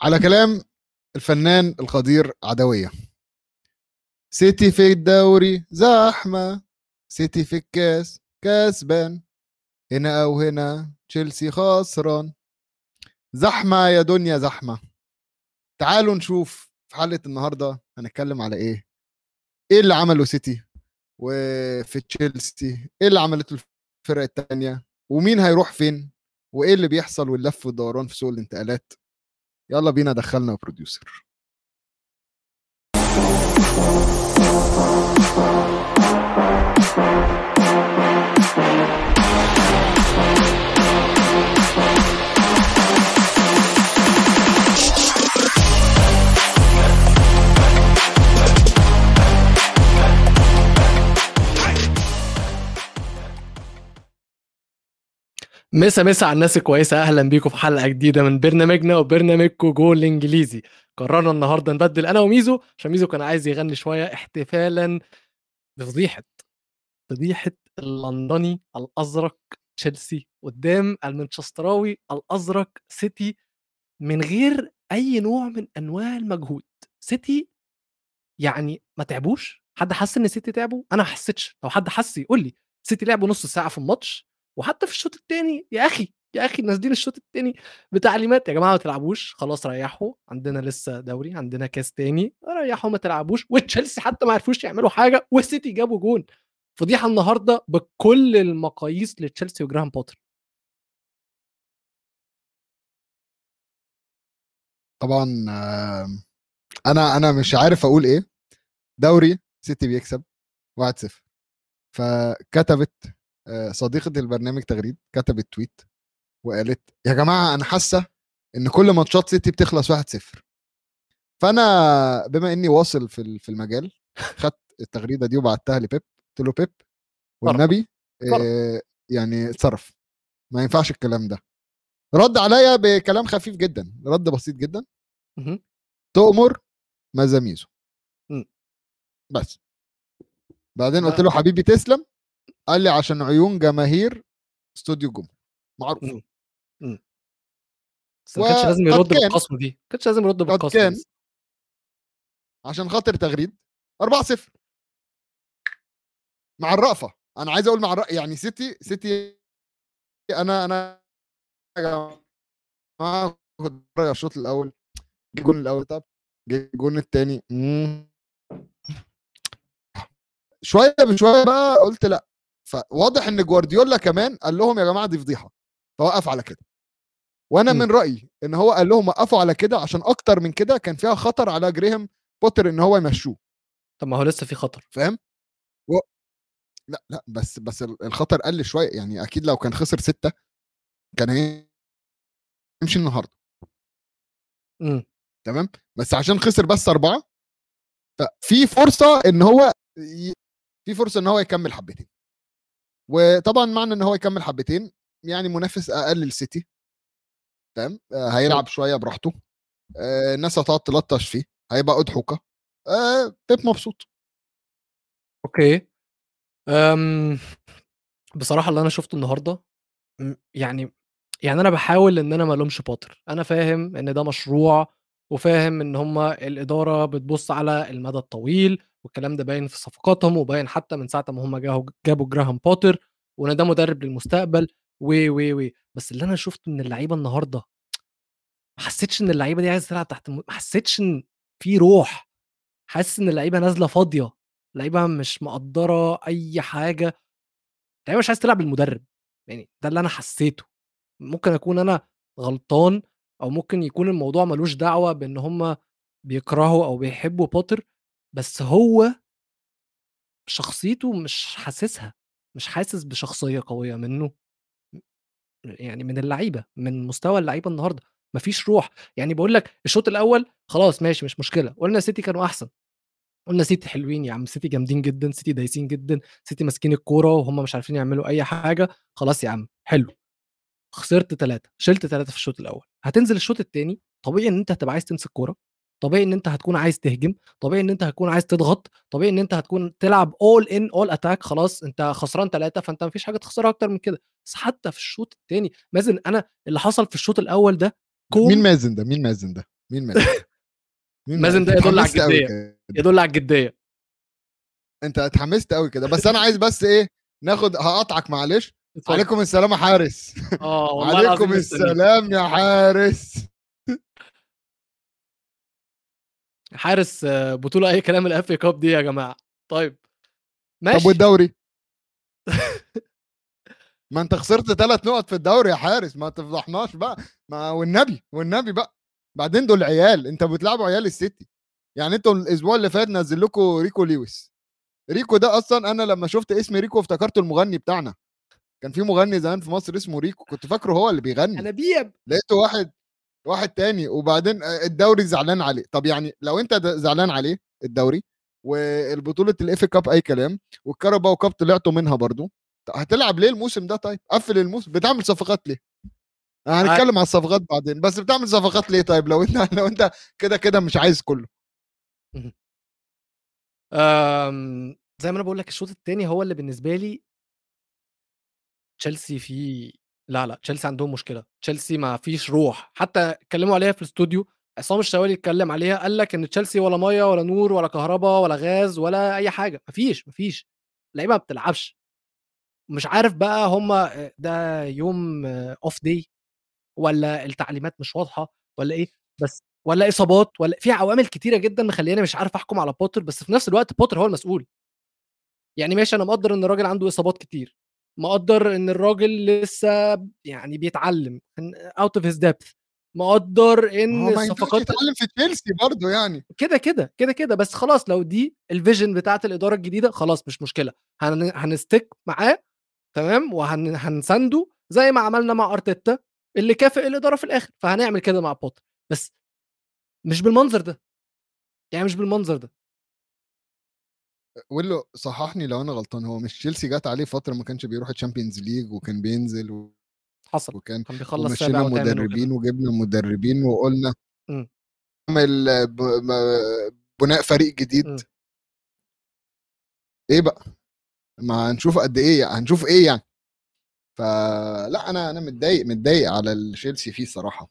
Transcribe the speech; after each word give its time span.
على 0.00 0.18
كلام 0.18 0.62
الفنان 1.16 1.74
القدير 1.80 2.32
عدوية. 2.44 2.90
سيتي 4.30 4.70
في 4.70 4.92
الدوري 4.92 5.64
زحمة 5.70 6.62
سيتي 7.08 7.44
في 7.44 7.56
الكاس 7.56 8.20
كسبان. 8.44 9.22
هنا 9.92 10.22
أو 10.22 10.40
هنا 10.40 10.92
تشيلسي 11.08 11.50
خسران. 11.50 12.32
زحمة 13.32 13.88
يا 13.88 14.02
دنيا 14.02 14.38
زحمة. 14.38 14.80
تعالوا 15.78 16.14
نشوف 16.14 16.70
في 16.88 16.96
حلقة 16.96 17.20
النهاردة 17.26 17.80
هنتكلم 17.98 18.42
على 18.42 18.56
إيه. 18.56 18.86
إيه 19.70 19.80
اللي 19.80 19.94
عمله 19.94 20.24
سيتي 20.24 20.62
وفي 21.18 22.00
تشيلسي؟ 22.00 22.90
إيه 23.02 23.08
اللي 23.08 23.20
عملته 23.20 23.54
الفرق 24.04 24.22
التانية؟ 24.22 24.84
ومين 25.10 25.40
هيروح 25.40 25.72
فين؟ 25.72 26.10
وإيه 26.52 26.74
اللي 26.74 26.88
بيحصل 26.88 27.28
واللف 27.28 27.66
والدوران 27.66 28.06
في 28.06 28.16
سوق 28.16 28.28
الانتقالات؟ 28.30 28.92
يلا 29.70 29.90
بينا 29.90 30.12
دخلنا 30.12 30.58
بروديوسر 30.62 31.26
مسا 55.76 56.02
مسا 56.02 56.24
على 56.24 56.32
الناس 56.32 56.56
الكويسة 56.56 57.02
أهلا 57.02 57.22
بيكم 57.22 57.50
في 57.50 57.56
حلقة 57.56 57.88
جديدة 57.88 58.22
من 58.22 58.40
برنامجنا 58.40 58.96
وبرنامجكم 58.96 59.70
جول 59.70 60.04
إنجليزي. 60.04 60.62
قررنا 60.96 61.30
النهاردة 61.30 61.72
نبدل 61.72 62.06
أنا 62.06 62.20
وميزو 62.20 62.60
عشان 62.78 62.90
ميزو 62.90 63.06
كان 63.06 63.22
عايز 63.22 63.48
يغني 63.48 63.74
شوية 63.74 64.04
احتفالا 64.04 65.00
بفضيحة 65.78 66.22
فضيحة 67.10 67.50
اللندني 67.78 68.60
الأزرق 68.76 69.38
تشيلسي 69.76 70.26
قدام 70.44 70.96
المانشستراوي 71.04 71.98
الأزرق 72.12 72.70
سيتي 72.88 73.36
من 74.02 74.20
غير 74.20 74.72
أي 74.92 75.20
نوع 75.20 75.48
من 75.48 75.66
أنواع 75.76 76.16
المجهود. 76.16 76.62
سيتي 77.00 77.48
يعني 78.40 78.82
ما 78.98 79.04
تعبوش؟ 79.04 79.62
حد 79.78 79.92
حس 79.92 80.16
إن 80.16 80.28
سيتي 80.28 80.52
تعبوا 80.52 80.82
أنا 80.92 81.02
ما 81.02 81.08
حسيتش. 81.08 81.56
لو 81.64 81.70
حد 81.70 81.88
حس 81.88 82.18
يقول 82.18 82.42
لي 82.42 82.54
سيتي 82.82 83.04
لعبوا 83.04 83.28
نص 83.28 83.46
ساعة 83.46 83.68
في 83.68 83.78
الماتش 83.78 84.26
وحتى 84.56 84.86
في 84.86 84.92
الشوط 84.92 85.14
الثاني 85.16 85.66
يا 85.72 85.86
أخي 85.86 86.12
يا 86.34 86.44
أخي 86.46 86.62
نازلين 86.62 86.92
الشوط 86.92 87.16
الثاني 87.16 87.54
بتعليمات 87.92 88.48
يا 88.48 88.54
جماعة 88.54 88.72
ما 88.72 88.76
تلعبوش 88.78 89.34
خلاص 89.34 89.66
ريحوا 89.66 90.12
عندنا 90.28 90.58
لسه 90.58 91.00
دوري 91.00 91.34
عندنا 91.34 91.66
كاس 91.66 91.92
تاني 91.92 92.34
ريحوا 92.62 92.90
ما 92.90 92.98
تلعبوش 92.98 93.46
وتشيلسي 93.50 94.00
حتى 94.00 94.26
ما 94.26 94.32
عرفوش 94.32 94.64
يعملوا 94.64 94.88
حاجة 94.90 95.26
والسيتي 95.30 95.72
جابوا 95.72 96.00
جون. 96.00 96.24
فضيحة 96.80 97.06
النهارده 97.08 97.64
بكل 97.68 98.36
المقاييس 98.36 99.20
لتشيلسي 99.20 99.64
وجراهام 99.64 99.90
بوتر. 99.90 100.18
طبعا 105.02 105.24
أنا 106.86 107.16
أنا 107.16 107.32
مش 107.40 107.54
عارف 107.54 107.84
أقول 107.84 108.04
إيه. 108.04 108.26
دوري 108.98 109.38
سيتي 109.66 109.88
بيكسب 109.88 110.22
1-0 110.80 111.22
فكتبت 111.96 113.15
آه، 113.46 113.72
صديقة 113.72 114.12
البرنامج 114.16 114.62
تغريد 114.62 114.96
كتبت 115.12 115.52
تويت 115.52 115.80
وقالت 116.46 116.80
يا 117.06 117.14
جماعة 117.14 117.54
أنا 117.54 117.64
حاسة 117.64 118.06
إن 118.56 118.68
كل 118.68 118.90
ماتشات 118.90 119.28
سيتي 119.30 119.50
بتخلص 119.50 119.90
1-0 119.90 120.42
فأنا 121.42 122.26
بما 122.26 122.52
إني 122.52 122.68
واصل 122.68 123.08
في 123.08 123.38
في 123.38 123.48
المجال 123.48 123.92
خدت 124.18 124.58
التغريدة 124.80 125.26
دي 125.26 125.36
وبعتها 125.36 125.78
لبيب 125.78 126.02
قلت 126.38 126.46
له 126.46 126.52
بيب 126.58 126.72
والنبي 127.42 127.88
آه، 128.42 128.82
يعني 129.10 129.50
اتصرف. 129.50 129.92
ما 130.52 130.62
ينفعش 130.62 130.90
الكلام 130.90 131.28
ده. 131.28 131.38
رد 132.14 132.38
عليا 132.38 132.76
بكلام 132.76 133.26
خفيف 133.26 133.56
جدا 133.56 133.92
رد 134.06 134.28
بسيط 134.30 134.54
جدا. 134.54 134.84
تؤمر 136.16 136.58
مزاميزو. 137.16 137.66
مم. 138.30 138.44
بس. 139.32 139.58
بعدين. 140.78 141.04
قلت 141.06 141.20
له 141.20 141.30
حبيبي 141.30 141.62
تسلم. 141.62 142.04
قال 142.68 142.80
لي 142.82 142.88
عشان 142.88 143.22
عيون 143.22 143.58
جماهير 143.58 144.22
استوديو 144.76 145.08
الجمهور 145.08 145.30
معروف 145.80 146.04
مم. 146.04 146.22
مم. 146.82 146.98
بس 148.26 148.38
ما 148.38 148.44
كانش 148.48 148.64
لازم 148.64 148.86
يرد 148.86 149.08
بالقسم 149.08 149.56
دي 149.58 149.70
ما 149.70 149.86
كانش 149.90 150.06
لازم 150.06 150.24
يرد 150.24 150.42
قد 150.42 150.46
بالقسم 150.46 150.78
كان. 150.78 150.94
عشان 152.66 152.88
خاطر 152.88 153.16
تغريد 153.16 153.56
4-0 154.02 154.50
مع 156.60 156.74
الرأفة 156.74 157.12
أنا 157.38 157.52
عايز 157.52 157.68
أقول 157.68 157.80
مع 157.80 157.92
الرأ... 157.92 158.12
يعني 158.12 158.36
سيتي 158.36 158.76
سيتي 158.80 159.38
أنا 160.30 160.64
أنا 160.64 161.02
يا 161.78 162.20
على 163.98 164.10
الشوط 164.10 164.36
الأول 164.36 164.72
الجون 165.38 165.60
الأول 165.60 165.84
طب 165.84 166.02
الجون 166.50 166.98
الثاني 166.98 167.42
شوية 170.62 170.94
بشوية 171.00 171.44
بقى 171.44 171.76
قلت 171.84 172.04
لأ 172.06 172.26
فواضح 172.68 173.28
إن 173.28 173.42
جوارديولا 173.44 173.96
كمان 173.96 174.36
قال 174.36 174.56
لهم 174.56 174.78
يا 174.78 174.84
جماعة 174.84 175.06
دي 175.06 175.18
فضيحة 175.18 175.50
فوقف 175.98 176.28
على 176.28 176.42
كده. 176.42 176.58
وأنا 177.52 177.72
مم. 177.72 177.78
من 177.78 177.90
رأيي 177.90 178.30
إن 178.44 178.54
هو 178.54 178.72
قال 178.72 178.88
لهم 178.88 179.08
وقفوا 179.08 179.40
على 179.40 179.54
كده 179.54 179.78
عشان 179.78 180.00
أكتر 180.04 180.40
من 180.40 180.52
كده 180.52 180.78
كان 180.78 180.96
فيها 180.96 181.14
خطر 181.14 181.48
على 181.48 181.72
جريهام 181.72 182.08
بوتر 182.42 182.68
إن 182.68 182.80
هو 182.80 182.96
يمشوه. 182.96 183.36
طب 184.02 184.08
ما 184.08 184.16
هو 184.16 184.22
لسه 184.22 184.46
في 184.46 184.54
خطر. 184.54 184.86
فاهم؟ 184.90 185.18
و... 185.90 185.94
لا 186.88 187.02
لا 187.10 187.24
بس 187.28 187.58
بس 187.58 187.82
ال- 187.82 188.02
الخطر 188.02 188.42
قل 188.42 188.64
شوية 188.64 188.90
يعني 188.96 189.22
أكيد 189.22 189.46
لو 189.46 189.56
كان 189.56 189.74
خسر 189.74 190.00
ستة 190.00 190.32
كان 191.18 191.30
هيمشي 191.30 192.98
النهارده. 192.98 193.32
مم. 194.82 195.04
تمام؟ 195.46 195.68
بس 195.98 196.14
عشان 196.14 196.38
خسر 196.40 196.66
بس 196.66 196.88
أربعة 196.88 197.22
ففي 198.18 198.66
فرصة 198.66 199.20
إن 199.26 199.42
هو 199.42 199.72
ي... 199.98 200.32
في 200.88 200.94
فرصة 200.94 201.20
إن 201.20 201.26
هو 201.26 201.38
يكمل 201.38 201.72
حبتين. 201.72 202.06
وطبعا 203.10 203.66
معنى 203.66 203.92
إن 203.94 204.02
هو 204.02 204.14
يكمل 204.14 204.42
حبتين 204.42 204.90
يعني 205.24 205.48
منافس 205.48 205.90
أقل 205.90 206.16
للسيتي. 206.20 206.66
تمام؟ 207.76 207.98
آه، 208.14 208.28
هيلعب 208.28 208.66
شوية 208.66 208.96
براحته. 208.96 209.32
آه، 209.96 210.34
الناس 210.34 210.58
هتقعد 210.58 210.80
تلطش 210.80 211.28
فيه. 211.28 211.44
هيبقى 211.72 212.00
أضحوكة 212.00 212.38
آه، 212.88 213.36
بيب 213.50 213.66
مبسوط. 213.66 214.08
okay. 215.44 215.86
أم 216.68 217.38
بصراحة 218.36 218.68
اللي 218.70 218.80
أنا 218.80 218.88
شفته 218.88 219.16
النهارده 219.16 219.60
يعني 220.54 220.92
يعني 221.42 221.60
أنا 221.60 221.70
بحاول 221.70 222.18
إن 222.18 222.32
أنا 222.32 222.44
ما 222.44 222.54
ألومش 222.54 222.82
بوتر. 222.82 223.22
أنا 223.28 223.42
فاهم 223.42 223.96
إن 223.96 224.14
ده 224.14 224.24
مشروع 224.24 224.94
وفاهم 225.32 225.80
إن 225.80 225.96
هم 225.96 226.18
الإدارة 226.18 227.04
بتبص 227.06 227.50
على 227.50 227.90
المدى 227.90 228.18
الطويل 228.18 228.82
والكلام 229.04 229.36
ده 229.36 229.44
باين 229.44 229.66
في 229.68 229.78
صفقاتهم 229.78 230.36
وباين 230.36 230.68
حتى 230.68 230.96
من 230.96 231.08
ساعة 231.08 231.24
ما 231.28 231.44
هم 231.44 231.58
جابوا 232.06 232.26
جراهام 232.28 232.58
بوتر 232.64 232.98
وإن 233.40 233.56
ده 233.56 233.64
مدرب 233.64 234.04
للمستقبل 234.04 234.68
و 235.00 235.28
و 235.30 235.60
و. 235.62 235.68
بس 235.94 236.12
اللي 236.12 236.24
أنا 236.24 236.36
شفته 236.36 236.70
من 236.72 236.80
اللعيبة 236.80 237.14
النهارده 237.16 237.62
ما 238.78 238.84
حسيتش 238.84 239.22
إن 239.22 239.30
اللعيبة 239.30 239.62
دي 239.62 239.70
عايزة 239.70 239.88
تلعب 239.88 240.08
تحت 240.08 240.30
ما 240.30 240.42
حسيتش 240.48 241.00
إن 241.00 241.22
في 241.62 241.78
روح. 241.78 242.28
حاسس 242.90 243.20
إن 243.20 243.28
اللعيبة 243.28 243.58
نازلة 243.58 243.86
فاضية 243.86 244.30
لعيبه 244.76 245.06
مش 245.06 245.42
مقدرة 245.42 246.14
أي 246.26 246.60
حاجة. 246.60 247.18
لعيبه 248.08 248.18
مش 248.18 248.28
عايز 248.30 248.38
تلعب 248.40 248.60
المدرب 248.60 249.04
يعني 249.48 249.68
ده 249.82 249.88
اللي 249.88 250.00
أنا 250.00 250.08
حسيته. 250.08 250.64
ممكن 251.22 251.52
أكون 251.52 251.78
أنا 251.78 252.08
غلطان 252.40 253.02
أو 253.42 253.50
ممكن 253.50 253.82
يكون 253.82 254.08
الموضوع 254.08 254.44
ملوش 254.44 254.74
دعوة 254.74 255.12
بإن 255.12 255.38
هم 255.38 255.76
بيكرهوا 256.26 256.84
أو 256.84 256.96
بيحبوا 256.96 257.46
بوتر 257.46 257.86
بس 258.34 258.62
هو 258.62 259.14
شخصيته 260.48 261.12
مش 261.12 261.56
حاسسها 261.56 262.14
مش 262.56 262.66
حاسس 262.66 263.04
بشخصية 263.04 263.62
قوية 263.66 263.96
منه 263.96 264.30
يعني 265.64 266.04
من 266.04 266.18
اللعيبة 266.18 266.64
من 266.76 267.06
مستوى 267.06 267.38
اللعيبة 267.38 267.70
النهارده 267.70 268.02
مفيش 268.34 268.68
روح. 268.68 268.90
يعني 269.16 269.34
بقول 269.34 269.54
لك 269.54 269.70
الشوط 269.84 270.08
الأول 270.08 270.46
خلاص 270.68 271.02
ماشي 271.02 271.24
مش 271.24 271.40
مشكلة 271.40 271.74
قلنا 271.78 272.00
سيتي 272.00 272.22
كانوا 272.22 272.44
أحسن 272.44 272.68
قلنا 273.48 273.62
سيتي 273.64 273.88
حلوين 273.88 274.24
يا 274.24 274.32
عم 274.32 274.46
سيتي 274.46 274.68
جامدين 274.68 275.02
جدا 275.02 275.30
سيتي 275.30 275.52
دايسين 275.52 275.86
جدا 275.88 276.20
سيتي 276.44 276.64
ماسكين 276.64 276.92
الكورة 276.92 277.32
وهم 277.32 277.62
مش 277.62 277.74
عارفين 277.74 277.96
يعملوا 277.96 278.26
أي 278.28 278.44
حاجة 278.44 278.88
خلاص 279.16 279.44
يا 279.44 279.50
عم 279.50 279.68
حلو 279.84 280.12
خسرت 280.94 281.34
ثلاثة 281.34 281.70
شلت 281.78 282.06
ثلاثة 282.06 282.30
في 282.30 282.36
الشوط 282.36 282.60
الأول. 282.60 282.86
هتنزل 283.06 283.36
الشوط 283.36 283.60
الثاني 283.60 284.00
طبيعي 284.24 284.48
إن 284.48 284.58
أنت 284.58 284.70
هتبقى 284.70 284.92
عايز 284.92 285.04
تمسك 285.04 285.30
كورة 285.32 285.56
طبيعي 286.02 286.22
إن 286.22 286.32
أنت 286.32 286.48
هتكون 286.48 286.76
عايز 286.76 286.98
تهجم 286.98 287.34
طبيعي 287.60 287.80
إن 287.80 287.90
أنت 287.90 288.02
هتكون 288.02 288.28
عايز 288.28 288.46
تضغط 288.46 288.90
طبيعي 289.10 289.30
إن 289.30 289.38
أنت 289.38 289.54
هتكون 289.54 289.98
تلعب 289.98 290.34
all 290.42 290.68
in 290.68 290.90
all 290.94 291.10
attack 291.10 291.42
خلاص 291.42 291.82
أنت 291.82 292.02
خسران 292.02 292.48
ثلاثة 292.48 292.80
فأنت 292.80 293.04
مفيش 293.04 293.24
حاجة 293.24 293.36
تخسرها 293.36 293.70
أكتر 293.70 293.88
من 293.88 293.98
كده 293.98 294.18
بس 294.46 294.54
حتى 294.54 294.92
في 294.92 294.98
الشوط 294.98 295.36
الثاني 295.42 295.72
مازن 295.92 296.18
أنا 296.26 296.44
اللي 296.68 296.78
حصل 296.80 297.06
في 297.06 297.14
الشوط 297.14 297.38
الأول 297.38 297.78
ده 297.78 297.86
مين 297.86 298.48
كوم 298.48 298.58
مازن 298.62 298.94
ده 298.94 299.04
مين 299.04 299.22
مازن 299.22 299.52
ده 299.52 299.64
مين 299.92 300.06
مازن 300.06 300.20
مين 301.28 301.40
مازن 301.40 301.64
ده 301.64 301.72
يدل 301.72 301.98
على. 301.98 302.08
كده. 302.08 302.78
يدل 302.96 303.18
على 303.18 303.28
الجدية 303.28 303.76
أنت 305.04 305.18
اتحمست 305.18 305.74
قوي 305.74 305.90
كده 305.90 306.08
بس 306.08 306.26
أنا 306.26 306.38
عايز 306.38 306.56
بس 306.56 306.84
إيه 306.84 307.06
ناخد 307.44 307.76
هقطعك 307.76 308.30
معلش. 308.30 308.72
عليكم 309.08 309.40
السلام 309.40 309.72
يا 309.72 309.76
حارس. 309.76 310.34
آه 310.60 310.92
والله 310.92 311.28
عليكم. 311.28 311.52
السلام 311.52 312.32
يا 312.32 312.42
حارس. 312.48 313.46
حارس 316.74 317.26
بطولة 317.52 317.90
أي 317.90 318.00
كلام 318.00 318.26
ال 318.26 318.35
FA 318.35 318.52
Cup 318.52 318.80
دي 318.80 318.86
يا 318.86 319.00
جماعة. 319.00 319.36
طيب 319.68 319.96
ماشي. 320.82 320.98
طب 321.00 321.06
والدوري؟ 321.06 321.54
ما 324.12 324.20
انت 324.20 324.34
خسرت 324.34 324.72
ثلاث 324.72 325.06
نقط 325.06 325.28
في 325.28 325.34
الدوري 325.34 325.70
يا 325.70 325.74
حارس 325.74 326.16
ما 326.16 326.28
تفضحناش 326.28 326.96
بقى. 326.96 327.16
ما 327.48 327.70
والنبي 327.70 328.24
والنبي 328.32 328.72
بقى. 328.72 328.94
بعدين 329.38 329.66
دول 329.66 329.82
عيال 329.84 330.26
انت 330.26 330.44
بتلعبوا 330.44 330.86
عيال 330.86 331.06
السيتي. 331.06 331.48
يعني 331.96 332.16
أنتوا 332.16 332.34
الأسبوع 332.34 332.76
اللي 332.76 332.90
فات 332.90 333.08
نزل 333.08 333.40
لكم 333.40 333.76
ريكو 333.76 334.04
لويس 334.04 334.52
ريكو 335.10 335.36
ده 335.36 335.58
أصلا 335.58 335.90
أنا 335.90 336.02
لما 336.02 336.26
شفت 336.26 336.52
اسم 336.52 336.76
ريكو 336.76 337.00
افتكرته 337.00 337.38
المغني 337.38 337.78
بتاعنا. 337.78 338.14
كان 338.82 338.92
في 338.92 339.02
مغني 339.02 339.40
زمان 339.40 339.60
في 339.60 339.70
مصر 339.70 339.96
اسمه 339.96 340.18
ريكو 340.18 340.44
كنت 340.44 340.66
فاكره 340.66 340.92
هو 340.92 341.10
اللي 341.10 341.20
بيغني. 341.20 341.58
أنا 341.60 341.70
بيب 341.70 342.12
لقيته 342.26 342.56
واحد 342.56 342.90
واحد 343.46 343.68
تاني 343.68 344.08
وبعدين 344.08 344.62
الدوري 344.62 345.24
زعلان 345.24 345.62
عليه. 345.62 345.84
طب 345.92 346.06
يعني 346.06 346.32
لو 346.42 346.58
انت 346.60 346.74
زعلان 346.86 347.30
عليه 347.30 347.58
الدوري 347.84 348.22
والبطولة 348.66 349.54
ال 349.60 349.68
FA 349.68 349.84
Cup 349.84 350.08
أي 350.08 350.20
كلام 350.20 350.58
وال 350.84 350.96
Carabao 350.96 351.36
Cup 351.36 351.50
طلعتوا 351.50 351.92
منها 351.92 352.16
برضو 352.16 352.50
هتلعب 352.94 353.38
ليه 353.38 353.48
الموسم 353.48 353.86
ده 353.86 353.96
طيب؟ 353.96 354.20
قفل 354.30 354.58
الموسم 354.58 354.92
بتعمل 354.92 355.24
صفقات 355.24 355.68
ليه؟ 355.68 355.76
هنتكلم 356.68 357.18
على 357.18 357.22
الصفقات 357.22 357.62
بعدين 357.70 358.00
بس 358.00 358.20
بتعمل 358.20 358.48
صفقات 358.48 358.90
ليه 358.90 359.02
طيب 359.02 359.28
لو 359.28 359.42
انت 359.42 359.74
لو 359.74 359.86
انت 359.86 360.10
كده 360.38 360.56
كده 360.56 360.80
مش 360.80 360.96
عايز 360.96 361.22
كله؟ 361.22 361.46
آم، 363.92 364.96
زي 365.22 365.32
ما 365.32 365.36
أنا 365.36 365.42
بقول 365.42 365.58
لك 365.58 365.68
الشوط 365.68 365.88
الثاني 365.90 366.26
هو 366.26 366.42
اللي 366.42 366.54
بالنسبة 366.54 366.96
لي 366.96 367.22
تشيلسي 368.98 369.38
فيه 369.38 369.92
لا 370.28 370.46
لا 370.46 370.54
تشيلسي 370.62 370.86
عندهم 370.86 371.12
مشكلة. 371.12 371.44
تشيلسي 371.62 371.98
ما 371.98 372.16
فيش 372.16 372.50
روح. 372.50 372.90
حتى 372.94 373.20
اتكلموا 373.20 373.74
عليها 373.74 373.92
في 373.92 374.02
الاستوديو 374.02 374.46
عصام 374.78 375.00
الشوالي 375.00 375.34
اتكلم 375.34 375.72
عليها 375.72 375.96
قال 375.98 376.16
لك 376.16 376.34
إن 376.34 376.48
تشيلسي 376.50 376.80
ولا 376.80 376.96
مية 376.96 377.24
ولا 377.30 377.42
نور 377.42 377.72
ولا 377.72 377.88
كهرباء 377.88 378.42
ولا 378.42 378.54
غاز 378.56 378.98
ولا 378.98 379.36
أي 379.36 379.50
حاجة. 379.50 379.82
مفيش 379.88 380.28
مفيش 380.28 380.68
اللعيبة 381.14 381.32
ما 381.34 381.38
بتلعبش. 381.38 381.96
مش 382.90 383.06
عارف 383.06 383.34
بقى 383.34 383.68
هم 383.68 384.08
ده 384.38 384.84
يوم 384.84 385.46
off 385.46 385.98
day 386.04 386.26
ولا 386.98 387.44
التعليمات 387.44 387.96
مش 388.00 388.16
واضحة 388.16 388.52
ولا 388.78 388.94
إيه 388.94 389.08
بس 389.42 389.62
ولا 389.86 390.08
إصابات 390.08 390.52
ولا 390.60 390.76
في 390.80 390.92
عوامل 390.92 391.26
كتيرة 391.26 391.56
جدا 391.56 391.82
مخليني 391.82 392.22
مش 392.22 392.36
عارف 392.36 392.54
أحكم 392.56 392.78
على 392.80 392.94
بوتر 393.00 393.22
بس 393.22 393.44
في 393.44 393.52
نفس 393.52 393.68
الوقت 393.68 393.98
بوتر 393.98 394.18
هو 394.20 394.26
المسؤول. 394.26 394.66
يعني 395.78 395.94
ماشي 395.94 396.16
أنا 396.16 396.24
مقدر 396.24 396.54
إن 396.54 396.64
الراجل 396.64 396.86
عنده 396.86 397.08
إصابات 397.08 397.38
كتير. 397.38 397.76
مقدر 398.18 398.76
إن 398.76 398.90
الراجل 398.90 399.46
لسه 399.46 399.88
يعني 400.44 400.78
بيتعلم 400.78 401.40
out 401.98 402.16
of 402.16 402.26
his 402.26 402.36
depth 402.36 402.72
مقدر 403.16 404.02
إن 404.04 404.28
الصفقات 404.28 404.82
يتعلم 404.82 405.14
في 405.14 405.26
تشيلسي 405.26 405.72
برضه 405.80 406.10
يعني. 406.10 406.44
كده 406.58 406.76
كده 406.76 407.14
كده 407.18 407.32
كده 407.32 407.54
بس 407.54 407.74
خلاص 407.74 408.08
لو 408.08 408.22
دي 408.22 408.56
ال 408.70 408.76
vision 408.76 409.14
بتاعت 409.14 409.44
الإدارة 409.44 409.74
الجديدة 409.74 410.10
خلاص 410.10 410.48
مش 410.48 410.62
مشكلة. 410.62 410.92
هن... 411.22 411.52
هن 411.54 411.69
stick 411.69 412.08
معاه 412.28 412.62
تمام؟ 413.16 413.54
وهنسنده 413.54 414.66
زي 414.92 415.12
ما 415.12 415.20
عملنا 415.20 415.54
مع 415.54 415.72
أرتيتا 415.72 416.18
اللي 416.56 416.74
كافئ 416.74 417.06
الإدارة 417.06 417.36
في 417.36 417.44
الآخر 417.44 417.70
فهنعمل 417.82 418.20
كده 418.20 418.40
مع 418.40 418.52
بوتر 418.52 418.82
بس 419.12 419.32
مش 420.26 420.42
بالمنظر 420.42 420.80
ده. 420.80 421.00
يعني 421.94 422.04
مش 422.04 422.16
بالمنظر 422.16 422.56
ده. 422.56 422.72
ويلو 424.70 425.04
صححني 425.14 425.66
لو 425.66 425.80
أنا 425.80 425.92
غلطان 425.92 426.24
هو 426.24 426.38
مش 426.38 426.58
تشيلسي 426.58 426.88
جات 426.88 427.06
عليه 427.06 427.24
فترة 427.24 427.54
ما 427.54 427.64
كانش 427.64 427.86
بيروح 427.86 428.08
ال 428.08 428.13
Champions 428.13 428.60
League 428.60 428.92
وكان 428.92 429.20
بينزل 429.22 429.70
و- 429.70 429.94
حصل 430.46 430.76
وكان 430.76 431.02
كان 431.02 431.18
بيخلص 431.18 431.50
ومشينا 431.50 431.82
مدربين. 431.82 432.52
وجبنا 432.52 432.90
مدربين 432.90 433.64
وقلنا. 433.64 434.14
نعمل 435.30 435.86
ب- 435.86 436.02
م- 436.02 436.90
بناء 437.20 437.42
فريق 437.42 437.74
جديد 437.74 438.06
مم. 438.06 438.16
إيه 440.30 440.40
بقى 440.40 440.64
ما 441.40 441.70
هنشوف 441.70 441.98
قد 441.98 442.18
إيه 442.18 442.40
يعني 442.40 442.54
هنشوف 442.58 442.86
إيه 442.86 443.06
يعني 443.06 443.22
فلا 444.18 445.10
أنا 445.10 445.30
أنا 445.30 445.40
متضايق 445.40 445.86
متضايق 445.86 446.32
على 446.32 446.72
تشيلسي 446.72 447.12
فيه 447.12 447.24
صراحة 447.24 447.68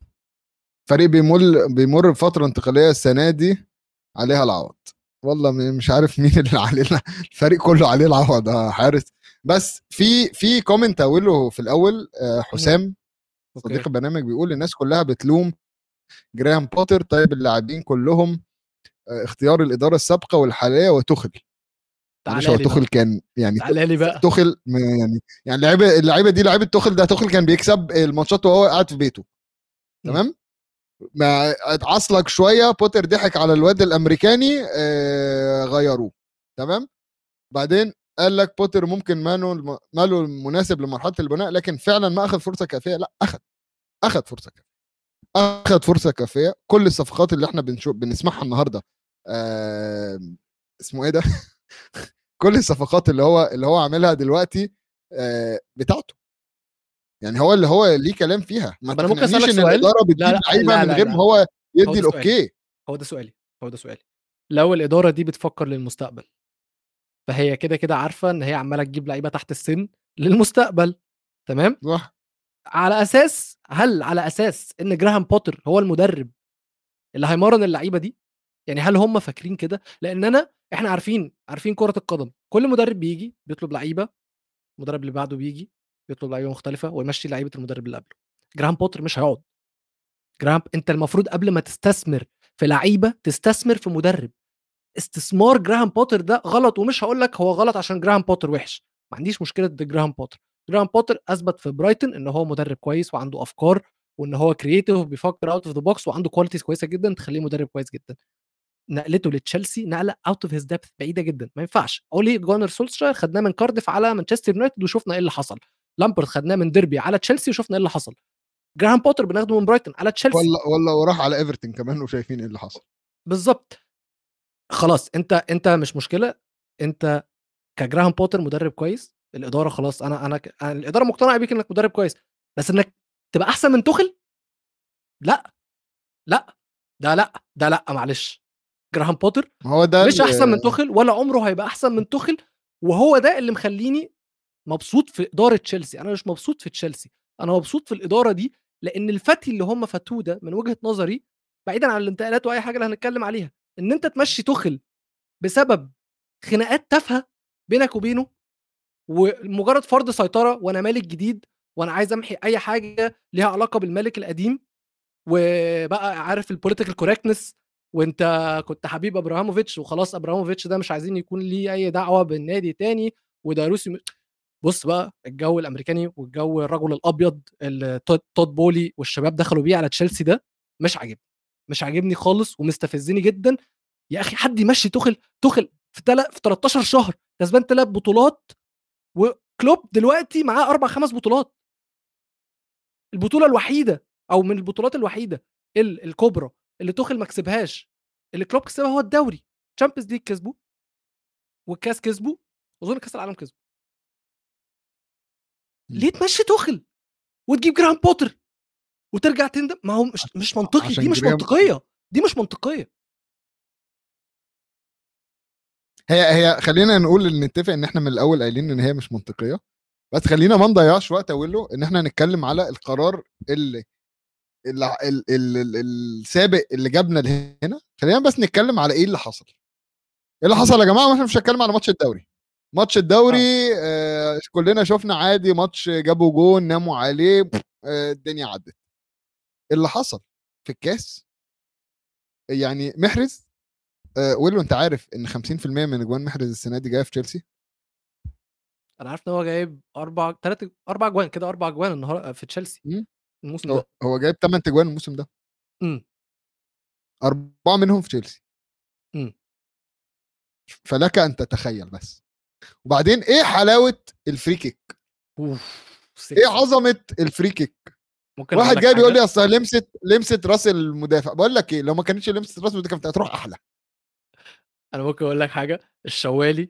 فريق 0.90 1.10
بيمر 1.10 1.40
بيمر 1.76 2.12
بفترة 2.12 2.46
انتقالية 2.46 2.90
السنة 2.90 3.30
دي 3.30 3.66
عليها 4.18 4.44
العوض 4.44 4.76
والله 5.26 5.52
مش 5.52 5.90
عارف 5.90 6.20
مين 6.20 6.32
اللي 6.40 6.60
علينا 6.68 7.02
الفريق 7.32 7.60
كله 7.62 7.90
عليه 7.92 8.06
العوض 8.06 8.50
آه 8.50 8.70
حارس. 8.70 9.04
بس 9.44 9.82
في 9.90 10.28
في 10.34 10.62
comment 10.62 11.02
أقوله 11.02 11.50
في 11.50 11.60
الأول 11.60 12.10
آه، 12.22 12.42
حسام. 12.42 12.96
صديق 13.58 13.88
البرنامج 13.88 14.24
بيقول 14.24 14.52
الناس 14.52 14.76
كلها 14.76 15.04
بتلوم 15.04 15.54
جراهام 16.36 16.66
بوتر 16.66 17.02
طيب 17.02 17.34
اللاعبين 17.34 17.82
كلهم 17.82 18.42
آه، 19.10 19.24
اختيار 19.24 19.64
الإدارة 19.64 19.96
السابقة 19.96 20.38
والحالية 20.38 20.90
وتوخيل 20.90 21.30
معلش 22.28 22.50
هو 22.50 22.56
تعالى 22.56 22.58
لي 22.58 22.64
بقى. 22.64 22.76
توخيل 22.76 22.86
كان 22.88 23.22
يعني 23.38 23.60
تعالى 23.60 23.86
لي 23.86 23.98
بقى. 23.98 24.20
توخيل 24.24 24.56
يعني 24.68 25.22
يعني 25.46 25.56
اللعيبه 25.60 26.00
اللعيبة 26.00 26.30
دي 26.30 26.44
لعيبة 26.44 26.66
توخيل 26.66 26.96
ده 26.96 27.06
توخيل 27.06 27.30
كان 27.30 27.46
بيكسب 27.46 27.92
الماتشات 27.92 28.46
وهو 28.46 28.66
قاعد 28.66 28.90
في 28.90 28.96
بيته. 28.98 29.24
تمام؟ 30.06 30.36
ما 31.14 31.56
اتعصلك 31.74 32.28
شوية 32.28 32.72
بوتر 32.72 33.06
ضحك 33.06 33.38
على 33.38 33.54
الواد 33.54 33.82
الأمريكاني 33.82 34.64
آه 34.76 35.66
غيروه. 35.66 36.12
تمام؟ 36.60 36.88
بعدين 37.54 37.94
قال 38.20 38.38
لك 38.38 38.54
بوتر 38.58 38.86
ممكن 38.86 39.24
ماله 39.24 39.80
ماله 39.94 40.22
المناسب 40.22 40.82
لمرحلة 40.82 41.14
البناء 41.20 41.50
لكن 41.52 41.78
فعلا 41.78 42.10
ما 42.10 42.26
أخذ 42.26 42.40
فرصة 42.40 42.66
كافية؟ 42.66 42.96
لا 42.98 43.12
أخذ. 43.22 43.40
أخذ 44.04 44.24
فرصة 44.26 44.52
كافية. 44.52 44.66
أخذ 45.36 45.82
فرصة 45.82 46.12
كافية. 46.12 46.54
كل 46.68 46.88
الصفقات 46.88 47.34
اللي 47.34 47.46
إحنا 47.46 47.62
بنشوف 47.62 47.96
بنسمعها 47.96 48.44
النهارده 48.44 48.82
اسمه 50.82 51.06
إيه 51.06 51.10
ده؟ 51.12 51.22
كل 52.42 52.56
الصفقات 52.56 53.10
اللي 53.10 53.24
هو 53.24 53.50
اللي 53.54 53.68
هو 53.68 53.78
عاملها 53.78 54.14
دلوقتي 54.14 54.74
آه 55.14 55.60
بتاعته. 55.76 56.16
يعني 57.26 57.40
هو 57.40 57.54
اللي 57.54 57.68
هو 57.68 57.86
ليه 57.96 58.14
كلام 58.14 58.42
فيها. 58.42 58.78
ما 58.82 58.94
أنا 58.94 59.08
ممكن 59.08 59.22
إن 59.22 59.28
سؤال؟ 59.28 59.60
الإدارة 59.60 59.98
لا، 60.00 60.04
بتجيب 60.04 60.20
لا، 60.20 60.40
لعيبه 60.48 60.86
من 60.86 60.92
غير. 60.92 61.08
ما 61.08 61.16
هو 61.16 61.46
يدي. 61.76 62.00
ال 62.00 62.08
okay. 62.08 62.50
هو 62.90 62.96
ده 62.96 63.04
سؤالي. 63.06 63.34
هو 63.64 63.70
ده 63.70 63.78
سؤالي. 63.78 64.02
لو 64.52 64.74
الإدارة 64.74 65.10
دي 65.10 65.24
بتفكر 65.24 65.68
للمستقبل 65.68 66.24
فهي 67.30 67.58
كده 67.58 67.76
كده 67.76 67.96
عارفة 67.96 68.30
إن 68.32 68.44
هي 68.44 68.54
عمالة 68.54 68.84
تجيب 68.84 69.08
لعيبة 69.08 69.30
تحت 69.30 69.52
السن 69.52 69.88
للمستقبل 70.20 70.96
تمام؟ 71.48 71.78
صح. 71.86 72.16
على 72.68 73.02
أساس 73.02 73.58
هل 73.70 74.04
على 74.04 74.28
أساس 74.28 74.74
إن 74.82 74.98
جراهام 74.98 75.24
بوتر 75.24 75.62
هو 75.68 75.80
المدرب 75.80 76.32
اللي 77.16 77.28
هيمرن 77.28 77.64
اللعيبة 77.64 77.98
دي؟ 77.98 78.18
يعني 78.70 78.82
هل 78.82 78.96
هم 78.98 79.20
فاكرين 79.20 79.56
كده؟ 79.56 79.82
لأن 80.02 80.24
أنا 80.24 80.52
إحنا 80.74 80.90
عارفين 80.90 81.32
عارفين 81.50 81.76
كرة 81.76 81.94
القدم. 81.98 82.32
كل 82.54 82.70
مدرب 82.70 83.00
بيجي 83.00 83.36
بيطلب 83.48 83.72
لعيبة 83.72 84.10
المدرب 84.80 85.02
اللي 85.02 85.12
بعده 85.12 85.38
بيجي 85.38 85.72
بيطلب 86.10 86.32
لعيبة 86.32 86.50
مختلفة 86.50 86.90
ويمشي 86.90 87.28
لعيبة 87.28 87.52
المدرب 87.56 87.86
اللي 87.86 87.98
قبله. 87.98 88.18
جراهام 88.58 88.76
بوتر 88.76 89.02
مش 89.02 89.20
هيقعد. 89.20 89.42
جراهام 90.42 90.62
أنت 90.76 90.90
المفروض 90.90 91.28
قبل 91.28 91.52
ما 91.52 91.60
تستثمر 91.60 92.24
في 92.58 92.68
لعيبة 92.68 93.14
تستثمر 93.24 93.78
في 93.78 93.90
مدرب. 93.90 94.32
استثمار 94.98 95.58
جراهام 95.58 95.90
بوتر 95.90 96.22
ده 96.22 96.42
غلط 96.48 96.80
ومش 96.80 97.04
هقول 97.04 97.22
لك 97.22 97.42
هو 97.42 97.52
غلط 97.52 97.78
عشان 97.78 98.00
جراهام 98.00 98.22
بوتر 98.22 98.52
وحش. 98.52 98.84
ما 99.12 99.18
عنديش 99.18 99.42
مشكلة 99.42 99.68
ضد 99.68 99.84
جراهام 99.88 100.12
بوتر. 100.12 100.38
جراهام 100.70 100.88
بوتر 100.94 101.18
أثبت 101.30 101.60
في 101.60 101.72
برايتون 101.72 102.14
إن 102.16 102.28
هو 102.28 102.46
مدرب 102.46 102.78
كويس 102.78 103.14
وعنده 103.14 103.42
أفكار 103.42 103.82
وإن 104.20 104.34
هو 104.34 104.54
creative 104.54 104.96
وبيفكر 104.98 105.52
out 105.52 105.68
of 105.68 105.76
the 105.76 105.82
box 105.82 106.08
وعنده 106.08 106.30
qualities 106.30 106.64
كويسة 106.64 106.88
جدا 106.88 107.14
تخليه 107.14 107.40
مدرب 107.40 107.68
كويس 107.68 107.92
جدا. 107.94 108.16
نقلته 108.90 109.32
لتشيلسي 109.32 109.86
نقلة 109.86 110.16
out 110.28 110.46
of 110.46 110.54
his 110.54 110.64
depth 110.64 110.90
بعيدة 111.00 111.22
جدا. 111.22 111.50
ما 111.56 111.62
ينفعش. 111.62 112.06
أولي 112.14 112.38
جونر 112.38 112.68
سولشاير 112.68 113.14
خدناه 113.14 113.42
من 113.42 113.52
كارديف 113.52 113.90
على 113.90 114.14
مانشستر 114.14 114.54
يونايتد 114.56 114.84
وشفنا 114.84 115.14
إيه 115.14 115.20
اللي 115.20 115.32
حصل. 115.32 115.60
لامبارد 116.00 116.26
خدناه 116.28 116.56
من 116.56 116.72
ديربي 116.72 117.00
على 117.00 117.20
تشيلسي 117.20 117.52
وشفنا 117.52 117.76
إيه 117.76 117.78
اللي 117.78 117.90
حصل. 117.90 118.16
جراهام 118.78 119.00
بوتر 119.00 119.26
بناخده 119.26 119.60
من 119.60 119.66
برايتون 119.66 119.94
على 119.98 120.12
تشيلسي. 120.12 120.38
ولا 120.38 120.48
ولا 120.68 120.92
وراح 120.92 121.22
على 121.22 121.38
إيفرتون 121.38 121.72
كمان 121.72 122.02
وشايفين 122.02 122.40
إيه 122.40 122.46
اللي 122.48 122.60
حصل. 122.60 122.82
بالظبط 123.30 123.80
خلاص 124.72 125.10
أنت 125.16 125.34
أنت 125.34 125.68
مش 125.68 125.96
مشكلة. 125.96 126.34
أنت 126.82 127.24
كجراهام 127.80 128.12
بوتر 128.12 128.42
مدرب 128.42 128.72
كويس 128.72 129.16
الإدارة 129.36 129.70
خلاص 129.70 130.02
أنا 130.02 130.26
أنا, 130.26 130.38
ك- 130.38 130.64
أنا 130.64 130.72
الإدارة 130.72 131.04
مقتنعة 131.04 131.38
بيك 131.38 131.52
إنك 131.52 131.72
مدرب 131.72 131.90
كويس. 131.90 132.16
بس 132.60 132.70
إنك 132.72 132.96
تبقى 133.36 133.50
أحسن 133.50 133.72
من 133.72 133.84
توخل 133.84 134.16
لا. 135.24 135.52
لا. 136.30 136.56
ده 137.02 137.16
لا 137.16 137.34
ده 137.56 137.70
لا 137.70 137.86
معلش. 137.90 138.44
جراهام 138.96 139.16
بوتر 139.16 139.52
هو 139.66 139.86
ده 139.86 140.06
مش 140.08 140.22
أحسن 140.22 140.50
من 140.50 140.62
توخل 140.62 140.90
ولا 140.90 141.14
عمره 141.14 141.40
هيبقى 141.48 141.66
أحسن 141.66 141.96
من 141.96 142.10
توخل 142.10 142.38
وهو 142.84 143.18
ده 143.18 143.38
اللي 143.38 143.52
مخليني 143.52 144.14
مبسوط 144.68 145.10
في 145.10 145.30
إدارة 145.34 145.56
تشيلسي 145.58 146.00
أنا 146.02 146.12
مش 146.12 146.28
مبسوط 146.28 146.62
في 146.62 146.70
تشيلسي 146.70 147.12
أنا 147.42 147.52
مبسوط 147.54 147.88
في 147.90 147.96
الإدارة 147.96 148.32
دي 148.32 148.54
لأن 148.84 149.10
الفتي 149.10 149.52
اللي 149.52 149.64
هم 149.64 149.86
فاتوه 149.86 150.24
ده 150.24 150.40
من 150.44 150.54
وجهة 150.54 150.78
نظري 150.84 151.24
بعيدا 151.68 151.88
عن 151.88 152.02
الانتقالات 152.02 152.46
وأي 152.48 152.62
حاجة 152.62 152.76
اللي 152.76 152.86
هنتكلم 152.86 153.24
عليها 153.24 153.52
إن 153.80 153.92
أنت 153.92 154.08
تمشي 154.08 154.44
توخل 154.44 154.80
بسبب 155.44 155.92
خناقات 156.46 156.92
تافهة 156.92 157.28
بينك 157.70 157.96
وبينه 157.96 158.28
ومجرد 159.10 159.84
فرض 159.84 160.10
سيطرة 160.12 160.60
وأنا 160.64 160.82
مالك 160.82 161.04
جديد 161.08 161.46
وأنا 161.78 161.92
عايز 161.92 162.14
أمحي 162.14 162.38
أي 162.44 162.58
حاجة 162.60 163.16
ليها 163.34 163.46
علاقة 163.48 163.80
بالملك 163.80 164.18
القديم 164.18 164.60
وبقى 165.30 166.20
عارف 166.28 166.52
ال 166.52 166.56
political 166.56 166.96
correctness 166.96 167.56
وأنت 167.96 168.24
كنت 168.68 168.88
حبيب 168.88 169.18
ابراهاموفيتش 169.18 169.78
وخلاص 169.78 170.16
ابراهاموفيتش 170.16 170.68
ده 170.68 170.78
مش 170.78 170.92
عايزين 170.92 171.18
يكون 171.18 171.42
ليه 171.42 171.74
أي 171.74 171.92
دعوة 171.92 172.24
بالنادي 172.24 172.74
تاني 172.74 173.14
وده 173.46 173.68
روسي 173.68 173.98
بص 174.66 174.86
بقى 174.86 175.12
الجو 175.28 175.60
الأمريكاني 175.60 176.12
والجو 176.16 176.62
الرجل 176.62 176.94
الأبيض 176.94 177.42
اللي 177.62 178.00
تود 178.36 178.48
بولي 178.56 178.94
والشباب 178.98 179.36
دخلوا 179.36 179.64
بيه 179.64 179.78
على 179.78 179.90
تشيلسي 179.90 180.24
ده 180.24 180.44
مش 180.82 180.98
عاجبني 180.98 181.20
مش 181.70 181.84
عاجبني 181.84 182.16
خالص 182.16 182.60
ومستفزني 182.60 183.22
جدا. 183.22 183.58
يا 184.12 184.22
أخي 184.22 184.36
حد 184.36 184.60
يمشي 184.60 184.90
تخل 184.90 185.16
تخل 185.44 185.72
في, 185.96 186.02
تل... 186.02 186.24
في 186.32 186.40
13 186.44 186.82
شهر 186.84 187.16
كسبان 187.42 187.62
ثلاث 187.62 187.88
بطولات 187.88 188.52
وكلوب 189.18 189.90
دلوقتي 189.92 190.44
معاه 190.44 190.70
أربع 190.70 190.88
خمس 190.88 191.14
بطولات. 191.14 191.54
البطولة 193.14 193.46
الوحيدة 193.46 194.06
أو 194.32 194.42
من 194.42 194.58
البطولات 194.58 194.96
الوحيدة 194.96 195.44
الكبرى 195.78 196.50
اللي 196.82 196.92
توخل 196.94 197.20
ما 197.20 197.26
كسبهاش 197.26 197.90
اللي 198.34 198.46
كلوب 198.46 198.64
كسبها 198.66 198.88
هو 198.88 199.00
الدوري. 199.00 199.44
Champions 199.78 200.12
League 200.12 200.22
كسبه 200.22 200.54
والكاس 201.70 202.02
كسبه 202.02 202.38
أظن 202.84 202.98
كاس 203.00 203.16
العالم 203.16 203.34
كسبه 203.34 203.65
ليه 205.90 206.10
تمشي 206.10 206.44
توخل 206.44 206.86
وتجيب 207.50 207.74
جراهام 207.74 207.96
بوتر 208.04 208.38
وترجع 209.14 209.48
تندم؟ 209.48 209.76
ما 209.84 209.94
هو 209.94 210.04
مش 210.04 210.26
مش 210.36 210.58
منطقي 210.58 210.94
دي 210.96 211.10
مش 211.10 211.24
منطقية 211.24 211.82
دي 212.12 212.22
مش 212.22 212.38
منطقية. 212.38 212.92
هي 216.10 216.22
هي 216.36 216.62
خلينا 216.62 216.98
نقول 216.98 217.40
نتفق 217.40 217.74
إن 217.74 217.84
إحنا 217.84 218.02
من 218.02 218.08
الأول 218.08 218.42
قايلين 218.42 218.72
إن 218.72 218.80
هي 218.80 218.94
مش 218.94 219.12
منطقية 219.12 219.60
بس 220.14 220.28
خلينا 220.28 220.58
ما 220.58 220.68
نضيعش 220.68 221.12
وقت 221.12 221.32
اقوله 221.32 221.68
إن 221.74 221.84
إحنا 221.84 222.02
نتكلم 222.02 222.46
على 222.46 222.70
القرار 222.70 223.24
اللي 223.50 223.84
السابق 225.82 226.62
اللي 226.74 226.90
جابنا 226.90 227.20
لهنا. 227.20 227.80
خلينا 228.02 228.20
بس 228.20 228.40
نتكلم 228.40 228.80
على 228.80 228.94
إيه 228.94 229.04
اللي 229.04 229.18
حصل. 229.18 229.46
إيه 229.46 230.50
اللي 230.50 230.56
حصل 230.56 230.80
يا 230.80 230.86
جماعة؟ 230.86 231.14
إحنا 231.14 231.24
مش 231.24 231.38
هنتكلم 231.38 231.62
على 231.62 231.74
ماتش 231.74 231.90
الدوري. 231.90 232.28
ماتش 232.76 232.98
الدوري 232.98 233.74
آه. 233.74 234.36
آه 234.36 234.40
كلنا 234.52 234.84
شفنا 234.84 235.16
عادي 235.16 235.54
ماتش 235.54 235.90
جابوا 235.90 236.32
جون 236.34 236.64
ناموا 236.64 236.98
عليه 236.98 237.50
آه 237.86 238.12
الدنيا 238.12 238.46
عدت. 238.48 238.76
اللي 239.72 239.88
حصل 239.88 240.20
في 240.68 240.72
الكاس 240.72 241.26
يعني 242.52 242.94
محرز 242.98 243.48
آه 244.18 244.36
ويلو 244.38 244.62
انت 244.62 244.74
عارف 244.74 245.08
إن 245.16 245.28
50% 245.28 245.86
من 245.86 246.02
اجوان 246.02 246.26
محرز 246.26 246.50
السنة 246.50 246.78
دي 246.78 246.90
جاية 246.90 247.04
في 247.04 247.12
تشيلسي؟ 247.12 247.44
أنا 249.02 249.10
عارف 249.10 249.28
إن 249.28 249.34
هو 249.34 249.44
جايب 249.44 249.82
أربع 249.98 250.34
ثلاث 250.44 250.64
أربع 250.90 251.08
اجوان 251.08 251.28
كده 251.30 251.50
أربع 251.50 251.68
اجوان 251.68 251.92
النهارده 251.92 252.34
في 252.34 252.46
تشيلسي 252.46 252.82
الموسم 253.44 253.70
ده. 253.76 253.88
هو 254.04 254.20
جايب 254.20 254.36
8 254.40 254.62
اجوان 254.68 254.88
الموسم 254.88 255.16
ده. 255.16 255.30
امم 255.84 256.06
أربعة 257.24 257.78
منهم 257.78 258.02
في 258.02 258.08
تشيلسي. 258.08 258.44
امم 259.16 259.34
فلك 260.86 261.18
أن 261.18 261.36
تتخيل 261.36 261.90
بس. 261.90 262.25
وبعدين 262.86 263.24
إيه 263.24 263.44
حلاوة 263.44 264.00
ال 264.28 264.33
free 264.33 264.56
kick 264.56 264.98
أوف 265.40 265.86
إيه 266.32 266.48
عظمة 266.48 267.00
ال 267.20 267.26
free 267.26 267.50
kick 267.50 267.76
ممكن 268.40 268.58
واحد 268.58 268.78
جاي 268.78 268.94
بيقول 268.94 269.14
لي 269.14 269.24
أصل 269.24 269.50
لمست 269.50 269.90
لمست 270.04 270.46
رأس 270.46 270.68
المدافع. 270.68 271.34
بقول 271.34 271.56
لك 271.56 271.74
إيه 271.74 271.82
لو 271.82 271.94
ما 271.94 272.04
كانتش 272.04 272.30
لمست 272.30 272.60
رأس 272.60 272.74
المدافع 272.74 272.90
كانت 272.90 273.08
هتروح 273.08 273.34
أحلى. 273.34 273.56
أنا 274.94 275.04
ممكن 275.04 275.26
أقول 275.26 275.40
لك 275.40 275.50
حاجة. 275.50 275.80
الشوالي 276.06 276.70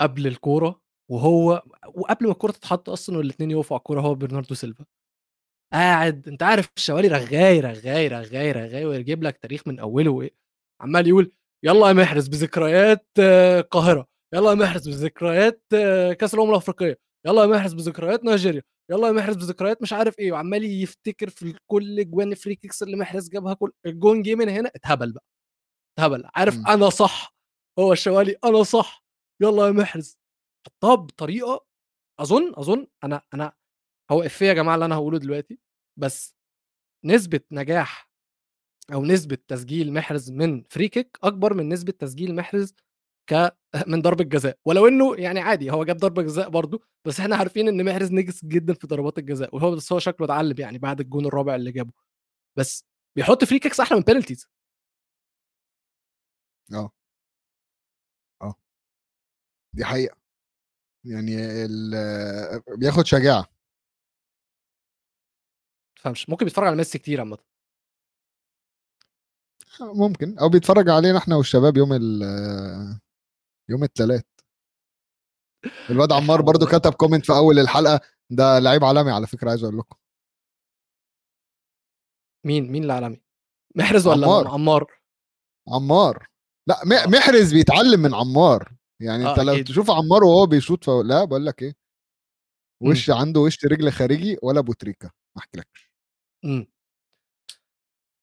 قبل 0.00 0.26
الكورة 0.26 0.80
وهو 1.10 1.62
وقبل 1.94 2.26
ما 2.26 2.32
الكورة 2.32 2.52
تتحط 2.52 2.90
أصلا 2.90 3.18
والاثنين 3.18 3.50
يقفوا 3.50 3.76
على 3.76 3.80
الكورة 3.80 4.00
هو 4.00 4.14
برناردو 4.14 4.54
سيلفا. 4.54 4.84
قاعد 5.72 6.28
أنت 6.28 6.42
عارف 6.42 6.68
الشوالي 6.76 7.08
رغاي 7.08 7.60
رغاي 7.60 8.08
رغاي 8.08 8.52
رغاي 8.52 8.84
ويجيب 8.84 9.22
لك 9.22 9.38
تاريخ 9.38 9.68
من 9.68 9.78
أوله. 9.78 10.10
وايه 10.10 10.34
عمال 10.80 11.08
يقول 11.08 11.32
يلا 11.62 11.88
يا 11.88 11.92
محرز 11.92 12.28
بذكريات 12.28 13.06
القاهرة. 13.18 14.13
يلا 14.34 14.50
يا 14.50 14.54
محرز 14.54 14.88
بذكريات 14.88 15.62
كأس 16.20 16.34
الأمم 16.34 16.50
الأفريقية. 16.50 16.98
يلا 17.26 17.42
يا 17.42 17.46
محرز 17.46 17.72
بذكريات 17.74 18.24
نيجيريا. 18.24 18.62
يلا 18.90 19.06
يا 19.06 19.12
محرز 19.12 19.36
بذكريات 19.36 19.82
مش 19.82 19.92
عارف 19.92 20.18
إيه. 20.18 20.32
وعمال 20.32 20.64
يفتكر 20.64 21.30
في 21.30 21.54
كل 21.66 22.10
جوان 22.10 22.34
free 22.34 22.54
kicks 22.54 22.82
اللي 22.82 22.96
محرز 22.96 23.28
جابها 23.28 23.54
كل 23.54 23.72
الجون 23.86 24.22
جه 24.22 24.34
من 24.34 24.48
هنا 24.48 24.70
اتهبل 24.76 25.12
بقى. 25.12 25.24
اتهبل. 25.98 26.24
عارف 26.34 26.56
م. 26.58 26.66
أنا 26.66 26.90
صح. 26.90 27.34
هو 27.78 27.92
الشوالي 27.92 28.36
أنا 28.44 28.62
صح. 28.62 29.04
يلا 29.42 29.66
يا 29.66 29.72
محرز. 29.72 30.18
حطها 30.66 30.94
بطريقه 30.94 31.66
أظن 32.20 32.52
أظن 32.56 32.86
أنا 33.04 33.22
أنا 33.34 33.52
هو 34.10 34.22
إفيه 34.22 34.46
يا 34.46 34.54
جماعة 34.54 34.74
اللي 34.74 34.84
أنا 34.86 34.94
هقوله 34.94 35.18
دلوقتي 35.18 35.58
بس 35.98 36.34
نسبة 37.04 37.40
نجاح 37.52 38.10
أو 38.92 39.04
نسبة 39.04 39.38
تسجيل 39.48 39.92
محرز 39.92 40.30
من 40.30 40.64
free 40.70 40.88
kick 40.88 41.18
أكبر 41.22 41.54
من 41.54 41.68
نسبة 41.68 41.92
تسجيل 41.92 42.34
محرز 42.34 42.74
ك 43.30 43.56
من 43.88 44.02
ضربة 44.02 44.24
جزاء. 44.24 44.58
ولو 44.64 44.88
إنه 44.88 45.14
يعني 45.16 45.40
عادي 45.40 45.70
هو 45.70 45.84
جاب 45.84 45.96
ضربة 45.96 46.22
جزاء 46.22 46.48
برضه 46.48 46.80
بس 47.04 47.20
إحنا 47.20 47.36
عارفين 47.36 47.68
إن 47.68 47.84
محرز 47.84 48.12
نجس 48.12 48.44
جدا 48.44 48.74
في 48.74 48.86
ضربات 48.86 49.18
الجزاء 49.18 49.56
وهو 49.56 49.70
بس 49.76 49.92
هو 49.92 49.98
شكله 49.98 50.24
اتعلم 50.26 50.54
يعني 50.58 50.78
بعد 50.78 51.00
الجون 51.00 51.26
الرابع 51.26 51.54
اللي 51.54 51.72
جابه. 51.72 51.92
بس 52.56 52.84
بيحط 53.16 53.44
free 53.44 53.58
kicks 53.58 53.80
أحلى 53.80 53.98
من 53.98 54.04
penalties 54.04 54.48
آه. 56.72 56.90
آه. 58.42 58.54
دي 59.72 59.84
حقيقة. 59.84 60.16
يعني 61.04 61.36
بياخد 62.80 63.06
شجاعة. 63.06 63.46
فهمش 65.96 66.28
ممكن 66.28 66.44
بيتفرج 66.46 66.66
على 66.66 66.76
ميسي 66.76 66.98
كتير 66.98 67.20
عامة. 67.20 67.38
ممكن. 69.80 70.38
أو 70.38 70.48
بيتفرج 70.48 70.88
علينا 70.88 71.18
إحنا 71.18 71.36
والشباب 71.36 71.76
يوم 71.76 71.92
ال 71.92 72.22
يوم 73.70 73.84
الثلاث 73.84 74.24
الواد 75.90 76.12
عمار 76.18 76.42
برضو 76.42 76.66
كتب 76.66 76.94
comment 76.94 77.26
في 77.26 77.32
أول 77.32 77.58
الحلقة 77.58 78.00
ده 78.30 78.58
لعيب 78.58 78.84
عالمي 78.84 79.10
على 79.10 79.26
فكرة 79.26 79.50
عايز 79.50 79.64
أقول 79.64 79.78
لكم. 79.78 79.96
مين؟ 82.46 82.72
مين 82.72 82.84
العالمي 82.84 83.20
محرز 83.76 84.06
ولا 84.06 84.26
عمار. 84.26 84.48
عمار, 84.48 84.86
عمار. 85.68 86.28
لا 86.68 86.82
آه. 86.82 87.06
محرز 87.08 87.54
بيتعلم 87.54 88.00
من 88.00 88.14
عمار. 88.14 88.72
يعني 89.00 89.26
آه 89.26 89.30
أنت 89.30 89.38
لو 89.40 89.62
تشوف 89.62 89.90
عمار 89.90 90.24
وهو 90.24 90.46
بيشوط 90.46 90.88
لا 90.90 91.24
بقول 91.24 91.46
لك 91.46 91.62
إيه 91.62 91.74
وش 92.82 93.10
م. 93.10 93.12
عنده 93.12 93.40
وش 93.40 93.64
رجل 93.64 93.92
خارجي 93.92 94.38
ولا 94.42 94.60
بوتريكا 94.60 95.10
ما 95.36 95.42
أحكيلكش. 95.42 95.90
إمم. 96.44 96.66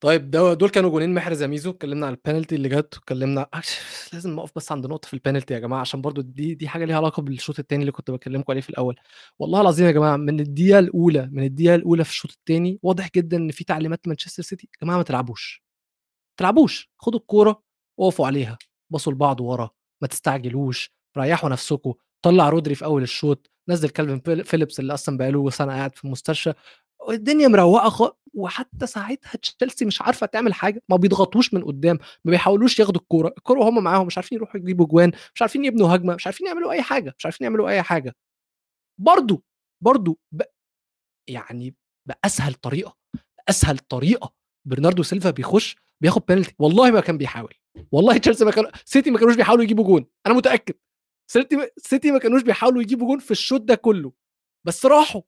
طيب 0.01 0.31
ده 0.31 0.53
دول 0.53 0.69
كانوا 0.69 0.89
جونين 0.89 1.13
محرز 1.13 1.43
ميزو 1.43 1.69
اتكلمنا 1.71 2.05
عن 2.07 2.13
البنالتي 2.13 2.55
اللي 2.55 2.69
جت 2.69 2.95
واتكلمنا 2.97 3.47
لازم 4.13 4.35
نقف 4.35 4.51
بس 4.55 4.71
عند 4.71 4.85
نقطة 4.87 5.07
في 5.07 5.13
البنالتي 5.13 5.53
يا 5.53 5.59
جماعة 5.59 5.79
عشان 5.81 6.01
برضو 6.01 6.21
دي 6.21 6.55
دي 6.55 6.67
حاجة 6.67 6.85
ليها 6.85 6.95
علاقة 6.97 7.21
بالشوط 7.21 7.59
الثاني 7.59 7.81
اللي 7.81 7.91
كنت 7.91 8.11
بكلمكم 8.11 8.51
عليه 8.51 8.61
في 8.61 8.69
الأول. 8.69 8.95
والله 9.39 9.61
العظيم 9.61 9.85
يا 9.87 9.91
جماعة 9.91 10.17
من 10.17 10.39
الدقيقة 10.39 10.79
الأولى 10.79 11.29
من 11.31 11.43
الدقيقة 11.43 11.75
الأولى 11.75 12.03
في 12.03 12.09
الشوط 12.09 12.31
الثاني 12.31 12.79
واضح 12.83 13.09
جدا 13.15 13.37
إن 13.37 13.51
في 13.51 13.63
تعليمات 13.63 14.07
مانشستر 14.07 14.43
سيتي. 14.43 14.67
يا 14.73 14.85
جماعة 14.85 14.97
ما 14.97 15.03
تلعبوش. 15.03 15.63
ما 16.31 16.35
تلعبوش. 16.37 16.91
خدوا 16.97 17.19
الكورة 17.19 17.63
وقفوا 17.99 18.27
عليها. 18.27 18.57
بصوا 18.89 19.13
لبعض 19.13 19.41
ورا. 19.41 19.69
ما 20.01 20.07
تستعجلوش. 20.07 20.91
ريحوا 21.17 21.49
نفسكم. 21.49 21.93
طلع 22.21 22.49
رودري 22.49 22.75
في 22.75 22.85
أول 22.85 23.03
الشوط. 23.03 23.51
نزل 23.69 23.89
كالفين 23.89 24.43
فيليبس 24.43 24.79
اللي 24.79 24.93
أصلا 24.93 25.17
بقاله 25.17 25.49
سنة 25.49 25.73
قاعد 25.73 25.95
في 25.95 26.05
المستشفى. 26.05 26.53
الدنيا 27.09 27.47
مروقة. 27.47 28.17
وحتى 28.33 28.87
ساعتها 28.87 29.31
تشيلسي 29.37 29.85
مش 29.85 30.01
عارفة 30.01 30.25
تعمل 30.25 30.53
حاجة 30.53 30.83
ما 30.89 30.95
بيضغطوش 30.97 31.53
من 31.53 31.63
قدام 31.63 31.99
ما 32.25 32.31
بيحاولوش 32.31 32.79
ياخدوا 32.79 33.01
الكورة 33.01 33.33
الكورة 33.37 33.59
وهم 33.59 33.83
معاهم 33.83 34.07
مش 34.07 34.17
عارفين 34.17 34.35
يروحوا 34.35 34.59
يجيبوا 34.59 34.85
جوان 34.85 35.11
مش 35.35 35.41
عارفين 35.41 35.65
يبنوا 35.65 35.95
هجمة 35.95 36.15
مش 36.15 36.27
عارفين 36.27 36.47
يعملوا 36.47 36.71
أي 36.71 36.81
حاجة 36.81 37.15
مش 37.17 37.25
عارفين 37.25 37.45
يعملوا 37.45 37.69
أي 37.69 37.81
حاجة. 37.81 38.15
برضو 38.99 39.43
برضو 39.83 40.19
ب... 40.31 40.41
يعني 41.29 41.75
بأسهل 42.07 42.53
طريقة 42.53 42.97
اسهل 43.49 43.77
طريقة 43.77 44.33
برناردو 44.67 45.03
سيلفا 45.03 45.31
بيخش 45.31 45.75
بياخد 46.01 46.25
بينالتي 46.27 46.55
والله 46.59 46.91
ما 46.91 46.99
كان 46.99 47.17
بيحاول. 47.17 47.53
والله 47.91 48.17
تشيلسي 48.17 48.45
ما 48.45 48.51
كان 48.51 48.71
سيتي 48.85 49.11
ما 49.11 49.19
كانوش 49.19 49.35
بيحاولوا 49.35 49.63
يجيبوا 49.63 49.83
جون. 49.83 50.05
أنا 50.27 50.33
متأكد. 50.33 50.73
سيتي 51.77 52.11
ما 52.11 52.19
كانوش 52.19 52.43
بيحاولوا 52.43 52.81
يجيبوا 52.81 53.07
جون 53.07 53.19
في 53.19 53.31
الشوط 53.31 53.61
ده 53.61 53.75
كله. 53.75 54.13
بس 54.67 54.85
راحوا. 54.85 55.21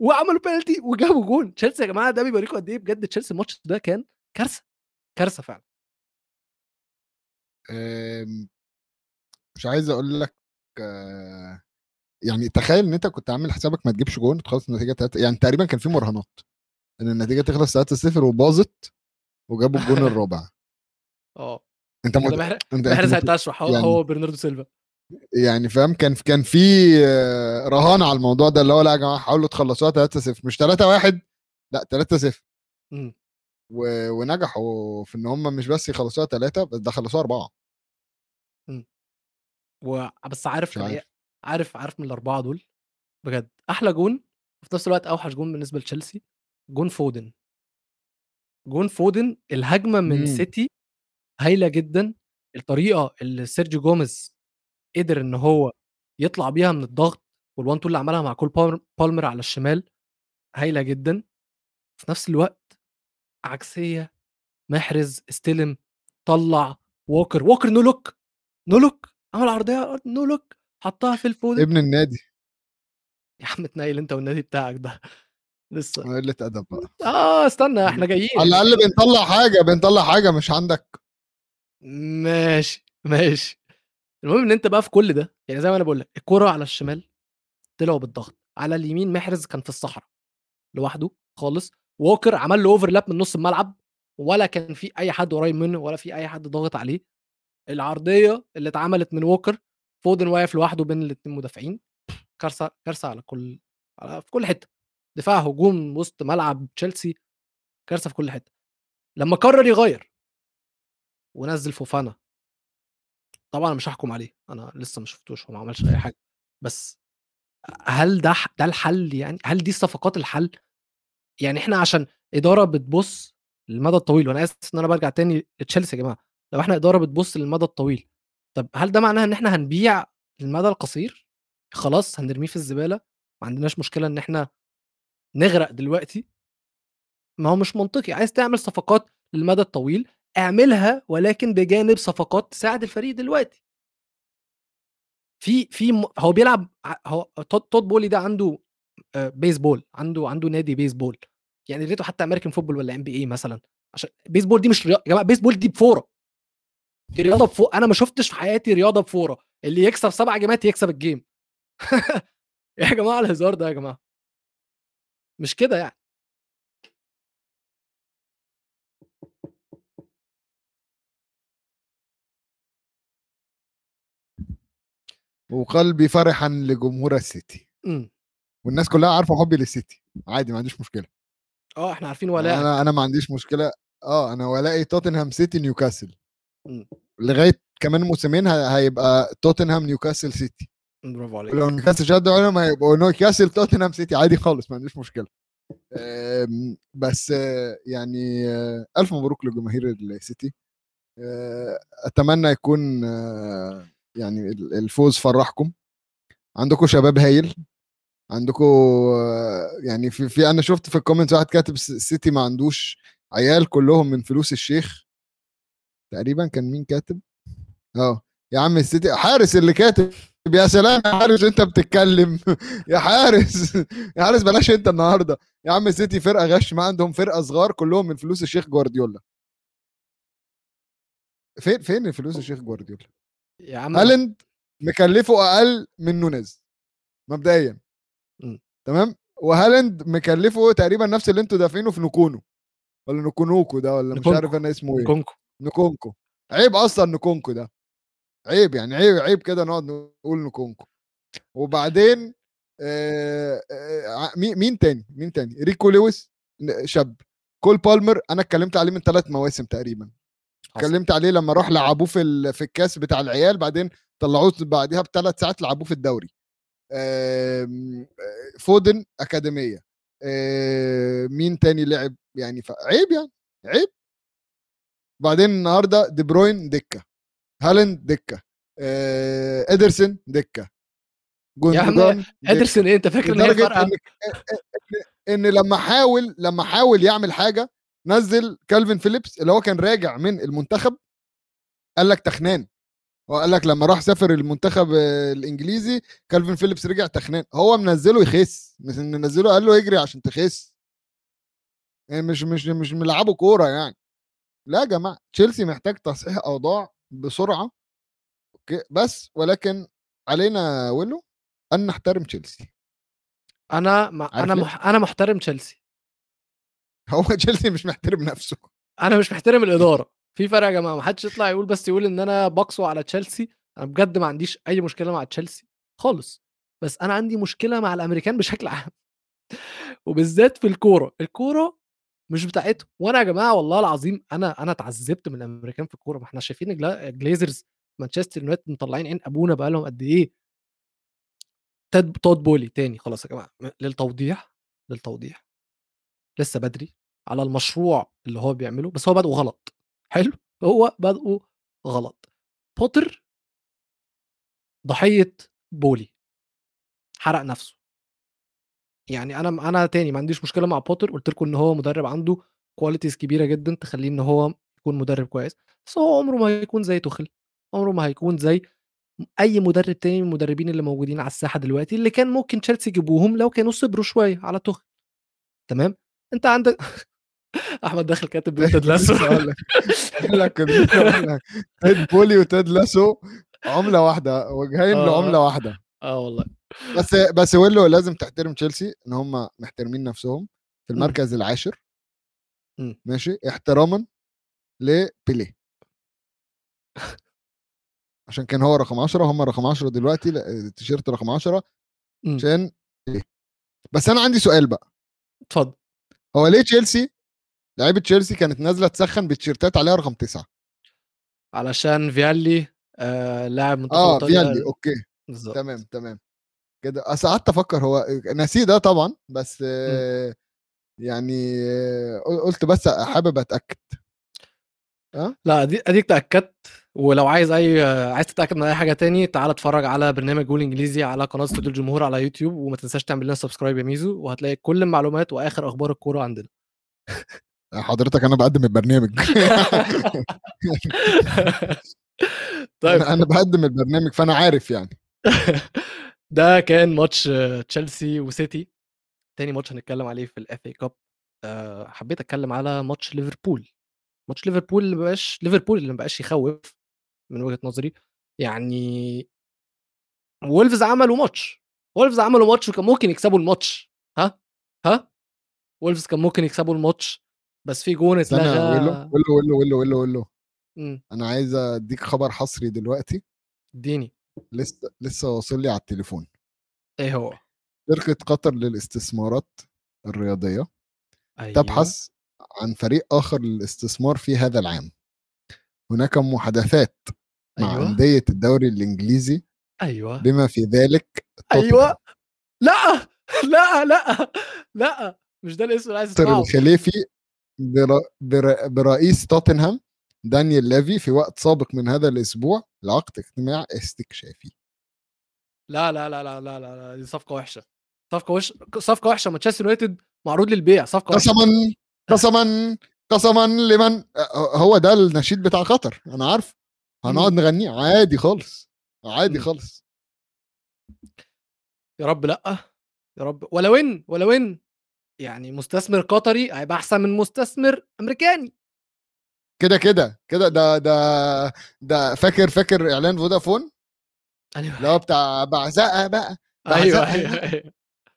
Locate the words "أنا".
85.76-85.84, 113.66-113.74, 114.50-114.72, 124.78-124.88, 157.74-157.86, 182.60-182.80, 182.80-182.90, 184.32-184.46, 210.50-210.62, 244.54-244.70, 258.30-258.40, 313.72-314.10, 314.42-314.54, 314.86-314.98, 319.02-319.18, 322.20-322.48, 323.78-323.86, 327.02-327.14, 334.32-334.62, 334.62-334.72, 359.40-359.68, 359.68-359.86, 404.08-404.20, 438.24-438.36, 443.02-443.12, 443.12-443.24, 471.12-471.28, 516.06-516.30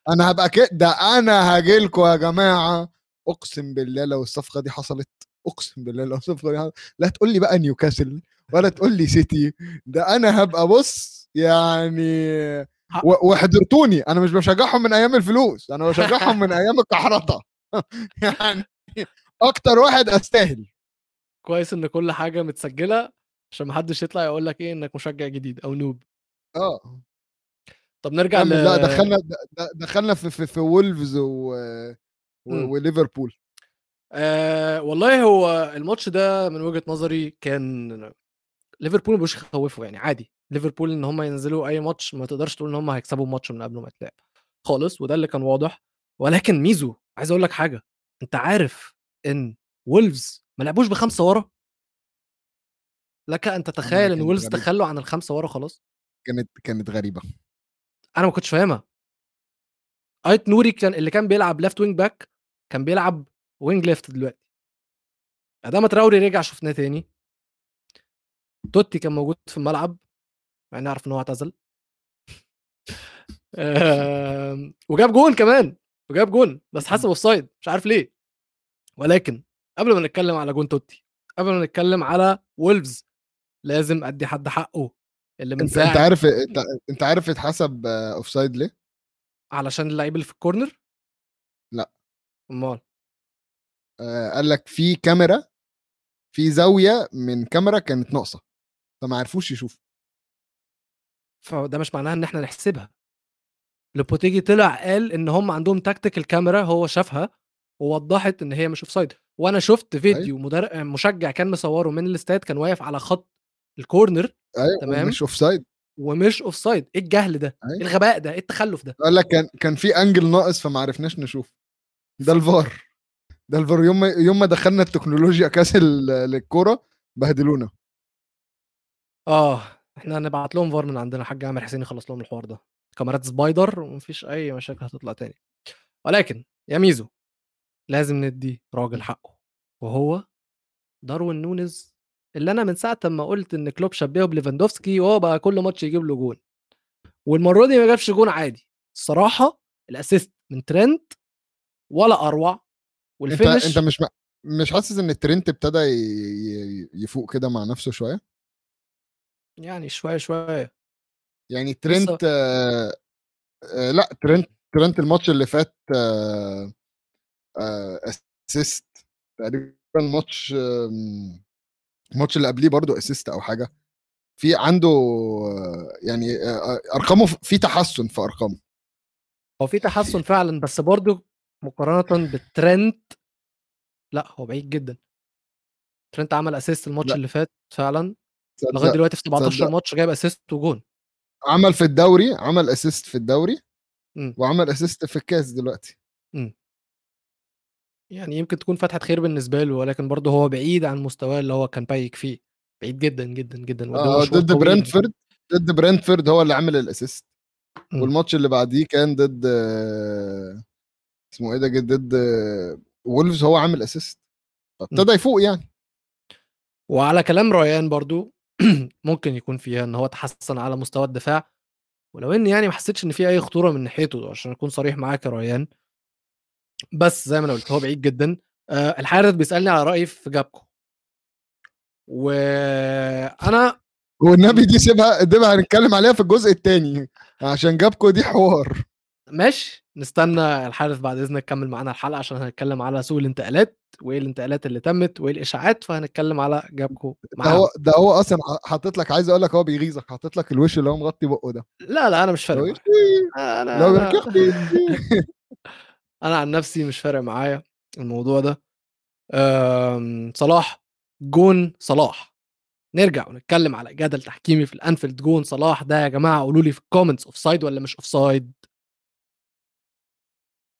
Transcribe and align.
أنا 0.08 0.30
هبقى 0.30 0.48
كده 0.48 0.68
ده 0.72 0.90
أنا 1.18 1.56
هاجي 1.56 1.78
لكم 1.78 2.06
يا 2.06 2.16
جماعة. 2.16 2.88
أقسم 3.28 3.74
بالله 3.74 4.04
لو 4.04 4.22
الصفقة 4.22 4.60
دي 4.60 4.70
حصلت 4.70 5.08
أقسم 5.46 5.84
بالله 5.84 6.04
لو 6.04 6.16
الصفقة 6.16 6.50
دي 6.52 6.58
حصلت. 6.58 6.74
لا 6.98 7.08
تقول 7.08 7.32
لي 7.32 7.38
بقى 7.38 7.58
نيوكاسل 7.58 8.22
ولا 8.52 8.68
تقول 8.68 8.92
لي 8.96 9.06
سيتي. 9.06 9.52
ده 9.86 10.16
أنا 10.16 10.42
هبقى 10.42 10.68
بص 10.68 11.28
يعني 11.34 12.68
وحضرتوني. 13.04 14.00
أنا 14.00 14.20
مش 14.20 14.32
بشجعهم 14.32 14.82
من 14.82 14.92
أيام 14.92 15.14
الفلوس. 15.14 15.70
أنا 15.70 15.88
بشجعهم 15.88 16.38
من 16.40 16.52
أيام 16.52 16.80
الكحرطة. 16.80 17.42
يعني 18.22 18.64
أكتر 19.42 19.78
واحد 19.78 20.08
أستاهل. 20.08 20.66
كويس 21.46 21.72
إن 21.72 21.86
كل 21.86 22.12
حاجة 22.12 22.42
متسجلة 22.42 23.10
عشان 23.52 23.66
محدش 23.66 24.02
يطلع 24.02 24.24
يقول 24.24 24.46
لك 24.46 24.60
إيه 24.60 24.72
إنك 24.72 24.94
مشجع 24.94 25.28
جديد 25.28 25.60
أو 25.60 25.74
نوب. 25.74 26.02
آه. 26.56 27.00
طب 28.02 28.12
نرجع 28.12 28.42
ل... 28.42 28.48
لا 28.48 28.76
دخلنا 28.76 29.16
دخلنا 29.74 30.14
في 30.14 30.30
في, 30.30 30.46
في 30.46 30.60
وولفز 30.60 31.16
و... 31.16 31.54
و... 32.46 32.54
مم. 32.54 32.70
وليفربول. 32.70 33.34
آه 34.12 34.82
والله 34.82 35.22
هو 35.22 35.72
الماتش 35.76 36.08
ده 36.08 36.48
من 36.48 36.60
وجهة 36.60 36.82
نظري 36.88 37.36
كان 37.40 38.12
ليفربول 38.80 39.20
مش 39.20 39.34
يخوفوا 39.34 39.84
يعني 39.84 39.96
عادي. 39.96 40.32
ليفربول 40.54 40.92
إن 40.92 41.04
هم 41.04 41.22
ينزلوا 41.22 41.68
أي 41.68 41.80
ماتش 41.80 42.14
ما 42.14 42.26
تقدرش 42.26 42.54
تقول 42.54 42.68
إن 42.68 42.74
هم 42.74 42.90
هيكسبوا 42.90 43.24
الماتش 43.24 43.50
من 43.50 43.62
قبل 43.62 43.80
ما 43.80 43.88
يتلعب. 43.88 44.12
خالص 44.66 45.00
وده 45.00 45.14
اللي 45.14 45.26
كان 45.26 45.42
واضح. 45.42 45.82
ولكن 46.20 46.62
ميزو 46.62 46.96
عايز 47.18 47.30
أقول 47.30 47.42
لك 47.42 47.52
حاجة 47.52 47.82
أنت 48.22 48.34
عارف 48.34 48.94
إن 49.26 49.56
وولفز 49.88 50.46
ما 50.58 50.64
لعبوش 50.64 50.86
بخمسة 50.88 51.24
ورا؟ 51.24 51.50
لك 53.28 53.48
أن 53.48 53.64
تتخيل 53.64 54.12
إن 54.12 54.20
وولفز. 54.20 54.48
تخلوا 54.48 54.86
عن 54.86 54.98
الخمسة 54.98 55.34
ورا 55.34 55.46
خلاص؟ 55.46 55.82
كانت 56.26 56.50
كانت 56.64 56.90
غريبة. 56.90 57.22
أنا 58.16 58.26
ما 58.26 58.32
كنتش 58.32 58.50
فاهمها. 58.50 58.84
أيت 60.26 60.48
نوري 60.48 60.72
كان 60.72 60.94
اللي 60.94 61.10
كان 61.10 61.28
بيلعب 61.28 61.60
left 61.60 61.80
wing 61.80 61.98
back 61.98 62.28
كان 62.72 62.84
بيلعب 62.84 63.28
wing 63.62 63.86
left 63.86 64.10
دلوقتي. 64.10 64.38
أدام 65.64 65.86
تراوري 65.86 66.18
رجع 66.18 66.40
شفناه 66.40 66.72
تاني. 66.72 67.08
توتي 68.72 68.98
كان 68.98 69.12
موجود 69.12 69.36
في 69.46 69.56
الملعب. 69.56 69.96
مع 70.74 70.78
إني 70.80 70.88
أعرف 70.88 71.06
إن 71.06 71.12
هو 71.12 71.18
اعتزل. 71.18 71.52
آم، 73.58 74.74
وجاب 74.88 75.12
جون 75.12 75.34
كمان 75.34 75.76
وجاب 76.10 76.30
جون 76.30 76.60
بس 76.72 76.86
حسب 76.86 77.06
offside 77.08 77.48
مش 77.60 77.68
عارف 77.68 77.86
ليه. 77.86 78.12
ولكن 78.96 79.42
قبل 79.78 79.94
ما 79.94 80.00
نتكلم 80.06 80.34
على 80.36 80.52
جون 80.52 80.68
توتي 80.68 81.04
قبل 81.38 81.50
ما 81.52 81.64
نتكلم 81.64 82.04
على 82.04 82.38
وولفز 82.58 83.06
لازم 83.66 84.04
أدي 84.04 84.26
حد 84.26 84.48
حقه 84.48 84.90
اللي 85.40 85.54
من 85.54 85.60
أنت 85.60 85.76
أنت 85.78 85.94
ساعه 85.94 86.02
عارف 86.04 86.24
أنت, 86.48 86.58
أنت 86.90 87.02
عارف 87.02 87.30
اتحسب 87.30 87.86
offside 87.86 88.56
ليه؟ 88.56 88.76
علشان 89.52 89.86
اللعيب 89.86 90.14
اللي 90.14 90.24
في 90.24 90.32
ال 90.32 90.39
corner 90.39 90.78
لا. 91.74 91.92
أمال. 92.50 92.80
آه 94.00 94.30
قال 94.30 94.48
لك 94.48 94.68
في 94.68 94.94
كاميرا 94.96 95.44
في 96.36 96.50
زاوية 96.50 97.08
من 97.12 97.44
كاميرا 97.44 97.78
كانت 97.78 98.12
ناقصة 98.14 98.40
فما 99.02 99.16
عرفوش 99.18 99.50
يشوفوا 99.50 99.83
فده 101.46 101.78
مش 101.78 101.94
معناها 101.94 102.12
إن 102.12 102.24
إحنا 102.24 102.40
نحسبها. 102.40 102.90
لوبوتيجي 103.96 104.40
طلع 104.40 104.74
قال 104.74 105.12
إن 105.12 105.28
هم 105.28 105.50
عندهم 105.50 105.78
tactical 105.78 106.26
camera 106.26 106.62
هو 106.62 106.86
شافها 106.86 107.28
ووضحت 107.80 108.42
إن 108.42 108.52
هي 108.52 108.68
مش 108.68 108.82
offside 108.82 109.12
وأنا 109.40 109.58
شفت 109.60 109.96
فيديو 109.96 110.38
مدر... 110.38 110.84
مشجع 110.84 111.30
كان 111.30 111.50
مصوره 111.50 111.90
من 111.90 112.06
الاستاد 112.06 112.40
كان 112.40 112.56
واقف 112.56 112.82
على 112.82 112.98
خط 112.98 113.28
ال 113.78 113.86
corner 113.86 114.32
أيوه 114.58 114.78
تمام. 114.80 115.08
مش 115.08 115.22
offside 115.22 115.64
ومش 116.00 116.42
offside 116.42 116.88
إيه 116.94 117.00
الجهل 117.00 117.38
ده؟ 117.38 117.56
أيوة. 117.64 117.74
إيه 117.76 117.82
الغباء 117.86 118.18
ده؟ 118.18 118.32
إيه 118.32 118.38
التخلف 118.38 118.84
ده؟ 118.84 118.96
قال 119.04 119.14
لك 119.14 119.28
كان 119.28 119.48
كان 119.60 119.74
في 119.74 119.96
angle 119.96 120.30
ناقص 120.30 120.60
فما 120.60 120.80
عرفناش 120.80 121.18
نشوف. 121.18 121.54
ده 122.20 122.32
الفار. 122.32 122.82
ده 123.48 123.58
الفار. 123.58 123.84
يوم 123.84 124.00
ما 124.00 124.08
يوم 124.08 124.38
ما 124.38 124.46
دخلنا 124.46 124.82
التكنولوجيا 124.82 125.48
كاس 125.48 125.76
للكورة 125.76 126.86
بهدلونا. 127.16 127.70
آه. 129.28 129.62
إحنا 129.98 130.18
هنبعت 130.18 130.54
لهم 130.54 130.70
فار 130.70 130.86
من 130.86 130.96
عندنا 130.96 131.24
حاج 131.24 131.44
عامر 131.44 131.60
حسين 131.60 131.82
يخلص 131.82 132.10
لهم 132.10 132.20
الحوار 132.20 132.44
ده. 132.44 132.58
كاميرات 132.96 133.24
سبايدر 133.24 133.80
ومفيش 133.80 134.24
أي 134.24 134.52
مشاكل 134.52 134.84
هتطلع 134.84 135.12
تاني. 135.12 135.34
ولكن 136.06 136.44
يا 136.68 136.78
ميزو 136.78 137.06
لازم 137.90 138.24
ندي 138.24 138.62
راجل 138.74 139.02
حقه 139.02 139.38
وهو 139.82 140.24
داروين 141.04 141.42
نونيز 141.42 141.94
اللي 142.36 142.50
أنا 142.50 142.64
من 142.64 142.74
ساعة 142.74 142.98
ما 143.04 143.24
قلت 143.24 143.54
إن 143.54 143.70
كلوب 143.70 143.92
شبهه 143.92 144.24
بليفاندوفسكي 144.24 145.00
وهو 145.00 145.18
بقى 145.20 145.38
كل 145.38 145.60
ماتش 145.60 145.82
يجيب 145.82 146.02
له 146.02 146.16
جون. 146.16 146.36
والمرة 147.26 147.66
دي 147.66 147.78
ما 147.78 147.86
جابش 147.86 148.10
جون 148.10 148.28
عادي. 148.28 148.68
الصراحة 148.96 149.60
ال 149.90 149.96
assist 149.96 150.32
من 150.52 150.64
ترنت 150.64 151.12
ولا 151.92 152.28
أروع 152.28 152.52
أنت 152.52 152.62
وال 153.20 153.32
finish 153.32 153.66
انت 153.66 153.78
مش 153.86 154.00
م- 154.00 154.06
مش 154.44 154.72
حاسس 154.72 154.98
إن 154.98 155.10
الترنت 155.10 155.48
ابتدى 155.48 155.78
ي- 155.78 156.80
ي- 156.82 156.90
يفوق 156.94 157.32
كده 157.32 157.48
مع 157.48 157.64
نفسه 157.64 157.90
شوية؟ 157.90 158.20
يعني 159.58 159.88
شوية 159.88 160.16
شوية. 160.16 160.74
يعني 161.50 161.74
ترنت 161.74 162.24
آه 162.24 162.92
آه 163.74 163.90
لأ 163.90 164.08
ترنت 164.22 164.50
ترنت 164.74 164.98
الماتش 164.98 165.30
اللي 165.30 165.46
فات 165.46 165.76
آه 165.96 166.72
آه 167.60 168.00
assist 168.50 168.86
تقريبا 169.38 169.74
الماتش 169.96 170.52
آم، 170.52 171.44
الماتش 172.14 172.36
اللي 172.36 172.48
قبليه 172.48 172.68
برضو 172.68 172.98
assist 172.98 173.28
أو 173.28 173.40
حاجة. 173.40 173.72
في 174.40 174.54
عنده 174.54 174.88
يعني 176.02 176.26
أرقامه 176.94 177.26
في 177.26 177.58
تحسن 177.58 178.06
في 178.08 178.20
أرقامه. 178.20 178.60
هو 179.62 179.66
في 179.66 179.78
تحسن 179.78 180.22
فعلا 180.22 180.60
بس 180.60 180.80
برضه 180.80 181.24
مقارنة 181.64 182.30
بالترنت 182.30 183.12
لأ 184.12 184.24
هو 184.40 184.46
بعيد 184.46 184.70
جدا. 184.70 184.96
ترنت 186.14 186.34
عمل 186.34 186.54
assist 186.54 186.88
الماتش. 186.88 187.12
اللي 187.12 187.28
فات 187.28 187.50
فعلا. 187.74 188.14
لغاية 188.74 188.92
دلوقتي 188.92 189.16
في 189.16 189.22
17 189.26 189.50
تصدق. 189.50 189.70
ماتش 189.70 189.94
جايب 189.94 190.08
assist 190.10 190.52
وجون. 190.52 190.82
عمل 191.46 191.74
في 191.74 191.84
الدوري 191.84 192.34
عمل 192.34 192.70
assist 192.70 193.06
في 193.06 193.14
الدوري 193.14 193.58
مم. 194.16 194.34
وعمل 194.36 194.70
assist 194.70 195.04
في 195.04 195.16
الكاس 195.16 195.50
دلوقتي. 195.50 195.98
يعني 198.12 198.38
يمكن 198.38 198.58
تكون 198.58 198.76
فتحه 198.76 198.98
خير 198.98 199.20
بالنسبة 199.20 199.64
له 199.64 199.74
ولكن 199.74 200.08
برضه 200.08 200.30
هو 200.30 200.48
بعيد 200.48 200.84
عن 200.84 201.02
مستواه 201.02 201.40
اللي 201.40 201.52
هو 201.52 201.68
كان 201.68 201.84
peak 201.84 202.14
فيه. 202.14 202.38
بعيد 202.82 202.98
جدا 202.98 203.24
جدا 203.24 203.58
جدا. 203.58 203.86
مشوار 203.86 204.24
ضد. 204.24 204.52
برنتفورد 204.52 205.12
ضد 205.54 205.70
برنتفورد 205.70 206.28
هو 206.28 206.42
اللي 206.42 206.54
عمل 206.54 206.76
ال 206.76 206.82
assist. 206.82 207.24
والماتش 207.92 208.34
اللي 208.34 208.48
بعديه 208.48 208.86
كان 208.86 209.16
ضد 209.16 209.46
آه، 209.46 210.64
اسمه 211.34 211.52
إيه 211.52 211.58
ده 211.58 211.80
ضد 211.80 212.14
آه، 212.14 212.78
وولفز 213.04 213.44
هو 213.44 213.56
عامل 213.56 213.82
assist 213.82 214.18
فابتدى 214.80 215.12
يفوق 215.12 215.42
يعني. 215.42 215.68
وعلى 216.90 217.22
كلام 217.22 217.52
ريان 217.52 217.88
برضو 217.88 218.33
ممكن 219.04 219.34
يكون 219.34 219.56
فيها 219.58 219.84
إن 219.84 219.94
هو 219.94 220.06
تحسن 220.06 220.58
على 220.58 220.76
مستوى 220.76 221.04
الدفاع. 221.04 221.50
ولو 222.14 222.32
إن 222.32 222.46
يعني 222.46 222.66
ما 222.66 222.72
حسيتش 222.72 223.04
إن 223.04 223.12
في 223.12 223.28
أي 223.28 223.40
خطورة 223.40 223.70
من 223.70 223.80
ناحيته 223.80 224.30
عشان 224.30 224.52
أكون 224.52 224.70
صريح 224.70 224.96
معاك 224.96 225.26
يا 225.26 225.30
ريان. 225.30 225.66
بس 226.92 227.28
زي 227.28 227.40
ما 227.40 227.46
أنا 227.46 227.52
قلت 227.54 227.72
هو 227.72 227.78
بعيد 227.80 228.00
جدا. 228.00 228.36
آه 228.70 228.90
الحارث 228.98 229.34
بيسألني 229.34 229.70
على 229.70 229.84
رأيي 229.84 230.06
في 230.06 230.30
جابكو. 230.30 230.62
وأنا 232.08 233.80
والنبي 234.22 234.66
دي 234.66 234.78
سيبها 234.78 235.24
دي 235.24 235.36
هنتكلم 235.38 235.94
عليها 235.94 236.12
في 236.12 236.20
الجزء 236.20 236.50
الثاني 236.50 237.10
عشان 237.42 237.76
جابكو 237.76 238.10
دي 238.10 238.24
حوار. 238.24 238.84
ماشي. 239.30 239.83
نستنى 239.96 240.66
الحارث 240.66 240.98
بعد 240.98 241.18
إذنك 241.18 241.44
كمل 241.44 241.68
معانا 241.68 241.90
الحلقة 241.90 242.18
عشان 242.18 242.36
هنتكلم 242.36 242.82
على 242.82 243.02
سوق 243.02 243.18
الانتقالات 243.18 243.78
وإيه 244.02 244.18
الانتقالات 244.18 244.66
اللي 244.66 244.80
تمت 244.80 245.20
وإيه 245.20 245.34
الإشاعات 245.34 245.84
فهنتكلم 245.84 246.40
على 246.40 246.68
جابكو 246.72 247.16
ده 247.38 247.50
هو 247.50 247.68
ده 247.78 247.92
هو 247.96 248.10
أصلا 248.10 248.38
حاطط 248.64 248.98
لك 248.98 249.10
عايز 249.10 249.28
أقول 249.28 249.42
لك 249.42 249.54
هو 249.54 249.64
بيغيظك 249.64 250.10
حاطط 250.10 250.36
لك 250.36 250.52
الوش 250.52 250.78
اللي 250.78 250.90
هو 250.90 250.96
مغطي 250.96 251.26
بقه 251.26 251.52
ده. 251.52 251.66
لا 251.80 252.10
لا 252.10 252.24
أنا 252.24 252.32
مش 252.32 252.44
فارق. 252.44 252.74
أنا 253.36 253.62
أنا, 253.62 254.12
أنا 256.22 256.36
عن 256.36 256.50
نفسي 256.50 256.84
مش 256.84 256.98
فارق 256.98 257.20
معايا 257.20 257.62
الموضوع 257.98 258.40
ده. 258.40 258.60
آمم، 259.34 260.32
صلاح 260.36 260.82
جون 261.22 261.72
صلاح. 261.78 262.34
نرجع 262.94 263.28
ونتكلم 263.28 263.76
على 263.76 263.94
جدل 263.94 264.22
تحكيمي 264.22 264.66
في 264.66 264.74
الأنفيلد 264.74 265.22
جون 265.22 265.42
صلاح 265.42 265.82
ده 265.82 266.02
يا 266.02 266.08
جماعة 266.08 266.42
قولوا 266.42 266.62
لي 266.62 266.72
في 266.72 266.78
ال 266.78 267.26
comments 267.26 267.36
offside 267.36 267.64
ولا 267.64 267.80
مش 267.80 267.96
offside 267.96 268.52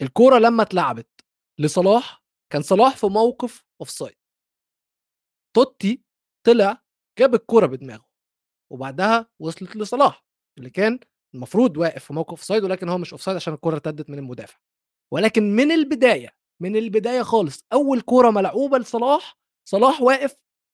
الكورة 0.03 0.39
لما 0.39 0.63
اتلعبت 0.63 1.09
لصلاح 1.61 2.23
كان 2.53 2.63
صلاح 2.63 2.97
في 2.97 3.07
موقف 3.07 3.65
offside 3.81 4.17
توتي 5.57 6.03
طلع 6.47 6.83
جاب 7.19 7.35
الكورة 7.35 7.67
بدماغه 7.67 8.07
وبعدها 8.73 9.31
وصلت 9.41 9.77
لصلاح 9.77 10.25
اللي 10.59 10.71
كان 10.71 11.01
المفروض 11.35 11.77
واقف 11.77 12.05
في 12.05 12.13
موقف 12.13 12.31
offside 12.31 12.65
ولكن 12.65 12.89
هو 12.89 12.99
مش 12.99 13.13
offside 13.13 13.37
عشان 13.37 13.55
الكورة 13.55 13.75
ارتدت 13.75 14.11
من 14.11 14.19
المدافع. 14.19 14.59
ولكن 15.13 15.57
من 15.57 15.73
البداية 15.73 16.37
من 16.63 16.77
البداية 16.77 17.23
خالص 17.23 17.65
أول 17.73 18.01
كورة 18.01 18.31
ملعوبة 18.31 18.79
لصلاح 18.79 19.39
صلاح 19.69 20.03
واقف 20.03 20.33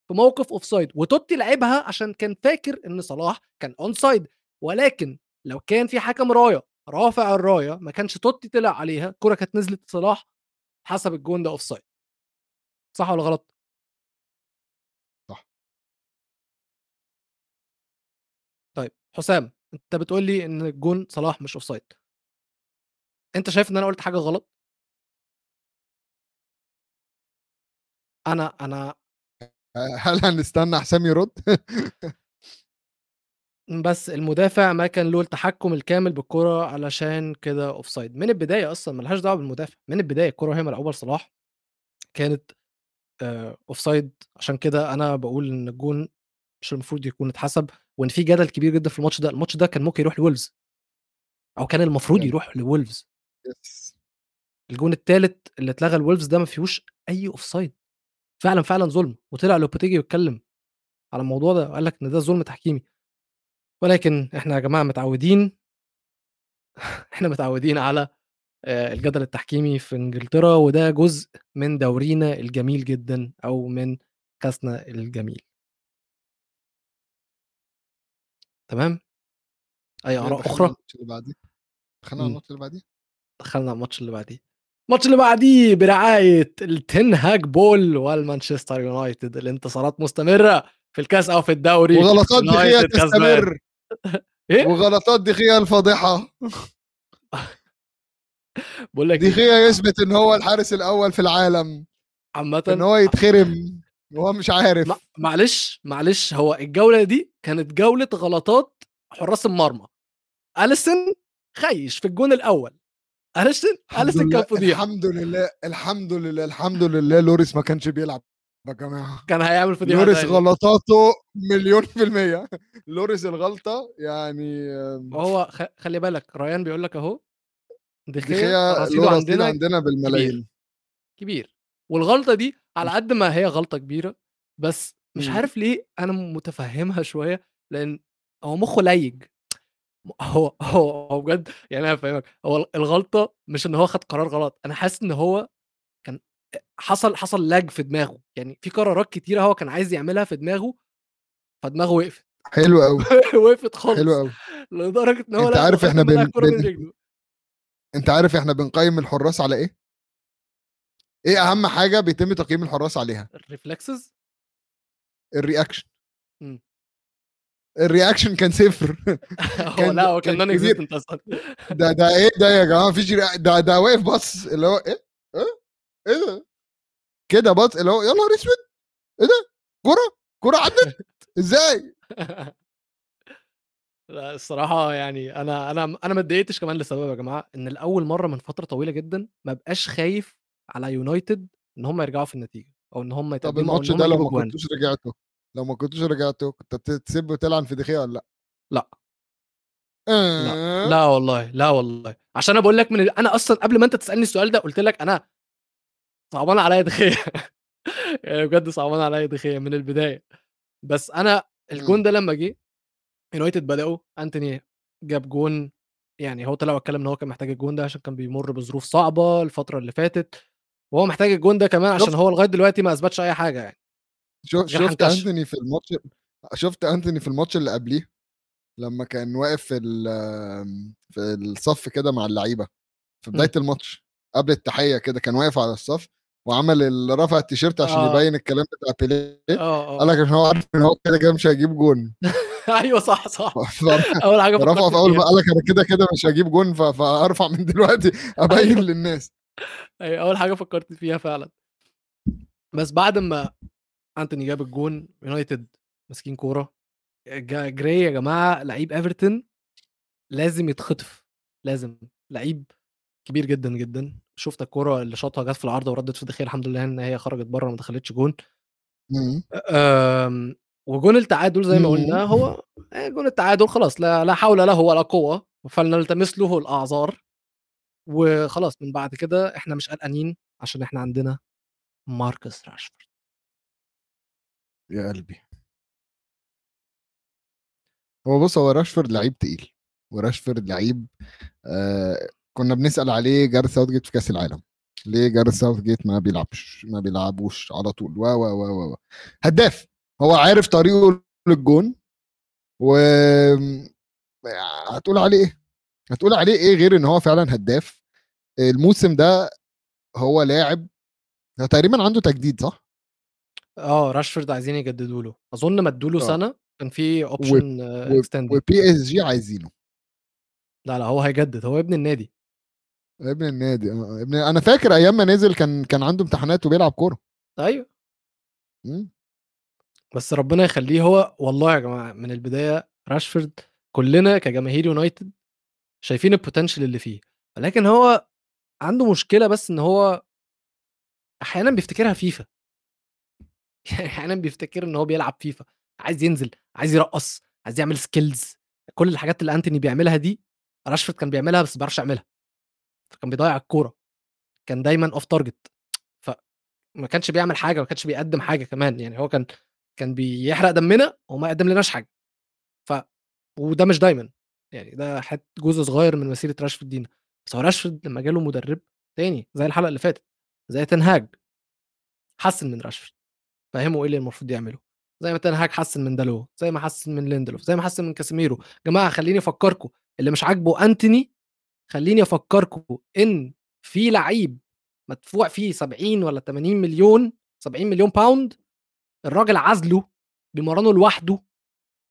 في 0.09 0.14
موقف 0.14 0.52
offside 0.52 0.92
وتوتي 0.94 1.37
لعبها 1.37 1.83
عشان 1.88 2.14
كان 2.14 2.37
فاكر 2.42 2.80
إن 2.87 3.00
صلاح 3.00 3.40
كان 3.62 3.74
onside 3.80 4.28
ولكن 4.64 5.18
لو 5.46 5.61
كان 5.61 5.87
في 5.87 6.00
حكم 6.00 6.33
راية 6.33 6.62
رافع 6.88 7.34
الراية 7.34 7.74
ما 7.76 7.90
كانش 7.90 8.18
توتي 8.18 8.48
طلع 8.48 8.70
عليها 8.80 9.08
الكوره 9.08 9.34
كانت 9.34 9.54
نزلت 9.56 9.88
لصلاح 9.88 10.26
حسب 10.88 11.14
الجون 11.14 11.42
ده 11.42 11.50
offside 11.50 11.82
صح 12.96 13.10
ولا 13.10 13.22
غلط؟ 13.22 13.54
صح. 15.28 15.44
طيب 18.76 18.92
حسام 19.16 19.52
أنت 19.74 19.96
بتقول 19.96 20.22
لي 20.24 20.44
إن 20.46 20.62
الجون 20.62 21.06
صلاح 21.10 21.42
مش 21.42 21.54
offside 21.56 21.82
أنت 23.36 23.50
شايف 23.50 23.70
إن 23.70 23.76
أنا 23.76 23.86
قلت 23.86 24.00
حاجة 24.00 24.16
غلط؟ 24.16 24.48
أنا 28.26 28.46
أنا 28.60 28.94
هل 30.04 30.24
هنستنى 30.24 30.80
حسام 30.80 31.06
يرد؟ 31.06 31.30
بس 33.70 34.11
المدافع 34.11 34.72
ما 34.72 34.87
كان 34.87 35.11
له 35.11 35.20
التحكم 35.20 35.72
الكامل 35.72 36.12
بالكرة 36.12 36.64
علشان 36.66 37.35
كده 37.35 37.68
offside 37.68 38.16
من 38.16 38.28
البداية 38.30 38.72
أصلا 38.72 38.94
ملهاش 38.94 39.20
دعوة 39.20 39.37
بالمدافع 39.37 39.74
من 39.88 40.00
البداية 40.00 40.28
الكرة 40.28 40.48
وهي 40.48 40.62
ملعوبه 40.62 40.90
لصلاح 40.90 41.33
كانت 42.14 42.50
offside 43.68 44.10
عشان 44.37 44.56
كده 44.56 44.94
أنا 44.94 45.16
بقول 45.16 45.48
إن 45.48 45.68
الجون 45.68 46.09
مش 46.62 46.72
المفروض 46.72 47.06
يكون 47.06 47.28
اتحسب. 47.28 47.70
وإن 47.98 48.09
في 48.09 48.22
جدل 48.22 48.48
كبير 48.48 48.74
جدا 48.74 48.90
في 48.90 48.98
الماتش 48.98 49.20
ده 49.20 49.30
الماتش 49.30 49.56
ده 49.56 49.66
كان 49.66 49.83
ممكن 49.83 50.00
يروح 50.02 50.18
لوولفز 50.18 50.54
أو 51.59 51.66
كان 51.66 51.80
المفروض. 51.80 52.20
يروح 52.28 52.56
لوولفز. 52.56 53.08
الجون 54.70 54.92
الثالث 54.92 55.37
اللي 55.59 55.70
اتلغى 55.70 55.96
لوولفز 55.96 56.26
ده 56.26 56.38
ما 56.38 56.44
فيهوش 56.44 56.83
أي 57.09 57.28
offside 57.28 57.72
فعلا 58.42 58.62
فعلا 58.62 58.85
ظلم. 58.87 59.16
وطلع 59.33 59.56
لوبوتيجي 59.56 59.94
يتكلم 59.94 60.40
على 61.12 61.20
الموضوع 61.20 61.54
ده 61.54 61.68
وقال 61.70 61.85
لك 61.85 61.96
إن 62.02 62.11
ده 62.11 62.18
ظلم 62.18 62.42
تحكيمي. 62.42 62.83
ولكن 63.82 64.28
إحنا 64.36 64.54
يا 64.54 64.60
جماعة 64.60 64.82
متعودين 64.82 65.52
إحنا 67.14 67.28
متعودين 67.28 67.78
على 67.78 68.08
آه، 68.64 68.92
الجدل 68.92 69.22
التحكيمي 69.22 69.78
في 69.78 69.96
إنجلترا 69.96 70.54
وده 70.54 70.90
جزء 70.90 71.28
من 71.54 71.78
دورينا 71.78 72.32
الجميل 72.32 72.84
جدا 72.84 73.32
أو 73.44 73.68
من 73.68 73.96
كاسنا 74.42 74.86
الجميل. 74.88 75.42
تمام؟ 78.70 79.00
أي 80.06 80.18
آراء 80.18 80.40
أخرى؟ 80.40 80.66
الماتش 80.66 80.94
اللي 80.94 81.06
بعديه. 81.06 81.32
دخلنا 82.04 82.22
على. 82.22 82.30
الماتش 82.30 82.50
اللي 82.50 82.60
بعديه؟ 82.60 82.80
دخلنا 83.40 83.70
على 83.70 83.74
الماتش 83.74 84.00
اللي 84.00 84.12
بعديه. 84.12 84.38
الماتش 84.88 85.06
اللي 85.06 85.16
بعديه 85.16 85.74
برعاية 85.74 86.54
التن 86.62 87.14
هاج 87.14 87.40
بول 87.40 87.96
والمانشستر 87.96 88.80
يونايتد. 88.80 89.36
الانتصارات 89.36 90.00
مستمرة 90.00 90.64
في 90.92 91.00
الكاس 91.00 91.30
أو 91.30 91.42
في 91.42 91.52
الدوري. 91.52 91.96
وغلطات 91.96 92.42
كسبان. 92.44 92.88
تستمر. 92.90 93.58
إيه؟ 94.50 94.66
وغلطات 94.66 95.20
دخيا 95.20 95.59
الفاضحه 95.59 96.29
بقول 98.94 99.09
لك 99.09 99.18
دخيا 99.20 99.59
يثبت 99.68 100.00
إن 100.00 100.12
هو 100.12 100.35
الحارس 100.35 100.72
الأول 100.72 101.12
في 101.12 101.18
العالم. 101.18 101.66
إن 101.66 101.87
عامه 102.37 102.62
هو 102.81 102.96
يتخرم. 102.96 103.81
وهو 104.14 104.33
مش 104.33 104.50
عارف. 104.50 104.88
ما- 104.88 104.96
معلش 105.18 105.81
معلش 105.85 106.35
هو 106.35 106.55
الجولة 106.55 107.03
دي 107.03 107.33
كانت 107.42 107.72
جولة 107.72 108.09
غلطات 108.14 108.83
حراس 109.12 109.46
المرمى. 109.46 109.87
اليسون 110.59 111.14
خيش 111.57 111.98
في 111.98 112.09
الجون 112.09 112.33
الأول. 112.33 112.76
اليسون 113.37 113.76
لله 114.26 114.42
كان 114.42 114.57
فضيحة. 114.57 114.83
الحمد 114.85 115.07
لله 115.07 115.50
الحمد 115.64 116.12
لله 116.12 116.44
الحمد 116.44 116.83
لله 116.83 117.20
لوريس 117.20 117.57
ما 117.57 117.62
كانش 117.62 117.88
بيلعب. 117.88 118.22
يا 118.68 118.72
جماعة 118.72 119.24
كان 119.28 119.42
هيعمل 119.42 119.74
فضيحه 119.76 119.98
لوريس 120.00 120.20
تاني. 120.20 120.32
غلطاته 120.32 121.12
مليون 121.50 121.82
في 121.82 122.02
المية 122.02 122.48
لوريس 122.86 123.26
الغلطة 123.26 123.94
يعني 123.98 124.68
هو 125.14 125.48
خ- 125.50 125.80
خلي 125.80 126.00
بالك 126.00 126.36
ريان 126.36 126.64
بيقول 126.64 126.82
لك 126.82 126.96
أهو 126.96 127.20
دخيا 128.08 128.84
رصيده 128.84 129.10
عندنا 129.10 129.44
عندنا 129.44 129.78
بالملايين 129.78 130.48
كبير 131.20 131.56
والغلطة 131.92 132.34
دي 132.34 132.54
على 132.76 132.90
قد 132.90 133.12
ما 133.12 133.34
هي 133.34 133.46
غلطة 133.46 133.78
كبيرة 133.78 134.14
بس 134.60 134.94
مش 135.16 135.28
مم. 135.28 135.34
عارف 135.34 135.56
ليه 135.56 135.86
أنا 135.98 136.12
متفهمها 136.12 137.02
شوية 137.02 137.46
لأن 137.72 138.00
هو 138.44 138.56
مخه 138.56 138.82
ليج 138.82 139.22
هو 140.22 140.56
هو 140.62 140.90
هو 141.10 141.20
بجد 141.20 141.48
يعني 141.70 141.86
أنا 141.86 141.96
فاهمك 141.96 142.24
هو 142.46 142.66
الغلطة 142.74 143.34
مش 143.48 143.66
إن 143.66 143.74
هو 143.74 143.86
خد 143.86 144.04
قرار 144.04 144.28
غلط 144.28 144.60
أنا 144.66 144.74
حاسس 144.74 145.02
إن 145.02 145.10
هو 145.12 145.48
حصل 146.80 147.16
حصل 147.16 147.48
lag 147.48 147.70
في 147.70 147.82
دماغه 147.82 148.18
يعني 148.36 148.58
في 148.62 148.70
قرارات 148.70 149.12
كتيرة 149.12 149.42
هو 149.42 149.54
كان 149.54 149.68
عايز 149.68 149.92
يعملها 149.92 150.24
في 150.24 150.36
دماغه 150.36 150.74
فدماغه 151.64 151.90
وقفت 151.90 152.26
حلو 152.52 152.82
قوي 152.82 153.04
وقفت 153.44 153.76
خالص 153.76 153.98
حلو 153.98 154.14
قوي 154.14 154.30
لدرجة 154.72 155.24
إن 155.28 155.34
هو 155.34 155.46
أنت 155.48 155.56
لأ 155.56 155.62
عارف 155.62 155.84
لقى 155.84 156.04
بن- 156.04 156.30
بن-. 156.34 156.92
أنت 157.94 158.10
عارف 158.10 158.36
إحنا 158.36 158.52
بنقيم 158.52 158.98
الحراس 158.98 159.40
على 159.40 159.56
إيه؟ 159.56 159.76
إيه 161.26 161.50
أهم 161.50 161.66
حاجة 161.66 162.00
بيتم 162.00 162.32
تقييم 162.32 162.62
الحراس 162.62 162.96
عليها؟ 162.96 163.28
ال 163.34 163.43
reflexes 163.43 164.14
ال 165.36 165.41
reaction. 165.41 165.82
ال 167.80 167.87
reaction 167.87 168.36
كان 168.36 168.50
صفر 168.50 168.96
كان- 169.78 169.96
لأ 169.96 170.06
هو 170.06 170.20
كان 170.20 170.38
non. 170.38 170.50
existent 170.50 170.92
أصلا 170.92 171.18
ده 171.70 171.92
ده 171.92 172.08
إيه 172.16 172.30
ده 172.40 172.48
يا 172.48 172.64
جماعة 172.64 172.88
مفيش 172.90 173.12
ده 173.36 173.60
ده 173.60 173.80
واقف 173.80 174.02
بص 174.02 174.46
اللي 174.46 174.66
هو 174.66 174.76
إيه؟ 174.76 175.09
إيه؟ 176.10 176.26
ده؟ 176.26 176.46
كده 177.28 177.52
بص 177.52 177.76
اللي 177.76 177.90
هو 177.90 178.02
يا 178.02 178.12
نهار 178.12 178.34
اسود 178.34 178.56
إيه 179.20 179.26
ده؟ 179.26 179.50
كرة 179.86 180.16
كرة 180.40 180.56
عدت 180.56 181.06
إزاي؟ 181.38 181.94
لا 184.10 184.34
الصراحة 184.34 184.92
يعني 184.94 185.36
أنا 185.36 185.70
أنا 185.70 185.98
أنا 186.04 186.14
ما 186.14 186.20
اتضايقتش 186.20 186.60
كمان 186.60 186.76
لسبب 186.76 187.10
يا 187.10 187.14
جماعة 187.14 187.48
إن 187.54 187.68
لأول 187.68 188.04
مرة 188.04 188.26
من 188.26 188.38
فترة 188.38 188.64
طويلة 188.64 188.92
جدا 188.92 189.28
ما 189.44 189.52
بقاش 189.52 189.88
خايف 189.88 190.36
على 190.74 190.92
يونايتد 190.92 191.48
إن 191.78 191.84
هم 191.84 192.02
يرجعوا 192.02 192.24
في 192.24 192.34
النتيجة 192.34 192.72
أو 192.96 193.02
إن 193.02 193.12
هم 193.12 193.36
طب 193.36 193.58
الماتش 193.58 193.90
ده 193.90 194.06
لو 194.06 194.18
ما 194.18 194.30
كنتوش 194.30 194.66
رجعتوا 194.72 195.12
لو 195.54 195.64
ما 195.64 195.74
كنتوش 195.74 196.02
رجعتوا 196.02 196.52
كنت 196.52 196.90
تسيب 196.90 197.30
وتلعن 197.30 197.64
في 197.64 197.74
دخيا 197.74 198.00
ولا 198.00 198.12
لأ؟ 198.12 198.24
لأ. 198.70 198.88
آه. 200.08 200.88
لا 200.88 201.04
والله 201.04 201.50
لا 201.50 201.70
والله 201.70 202.16
عشان 202.36 202.54
أنا 202.54 202.62
بقول 202.62 202.76
لك 202.76 202.92
من 202.92 203.10
أنا 203.10 203.34
أصلا 203.34 203.56
قبل 203.56 203.78
ما 203.78 203.84
أنت 203.84 203.96
تسألني 203.96 204.22
السؤال 204.22 204.50
ده 204.50 204.58
قلت 204.58 204.80
لك 204.80 205.02
أنا 205.02 205.26
صعبان 206.32 206.58
عليا 206.58 206.82
دخيا 206.82 207.10
يعني 208.24 208.46
بجد 208.46 208.68
صعبان 208.68 209.00
عليا 209.00 209.26
دخيا 209.26 209.58
من 209.58 209.74
البداية 209.74 210.22
بس 210.84 211.10
أنا 211.10 211.42
الجون 211.72 211.96
مم. 211.96 212.02
ده 212.02 212.10
لما 212.10 212.32
جه 212.34 212.56
يونايتد 213.34 213.66
بدأوا 213.66 213.98
انتوني 214.18 214.64
جاب 215.04 215.28
جون 215.28 215.72
يعني 216.20 216.46
هو 216.46 216.54
طلع 216.54 216.72
واتكلم 216.72 217.00
إن 217.00 217.06
هو 217.06 217.16
كان 217.16 217.28
محتاج 217.28 217.50
الجون 217.50 217.74
ده 217.74 217.84
عشان 217.84 218.00
كان 218.00 218.16
بيمر 218.16 218.52
بظروف 218.52 218.84
صعبة 218.84 219.42
الفترة 219.42 219.78
اللي 219.78 219.92
فاتت 219.92 220.44
وهو 220.94 221.06
محتاج 221.06 221.30
الجون 221.30 221.58
ده 221.58 221.66
كمان 221.66 221.92
عشان 221.92 222.14
هو 222.14 222.30
لغاية 222.30 222.46
دلوقتي 222.46 222.82
ما 222.82 222.92
أثبتش 222.92 223.20
أي 223.20 223.34
حاجة 223.34 223.62
يعني 223.62 223.78
شفت. 224.44 225.02
انتوني 225.02 225.44
في 225.44 225.54
الماتش 225.54 225.94
شفت 226.54 226.84
انتوني 226.84 227.20
في 227.20 227.28
الماتش 227.28 227.56
اللي 227.56 227.72
قبليه 227.72 228.10
لما 228.78 229.04
كان 229.04 229.36
واقف 229.36 229.62
في 229.62 229.80
في 231.12 231.20
الصف 231.20 231.88
كده 231.88 232.12
مع 232.12 232.26
اللعيبة 232.26 232.66
في 233.24 233.30
بداية 233.30 233.50
الماتش 233.56 234.04
قبل 234.34 234.52
التحية 234.52 234.98
كده 234.98 235.20
كان 235.20 235.34
واقف 235.34 235.58
على 235.58 235.72
الصف 235.72 236.08
وعمل 236.46 237.07
رفع 237.18 237.38
التيشيرت 237.38 237.81
عشان 237.81 237.96
آه. 237.98 238.11
يبين 238.20 238.35
الكلام 238.35 238.64
بتاع 238.64 238.94
بيليه. 239.00 239.40
آه 239.50 239.98
قال 239.98 240.11
آه 240.11 240.12
لك 240.14 240.18
عشان 240.20 240.35
هو 240.35 240.46
عارف 240.46 240.66
إن 240.74 240.83
هو 240.83 240.94
كده 241.05 241.18
كده 241.18 241.33
مش 241.33 241.46
هيجيب 241.46 241.76
جون. 241.76 242.14
أيوه 242.68 243.00
صح 243.00 243.29
صح. 243.29 243.55
أول 244.24 244.42
حاجة 244.42 244.57
في 244.57 244.62
فكرت 244.62 244.79
أول 244.79 245.20
قال 245.20 245.37
لك 245.37 245.44
أنا 245.50 245.62
كده 245.66 245.85
كده 245.85 246.07
مش 246.12 246.26
هجيب 246.26 246.50
جون 246.50 246.74
فأرفع 246.74 247.48
من 247.48 247.64
دلوقتي 247.64 248.11
أبين 248.38 248.59
أيوة. 248.59 248.81
للناس. 248.81 249.33
أيوة، 250.00 250.22
أول 250.22 250.37
حاجة 250.37 250.55
فكرت 250.55 250.92
فيها 250.92 251.18
فعلا. 251.18 251.50
بس 252.74 252.90
بعد 252.92 253.18
ما 253.18 253.50
أنتوني 254.18 254.46
جاب 254.46 254.62
الجون 254.62 255.09
يونايتد 255.22 255.66
ماسكين 256.11 256.37
كورة. 256.37 256.72
جراي 257.29 258.00
يا 258.00 258.11
جماعة 258.11 258.62
لعيب 258.62 258.92
إيفرتون 258.92 259.44
لازم 260.31 260.68
يتخطف. 260.68 261.24
لازم. 261.66 261.96
لعيب 262.33 262.64
كبير 263.30 263.46
جدا 263.46 263.68
جدا. 263.76 264.14
شفت 264.36 264.62
الكورة 264.62 265.02
اللي 265.02 265.16
شاطها 265.16 265.44
جت 265.44 265.56
في 265.56 265.64
العارضة 265.64 265.90
وردت 265.90 266.16
في 266.16 266.22
الديخيا 266.22 266.46
الحمد 266.46 266.68
لله 266.68 266.84
إن 266.84 266.98
هي 266.98 267.18
خرجت 267.18 267.46
بره 267.46 267.70
ما 267.70 267.76
دخلتش 267.76 268.12
جون. 268.12 268.34
مم. 269.10 269.42
أم، 269.70 270.56
وجون 270.88 271.16
التعادل 271.16 271.64
زي 271.64 271.78
ما 271.78 271.88
مم. 271.88 271.94
قلنا 271.96 272.22
هو 272.22 272.62
آه، 272.92 273.08
جون 273.08 273.26
التعادل 273.26 273.68
خلاص 273.68 274.00
لا 274.00 274.24
لا 274.24 274.34
حول 274.34 274.58
له 274.58 274.80
ولا 274.80 275.02
قوة. 275.02 275.46
فلنلتمس 275.70 276.38
له 276.38 276.58
الأعذار. 276.58 277.22
وخلاص 278.08 278.74
من 278.82 278.92
بعد 278.92 279.14
كده 279.14 279.56
إحنا 279.56 279.74
مش 279.74 279.90
قلقانين 279.90 280.36
عشان 280.60 280.82
إحنا 280.82 281.00
عندنا 281.00 281.38
ماركوس 282.08 282.68
راشفورد. 282.68 283.06
يا 284.90 285.08
قلبي. 285.12 285.40
هو 288.26 288.44
بص 288.44 288.58
هو 288.58 288.70
راشفورد 288.70 289.12
لعيب 289.12 289.38
تقيل 289.38 289.72
وراشفورد 290.12 290.68
لعيب 290.68 291.06
آه 291.66 292.28
كنا 292.56 292.74
بنسأل 292.74 293.10
عليه 293.10 293.46
جارث 293.46 293.74
ساوثجيت 293.74 294.06
في 294.06 294.12
كأس 294.12 294.30
العالم. 294.30 294.62
ليه 295.06 295.28
جارث 295.28 295.54
ساوثجيت 295.54 296.06
ما 296.06 296.18
بيلعبش 296.18 296.86
ما 296.88 297.00
بيلعبوش 297.00 297.72
على 297.72 297.92
طول؟ 297.92 298.18
و 298.18 298.22
و 298.24 298.44
و 298.44 298.92
و 298.92 298.96
هداف. 299.42 299.86
هو 300.22 300.34
عارف 300.34 300.68
طريقه 300.68 301.22
للجون 301.48 301.94
و 302.82 302.96
هتقول 304.88 305.18
عليه 305.18 305.38
إيه؟ 305.38 305.60
هتقول 306.10 306.34
عليه 306.34 306.52
إيه 306.52 306.76
غير 306.76 306.96
إن 306.96 307.04
هو 307.04 307.20
فعلا 307.20 307.54
هداف؟ 307.54 308.02
الموسم 308.58 309.16
ده 309.16 309.50
هو 310.16 310.42
لاعب 310.42 310.86
تقريبا 311.70 312.02
عنده 312.02 312.20
تجديد 312.20 312.60
صح؟ 312.60 312.84
آه 313.78 314.12
راشفورد 314.12 314.50
عايزين 314.50 314.74
يجددوا 314.74 315.22
له. 315.22 315.34
أظن 315.54 315.84
مدوا 315.84 316.10
له 316.10 316.22
آه. 316.22 316.26
سنة 316.26 316.54
كان 316.80 316.90
في 316.90 317.24
option 317.24 317.80
extend 317.80 318.52
وبي 318.52 318.90
اس 318.90 319.02
جي 319.02 319.20
عايزينه. 319.20 319.70
لا 320.86 320.98
لا 320.98 321.04
هو 321.04 321.20
هيجدد. 321.20 321.66
هو 321.66 321.78
ابن 321.78 321.94
النادي. 321.94 322.32
ابن 323.20 323.48
النادي. 323.48 323.92
آه 323.92 324.22
ابن 324.22 324.35
أنا 324.35 324.61
فاكر 324.61 324.94
أيام 324.94 325.16
ما 325.16 325.24
نزل 325.24 325.54
كان 325.54 325.85
كان 325.85 326.02
عنده 326.02 326.24
امتحانات 326.24 326.66
وبيلعب 326.66 326.92
كورة. 326.92 327.18
أيوه. 327.59 327.87
بس 330.14 330.33
ربنا 330.33 330.64
يخليه 330.64 331.03
هو 331.03 331.36
والله 331.38 331.74
يا 331.74 331.78
جماعة 331.78 332.12
من 332.12 332.30
البداية 332.30 332.88
راشفورد 333.09 333.61
كلنا 333.92 334.38
كجماهير 334.38 334.86
يونايتد 334.86 335.30
شايفين 336.05 336.32
ال 336.32 336.38
potential 336.38 336.82
اللي 336.84 336.99
فيه. 336.99 337.20
ولكن 337.59 337.86
هو 337.86 338.26
عنده 338.82 339.11
مشكلة 339.11 339.47
بس 339.47 339.70
إن 339.70 339.78
هو 339.78 340.22
أحيانا 341.42 341.70
بيفتكرها 341.70 342.12
فيفا. 342.12 342.44
يعني 343.92 344.07
أحيانا 344.07 344.34
بيفتكر 344.34 344.84
إن 344.84 344.97
هو 344.97 345.05
بيلعب 345.05 345.36
فيفا. 345.40 345.64
عايز 346.01 346.22
ينزل 346.22 346.51
عايز 346.76 346.94
يرقص 346.94 347.42
عايز 347.66 347.80
يعمل 347.80 347.99
skills 347.98 348.55
كل 348.94 349.09
الحاجات 349.09 349.40
اللي 349.40 349.55
أنتوني 349.55 349.78
بيعملها 349.78 350.16
دي 350.16 350.40
راشفورد 350.88 351.18
كان 351.18 351.30
بيعملها 351.30 351.62
بس 351.62 351.76
ما 351.76 351.78
بيعرفش 351.78 351.99
يعملها. 351.99 352.24
فكان 353.11 353.30
بيضيع 353.30 353.56
الكورة 353.56 353.94
كان 354.68 354.82
دايما 354.82 355.12
off 355.14 355.24
target 355.24 355.57
فما 356.24 357.06
كانش 357.11 357.30
بيعمل 357.30 357.56
حاجة 357.56 357.80
ما 357.80 357.86
كانش 357.86 358.06
بيقدم 358.06 358.40
حاجة 358.40 358.64
كمان 358.64 359.00
يعني 359.00 359.18
هو 359.18 359.28
كان 359.28 359.46
كان 359.98 360.14
بيحرق 360.14 360.70
دمنا 360.70 361.18
وما 361.28 361.48
يقدم 361.48 361.68
لناش 361.68 361.90
حاجة. 361.90 362.08
ف 362.88 362.92
وده 363.61 363.84
مش 363.84 363.98
دايما 363.98 364.30
يعني 364.74 364.90
ده 364.90 365.20
حت 365.20 365.44
جزء 365.61 365.82
صغير 365.82 366.16
من 366.16 366.26
مسيره 366.30 366.56
راشفورد 366.61 366.90
لينا. 366.90 367.09
بس 367.46 367.56
هو 367.56 367.61
راشفورد 367.62 368.06
لما 368.06 368.20
جاله 368.20 368.40
مدرب 368.40 368.80
تاني 369.18 369.48
زي 369.54 369.66
الحلقة 369.66 369.88
اللي 369.88 369.98
فاتت 369.98 370.24
زي 370.70 370.84
تنهاج 370.86 371.34
حسن 372.40 372.70
من 372.70 372.80
راشفورد. 372.80 373.12
فهمه 373.74 373.98
إيه 374.00 374.06
اللي 374.06 374.16
المفروض 374.16 374.50
يعمله 374.50 374.78
زي 375.22 375.32
ما 375.32 375.38
تنهاج 375.38 375.70
حسن 375.70 376.04
من 376.04 376.16
دالو 376.16 376.48
زي 376.56 376.70
ما 376.70 376.80
حسن 376.80 377.14
من 377.14 377.28
ليندلوف 377.28 377.62
زي 377.62 377.76
ما 377.76 377.82
حسن 377.82 378.04
من 378.04 378.14
كاسيميرو. 378.14 378.58
جماعة 378.86 379.11
خليني 379.11 379.38
أفكركم 379.38 379.88
اللي 380.20 380.30
مش 380.30 380.44
عاجبه 380.44 380.84
أنتوني 380.84 381.32
خليني 381.93 382.22
أفكركم 382.22 382.99
إن 383.16 383.55
في 383.86 384.11
لعيب 384.11 384.59
مدفوع 385.11 385.49
فيه 385.49 385.72
70 385.72 386.22
والّا 386.22 386.41
80 386.41 386.76
مليون 386.76 387.32
70 387.64 387.86
مليون 387.86 388.11
pound 388.11 388.55
الراجل 389.26 389.57
عازله 389.57 390.09
بيمرنه 390.57 390.93
لوحده 390.93 391.43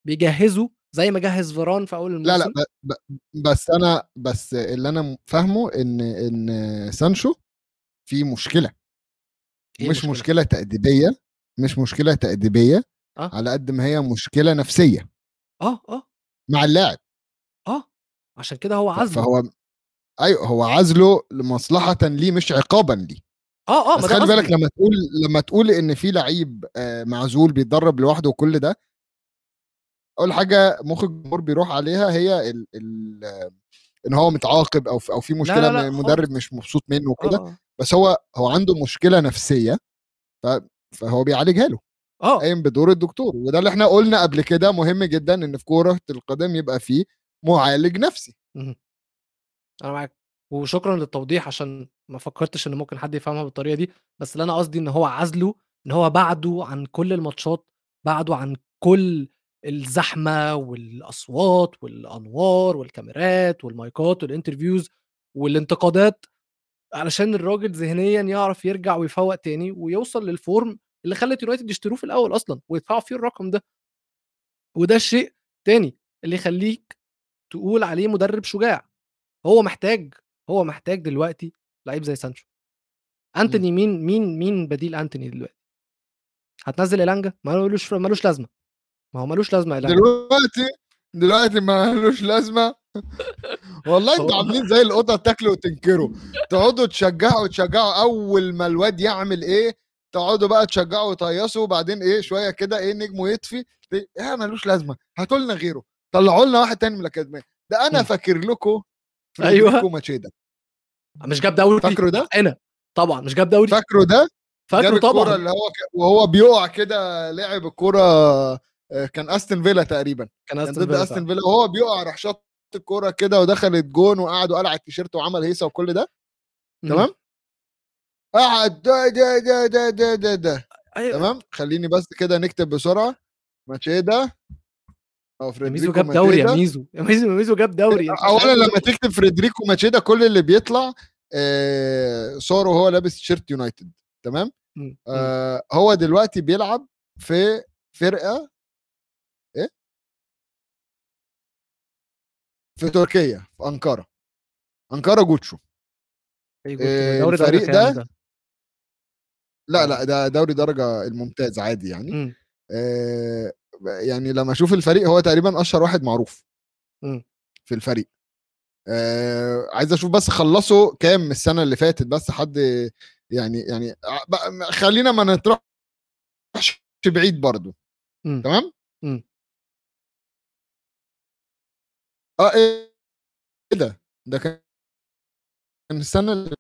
بيجهزه 0.08 0.70
زي 0.96 1.12
ما 1.12 1.20
جهز 1.20 1.54
فيران 1.54 1.86
في 1.86 1.96
أول 1.96 2.24
لا 2.24 2.38
لا 2.38 2.46
الموسم؟ 2.46 2.64
ب... 2.84 2.94
بس 3.34 3.70
أنا 3.70 4.08
بس 4.16 4.54
اللي 4.54 4.90
أنا 4.90 5.18
فاهمه 5.26 5.74
إن 5.76 6.02
إن 6.02 6.92
سانشو 6.92 7.34
في 8.10 8.24
مشكلة. 8.24 8.72
إيه 9.82 9.90
مش؟ 9.90 10.06
مشكلة 10.06 10.44
تأديبية 10.44 11.10
مش 11.60 11.78
مشكلة 11.80 12.16
تأديبية 12.16 12.84
آه. 13.18 13.36
على 13.36 13.52
قد 13.52 13.72
ما 13.72 13.86
هي 13.86 14.02
مشكلة 14.02 14.54
نفسية. 14.54 15.10
آه 15.62 15.82
آه. 15.90 16.04
مع 16.50 16.64
اللاعب. 16.64 16.98
آه 17.68 17.84
عشان 18.38 18.58
كده 18.58 18.76
هو 18.76 18.90
عازله. 18.90 19.22
فهو 19.22 19.44
أيوه 20.22 20.46
هو 20.48 20.64
عزله 20.64 21.22
لمصلحة 21.32 21.98
ليه 22.04 22.32
مش 22.32 22.52
عقابا 22.52 22.94
ليه 22.94 23.18
آه 23.70 23.94
آه 23.94 23.98
بس 23.98 24.06
خلي 24.06 24.28
بالك. 24.28 24.52
لما 24.52 24.68
تقول 24.68 24.92
لما 25.26 25.42
تقول 25.42 25.72
إن 25.72 25.96
في 25.96 26.12
لعيب 26.12 26.66
آه، 26.76 27.04
معزول 27.04 27.52
بيتدرب 27.52 28.00
لوحده 28.00 28.30
وكل 28.30 28.60
ده 28.60 28.76
أول 30.20 30.34
حاجة 30.34 30.78
مخ 30.84 31.04
الجمهور 31.04 31.42
بيروح 31.42 31.72
عليها 31.72 32.12
هي 32.12 32.50
ال 32.50 32.66
ال 32.76 33.24
إن 34.08 34.14
هو 34.14 34.32
متعاقب 34.32 34.88
أو 34.88 35.00
في 35.00 35.12
أو 35.12 35.22
في 35.22 35.34
مشكلة 35.34 35.62
لا، 35.62 35.72
لا، 35.82 35.90
م- 35.90 36.00
مدرب 36.00 36.18
خالص. 36.26 36.32
مش 36.32 36.54
مبسوط 36.54 36.84
منه 36.88 37.12
وكده 37.12 37.38
آه. 37.38 37.58
بس 37.82 37.94
هو 37.94 38.18
هو 38.36 38.50
عنده 38.50 38.74
مشكلة 38.84 39.20
نفسية 39.20 39.78
فهو 40.96 41.24
بيعالجها 41.24 41.68
له 41.68 41.80
آه 42.24 42.38
قايم 42.40 42.62
بدور 42.62 42.92
الدكتور 42.92 43.36
وده 43.36 43.60
اللي 43.60 43.70
إحنا 43.70 43.86
قلنا 43.86 44.22
قبل 44.22 44.42
كده 44.42 44.72
مهم 44.72 45.04
جدا 45.04 45.34
إن 45.34 45.58
في 45.58 45.66
كوره 45.66 46.00
القدم 46.10 46.56
يبقى 46.56 46.80
فيه 46.80 47.04
معالج 47.46 47.98
نفسي. 47.98 48.36
أنا 49.84 49.92
معاك. 49.92 50.16
وشكرا 50.52 50.98
للتوضيح 50.98 51.48
عشان 51.48 51.88
ما 52.10 52.18
فكرتش 52.20 52.68
إن 52.68 52.74
ممكن 52.76 52.98
حد 53.00 53.16
يفهمها 53.16 53.44
بالطريقة 53.44 53.76
دي 53.76 53.90
بس 54.20 54.34
اللي 54.34 54.44
أنا 54.44 54.56
قصدي 54.58 54.80
إن 54.80 54.88
هو 54.88 55.06
عزله 55.06 55.56
إن 55.88 55.92
هو 55.92 56.10
بعده 56.10 56.60
عن 56.68 56.86
كل 56.86 57.14
الماتشات 57.14 57.66
بعده 58.06 58.36
عن 58.36 58.56
كل 58.84 59.28
الزحمة 59.66 60.56
والأصوات 60.56 61.84
والأنوار 61.84 62.78
والكاميرات 62.78 63.66
والمايكات 63.66 64.24
وال 64.24 64.35
interviews 64.35 64.90
والانتقادات 65.38 66.26
علشان 66.94 67.36
الراجل 67.36 67.72
ذهنيا 67.72 68.22
يعرف 68.22 68.66
يرجع 68.66 68.96
ويفوق 68.96 69.36
تاني 69.36 69.72
ويوصل 69.72 70.26
لل 70.30 70.47
form 70.47 70.80
اللي 71.06 71.16
خلت 71.16 71.44
يونايتد 71.44 71.70
يشتروه 71.70 71.96
في 71.98 72.04
الأول 72.04 72.36
أصلا 72.36 72.62
ويدفعوا 72.70 73.00
فيه 73.00 73.16
الرقم 73.16 73.52
ده. 73.52 73.64
وده 74.78 74.96
الشيء 74.96 75.34
تاني 75.68 75.98
اللي 76.24 76.36
يخليك 76.36 76.98
تقول 77.54 77.84
عليه 77.84 78.08
مدرب 78.08 78.44
شجاع. 78.44 78.89
هو 79.46 79.62
محتاج 79.62 80.14
هو 80.50 80.64
محتاج 80.64 81.02
دلوقتي 81.02 81.54
لعيب 81.88 82.04
زي 82.04 82.16
سانشو. 82.16 82.46
أنتوني 83.38 83.72
مين 83.72 84.06
مين 84.06 84.40
مين 84.40 84.68
بديل 84.68 84.96
أنتوني 84.96 85.30
دلوقتي؟ 85.30 85.56
هتنزل 86.66 87.02
الانجا 87.02 87.34
ما 87.44 87.56
ملوش 87.56 87.94
ملوش 87.94 88.26
لازمة. 88.26 88.48
ما 89.16 89.22
هو 89.22 89.26
ملوش 89.26 89.54
لازمة 89.54 89.78
الانجا 89.78 89.96
دلوقتي 89.96 90.68
دلوقتي 91.14 91.60
ما 91.60 91.94
لوش 91.94 92.22
لازمة. 92.22 92.76
والله 93.88 94.14
أنتوا 94.14 94.36
عاملين 94.36 94.68
زي 94.68 94.82
القطط 94.82 95.26
تاكلوا 95.26 95.52
وتنكروا 95.52 96.10
تقعدوا 96.50 96.86
تشجعوا 96.86 97.48
تشجعوا 97.48 98.02
أول 98.02 98.54
ما 98.54 98.68
الواد 98.68 99.00
يعمل 99.00 99.42
إيه 99.44 99.78
تقعدوا 100.14 100.48
بقى 100.48 100.66
تشجعوا 100.66 101.12
وتهيصوا 101.12 101.64
وبعدين 101.64 102.02
إيه 102.04 102.22
شوية 102.22 102.50
كده 102.52 102.78
إيه 102.80 102.94
نجمه 102.94 103.30
يطفي. 103.30 103.64
إيه 103.94 104.36
ملوش 104.36 104.66
لازمة. 104.66 104.98
هاتوا 105.18 105.38
لنا 105.38 105.54
غيره. 105.54 105.84
طلعوا 106.12 106.46
لنا 106.46 106.60
واحد 106.60 106.78
تاني 106.78 106.96
من 106.96 107.02
الأكاديمية. 107.02 107.42
ده 107.72 107.88
أنا 107.88 108.00
مم. 108.00 108.06
فاكر 108.06 108.38
لكم 108.38 108.82
أيوة. 109.44 109.70
فريدريكو 109.70 109.90
ماتشيدا 109.90 110.30
مش 111.26 111.42
جاب 111.42 111.56
دوري 111.56 111.82
فاكره 111.82 112.10
ده؟ 112.10 112.28
أنا 112.36 112.56
طبعا 112.98 113.22
مش 113.22 113.36
جاب 113.36 113.50
دوري 113.50 113.68
فاكره 113.68 114.04
ده 114.04 114.30
فاكره 114.72 115.00
طبعا 115.00 115.36
اللي 115.36 115.50
هو 115.50 115.70
ك... 115.70 115.94
وهو 115.94 116.28
بيقع 116.28 116.68
كده 116.68 117.32
لعب 117.32 117.66
الكورة 117.66 118.02
آه، 118.92 119.06
كان 119.14 119.30
استون 119.30 119.64
فيلا 119.64 119.84
تقريبا 119.84 120.28
كان 120.48 120.64
ضد 120.66 120.86
فيلا 120.86 121.06
فعلا. 121.06 121.26
فيلا 121.26 121.42
وهو 121.46 121.68
بيقع 121.68 122.04
راح 122.04 122.18
شاط 122.18 122.46
الكورة 122.76 123.10
كده 123.10 123.42
ودخلت 123.42 123.86
جون 123.86 124.20
وقعد 124.20 124.52
وقلع 124.52 124.74
التيشيرت 124.74 125.16
وعمل 125.16 125.44
هيصة 125.44 125.66
وكل 125.66 125.94
ده. 125.94 126.12
تمام 126.84 127.10
قعد 128.36 128.82
ده 128.82 129.08
ده 129.08 129.38
ده 129.38 129.68
ده 129.68 129.90
ده 129.90 130.16
ده, 130.16 130.36
ده. 130.36 130.68
أيوة. 130.98 131.18
تمام 131.18 131.40
خليني 131.52 131.88
بس 131.88 132.06
كده 132.18 132.38
نكتب 132.38 132.70
بسرعة 132.70 133.16
ماتشيدا 133.70 134.32
ميزو 135.42 135.52
فريدريكو 135.52 135.92
جاب 135.94 136.12
دوري 136.12 136.38
يا 136.38 136.56
ميزو. 136.56 136.86
يا 136.94 137.02
ميزو 137.02 137.28
ميزو 137.30 137.56
جاب 137.56 137.76
دوري 137.76 138.10
اولا 138.10 138.56
لما 138.56 138.80
تكتب 138.80 139.10
فريدريكو 139.10 139.64
ماتشيدا 139.68 140.00
كل 140.00 140.24
اللي 140.24 140.42
بيطلع 140.42 140.94
آه، 141.34 142.38
صوره 142.38 142.70
وهو 142.70 142.90
لابس 142.90 143.16
تيشيرت 143.16 143.52
يونايتد. 143.52 143.92
تمام. 144.24 144.52
آه 145.08 145.64
هو 145.72 145.94
دلوقتي 145.94 146.42
بيلعب 146.42 146.88
في 147.20 147.64
فرقة 147.98 148.50
إيه؟ 149.56 149.70
في 152.80 152.90
تركيا 152.90 153.48
في 153.58 153.64
أنقرة. 153.68 154.06
أنقرة 154.94 155.22
جوجو. 155.24 155.58
جول 156.68 156.78
آه، 156.82 157.30
الفريق 157.30 157.66
كام 157.66 157.94
ده؟ 157.94 158.08
لا 159.70 159.84
آه. 159.84 159.86
لا 159.86 160.04
ده 160.04 160.28
دوري 160.28 160.54
درجة 160.54 161.04
الممتاز 161.04 161.60
عادي 161.60 161.90
يعني. 161.90 162.36
آه 162.72 163.54
يعني 163.88 164.34
لما 164.34 164.52
أشوف 164.52 164.74
الفريق 164.74 165.08
هو 165.08 165.20
تقريبا 165.20 165.62
أشهر 165.62 165.84
واحد 165.84 166.04
معروف. 166.04 166.44
مم. 167.04 167.24
في 167.66 167.76
الفريق. 167.76 168.10
آه 168.88 169.68
عايز 169.74 169.94
أشوف 169.94 170.12
بس 170.12 170.30
خلصوا 170.30 170.96
كام 171.00 171.32
السنة 171.32 171.64
اللي 171.64 171.76
فاتت 171.76 172.08
بس 172.08 172.32
حد 172.32 172.58
يعني 173.32 173.60
يعني 173.60 173.94
بقى- 174.36 174.72
خلينا 174.72 175.12
ما 175.12 175.24
نطرحش 175.24 176.84
بعيد 177.08 177.42
برضو. 177.42 177.76
مم. 178.26 178.42
تمام؟ 178.42 178.72
مم. 179.04 179.24
آه 182.40 182.52
إيه 182.56 183.80
ده؟ 183.80 184.02
ده 184.28 184.38
كان 184.38 184.62
السنة 185.92 186.34
اللي 186.34 186.56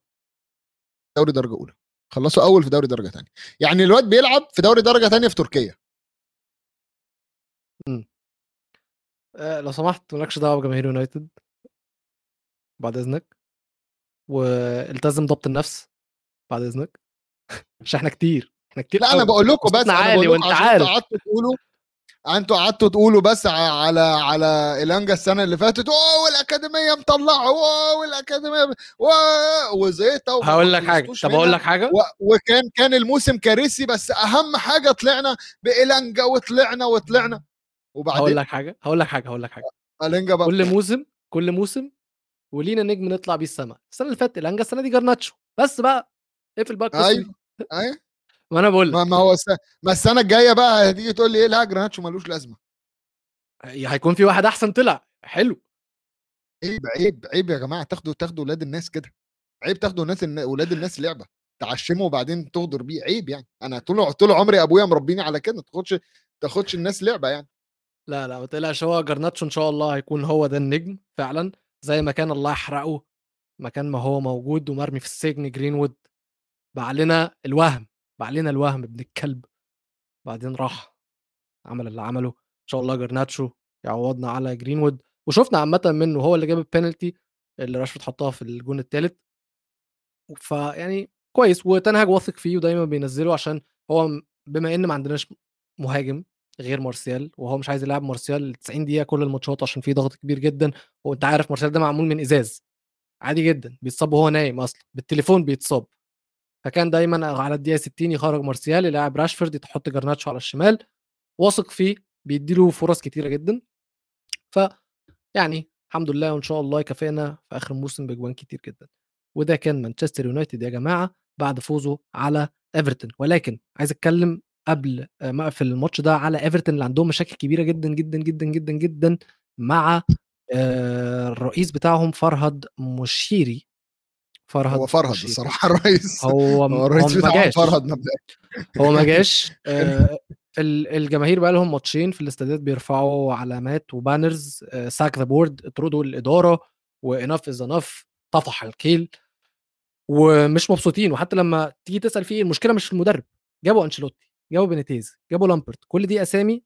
دوري 1.17 1.32
درجة 1.32 1.53
أولى. 1.53 1.74
خلصوا 2.13 2.43
أول 2.43 2.63
في 2.63 2.70
دوري 2.70 2.88
درجة 2.88 3.07
ثانية 3.07 3.30
يعني 3.59 3.84
الواد 3.84 4.09
بيلعب 4.09 4.47
في 4.53 4.61
دوري 4.61 4.82
درجة 4.82 5.05
ثانية 5.09 5.28
في 5.28 5.36
تركيا. 5.36 5.76
آه، 9.35 9.61
لو 9.61 9.71
سمحت 9.71 10.13
مالكش 10.13 10.39
دعوة 10.39 10.61
بجماهير 10.61 10.85
يونايتد. 10.85 11.27
بعد 12.81 12.97
إذنك. 12.97 13.35
والتزم 14.29 15.25
ضبط 15.25 15.47
النفس. 15.47 15.87
بعد 16.51 16.61
إذنك. 16.61 16.99
عشان 17.81 17.97
إحنا 17.97 18.09
كتير. 18.09 18.53
إحنا 18.71 18.83
كتير 18.83 19.01
لا 19.01 19.07
أنا 19.07 19.17
قوي. 19.17 19.25
بقول 19.25 19.47
لكم 19.47 19.69
بس 19.69 19.75
وصوتنا 19.75 19.93
أنا 19.93 19.99
عالي 20.09 20.21
لكم 20.21 20.31
وأنت 20.31 20.43
عشان 20.45 20.55
عارف 20.65 20.83
قعدتوا 20.87 21.17
تقولوا 21.17 21.55
أنتوا 22.27 22.57
قعدتوا 22.57 22.89
تقولوا 22.89 23.21
بس 23.21 23.45
ع- 23.45 23.51
على 23.85 23.99
على 23.99 24.79
الانجا 24.83 25.13
السنة 25.13 25.43
اللي 25.43 25.57
فاتت 25.57 25.89
اوه 25.89 26.23
والاكاديميه 26.25 26.93
مطلعة 26.99 27.47
اوه 27.47 27.99
والاكاديميه 27.99 28.73
اوه 29.01 29.73
وزيطة 29.73 30.35
وما 30.35 30.51
هقول 30.51 30.73
لك 30.73 30.83
حاجة. 30.83 31.01
خلصتوش 31.07 31.21
طب 31.21 31.31
أقول 31.31 31.47
منها. 31.47 31.57
لك 31.57 31.63
حاجة؟ 31.63 31.85
و- 31.93 32.33
وكان 32.33 32.69
كان 32.75 32.93
الموسم 32.93 33.37
كارثي 33.37 33.85
بس 33.85 34.11
أهم 34.11 34.57
حاجة 34.57 34.91
طلعنا 34.91 35.37
بإلانجا 35.63 36.23
وطلعنا 36.23 36.85
وطلعنا. 36.85 37.43
هقول 37.95 38.01
وبعدين 38.07 38.35
لك 38.35 38.47
حاجة 38.47 38.77
هقول 38.81 38.99
لك 38.99 39.07
حاجة 39.07 39.27
هقول 39.27 39.43
لك 39.43 39.51
حاجة. 39.51 39.65
الانجا 40.03 40.35
بقى 40.35 40.47
كل 40.47 40.65
موسم 40.75 41.05
كل 41.33 41.51
موسم 41.51 41.91
ولينا 42.53 42.83
نجم 42.83 43.05
نطلع 43.09 43.35
بيه 43.35 43.45
السما. 43.45 43.77
السنة 43.91 44.07
اللي 44.07 44.17
فاتت 44.17 44.37
الانجا 44.37 44.61
السنة 44.61 44.81
دي 44.81 44.89
جرناتشو 44.89 45.35
بس 45.59 45.81
بقى 45.81 46.11
اقفل 46.57 46.75
بقى 46.75 47.07
أيوه 47.07 47.33
أيوه. 47.73 47.97
ما 48.51 48.59
أنا 48.59 48.69
بقول 48.69 48.91
ما, 48.91 49.15
هو 49.17 49.31
السنة 49.33 49.57
ما 49.83 49.91
السنة 49.91 50.21
الجاية 50.21 50.53
بقى 50.53 50.89
هتيجي 50.91 51.13
تقول 51.13 51.31
لي 51.31 51.37
إيه 51.41 51.47
لا 51.47 51.63
جراناتشو 51.63 52.01
ملوش 52.01 52.27
لازمة. 52.27 52.57
هيكون 53.65 54.15
في 54.15 54.25
واحد 54.25 54.45
أحسن 54.45 54.71
طلع. 54.71 55.07
حلو. 55.23 55.61
عيب 56.63 56.81
عيب 56.97 57.25
عيب 57.33 57.49
يا 57.49 57.57
جماعة. 57.57 57.83
تاخدوا 57.83 58.13
تاخدوا 58.13 58.43
ولاد 58.43 58.61
الناس 58.61 58.89
كده. 58.89 59.09
عيب 59.63 59.79
تاخدوا 59.79 60.05
ناس 60.05 60.23
النا- 60.23 60.45
ولاد 60.45 60.71
الناس 60.71 60.99
لعبة. 60.99 61.25
تعشمه 61.61 62.03
وبعدين 62.05 62.51
تغدر 62.51 62.83
بيه. 62.83 63.03
عيب 63.03 63.29
يعني. 63.29 63.47
أنا 63.61 63.79
طول 63.79 64.13
طول 64.13 64.31
عمري 64.31 64.61
أبويا 64.63 64.85
مربيني 64.85 65.21
على 65.21 65.39
كده. 65.39 65.55
ما 65.55 65.61
تاخدش 65.61 65.95
تاخدش 66.41 66.75
الناس 66.75 67.03
لعبة 67.03 67.29
يعني. 67.29 67.47
لا 68.10 68.28
لا 68.28 68.39
ما 68.39 68.45
تقلقش 68.45 68.84
هو 68.84 69.01
جرناتشو 69.01 69.45
إن 69.45 69.49
شاء 69.51 69.70
الله 69.70 69.95
هيكون 69.95 70.24
هو 70.24 70.47
ده 70.47 70.57
النجم 70.57 70.97
فعلا 71.18 71.51
زي 71.86 72.01
ما 72.01 72.12
كان 72.12 72.32
الله 72.32 72.51
يحرقه 72.51 73.03
مكان 73.62 73.91
ما 73.91 73.99
هو 73.99 74.20
موجود 74.20 74.70
ومرمي 74.70 74.99
في 74.99 75.05
السجن 75.05 75.51
جرينوود 75.51 75.95
باع 76.78 76.91
لنا 76.91 77.36
الوهم 77.45 77.88
باع 78.20 78.30
لنا 78.30 78.49
الوهم 78.49 78.84
ابن 78.84 78.99
الكلب. 78.99 79.45
بعدين 80.28 80.55
راح 80.55 80.95
عمل 81.66 81.88
اللي 81.88 82.01
عمله 82.01 82.30
إن 82.30 82.68
شاء 82.70 82.82
الله 82.82 82.95
جارناتشو 82.95 83.49
يعوضنا 83.86 84.32
على 84.32 84.55
جرينوود. 84.55 85.01
وشفنا 85.28 85.60
عامة 85.60 85.82
منه 85.86 86.20
هو 86.22 86.36
اللي 86.36 86.45
جاب 86.47 86.57
البينالتي 86.57 87.14
اللي 87.60 87.80
راشفورد 87.80 88.05
حطها 88.05 88.32
في 88.32 88.41
الجون 88.41 88.80
الثالث 88.80 89.14
فيعني 90.36 91.10
كويس 91.36 91.66
وتنهاج 91.65 92.09
واثق 92.10 92.38
فيه 92.38 92.57
ودايما 92.57 92.86
بينزله 92.86 93.34
عشان 93.34 93.62
هو 93.91 94.22
بما 94.47 94.76
إن 94.76 94.86
ما 94.86 94.93
عندناش 94.93 95.34
مهاجم 95.80 96.24
غير 96.62 96.82
مارسيال 96.82 97.32
وهو 97.38 97.57
مش 97.57 97.70
عايز 97.70 97.84
يلعب 97.84 98.03
مارسيال 98.03 98.53
90 98.55 98.86
دقيقة 98.86 99.03
كل 99.03 99.24
الماتشات 99.24 99.64
عشان 99.64 99.82
في 99.82 99.93
ضغط 99.93 100.16
كبير 100.16 100.39
جدا 100.39 100.72
وأنت 101.05 101.26
عارف 101.26 101.51
مارسيال 101.51 101.72
ده 101.72 101.80
معمول 101.80 102.05
من 102.05 102.20
إزاز 102.20 102.64
عادي 103.22 103.43
جدا 103.47 103.78
بيتصاب 103.82 104.14
وهو 104.14 104.30
نايم 104.30 104.60
أصلا 104.60 104.82
بالتليفون 104.93 105.45
بيتصاب. 105.45 105.86
فكان 106.66 106.89
دايما 106.89 107.28
على 107.28 107.55
الدقيقة 107.55 107.78
60 107.78 108.12
يخرج 108.12 108.41
مارسيال 108.41 108.86
يلاعب 108.86 109.18
راشفورد 109.18 109.60
تحط 109.60 109.89
جرناتشو 109.89 110.30
على 110.30 110.38
الشمال 110.38 110.80
واثق 111.41 111.72
فيه 111.72 111.95
بيديله 112.28 112.70
فرص 112.70 113.01
كتيرة 113.01 113.28
جدا. 113.28 113.62
ف 114.55 114.60
يعني 115.36 115.70
الحمد 115.89 116.10
لله 116.10 116.34
وإن 116.34 116.41
شاء 116.41 116.60
الله 116.62 116.80
يكافئنا 116.80 117.38
في 117.49 117.57
آخر 117.57 117.74
الموسم 117.76 118.07
بأجوان 118.07 118.34
كتير 118.34 118.62
جدا. 118.68 118.88
وده 119.38 119.55
كان 119.55 119.82
مانشستر 119.82 120.26
يونايتد 120.26 120.62
يا 120.64 120.70
جماعة 120.70 121.16
بعد 121.39 121.60
فوزه 121.60 121.99
على 122.16 122.49
إيفرتون. 122.76 123.12
ولكن 123.20 123.60
عايز 123.78 123.91
أتكلم 123.91 124.41
قبل 124.70 125.07
ما 125.22 125.43
أقفل 125.43 125.67
الماتش 125.67 126.01
ده 126.01 126.15
على 126.15 126.43
إيفرتون 126.43 126.74
اللي 126.74 126.86
عندهم 126.86 127.07
مشاكل 127.07 127.36
كبيرة 127.36 127.63
جدا 127.63 127.89
جدا 127.89 128.17
جدا 128.17 128.45
جدا 128.45 128.74
جدا 128.74 129.17
مع 129.57 130.01
آه، 130.53 131.28
الرئيس 131.30 131.72
بتاعهم 131.72 132.11
فرهد 132.11 132.65
مشيري 132.80 133.65
فرهد 134.47 134.78
هو 134.80 134.86
فرهد 134.88 135.11
مشيري. 135.11 135.32
الصراحه 135.32 135.65
الرئيس 135.70 136.26
هو 136.26 136.63
هو 136.65 136.86
الرئيس 136.88 137.13
هو 137.13 137.20
بتاعهم 137.20 137.51
فرهد 137.51 137.84
مبدئيا 137.84 138.65
هو 138.78 138.91
ما 138.91 139.03
جاش. 139.03 139.51
آه، 139.65 140.17
ال- 140.57 140.88
الجماهير 140.88 141.39
بقى 141.39 141.53
لهم 141.53 141.72
ماتشين 141.72 142.11
في 142.11 142.22
الاستادات 142.22 142.59
بيرفعوا 142.59 143.34
علامات 143.34 143.93
و 143.93 144.02
banners 144.02 144.65
sack 144.88 145.17
the 145.17 145.23
board 145.23 145.65
اطردوا 145.65 146.03
الإدارة 146.03 146.59
و 147.03 147.10
enough 147.10 147.47
is 147.49 147.61
enough 147.61 148.05
طفح 148.32 148.63
الكيل. 148.63 149.09
ومش 150.07 150.72
مبسوطين 150.72 151.11
وحتى 151.11 151.36
لما 151.36 151.74
تيجي 151.86 151.99
تسأل 151.99 152.24
فيه 152.24 152.41
المشكلة 152.41 152.74
مش 152.74 152.86
في 152.86 152.93
المدرب 152.93 153.24
جابوا 153.65 153.86
أنشيلوتي. 153.86 154.28
جابوا 154.51 154.67
بينيتيز 154.67 155.17
جابوا 155.31 155.47
لامبارد 155.47 155.80
كل 155.87 156.07
دي 156.07 156.21
أسامي 156.21 156.63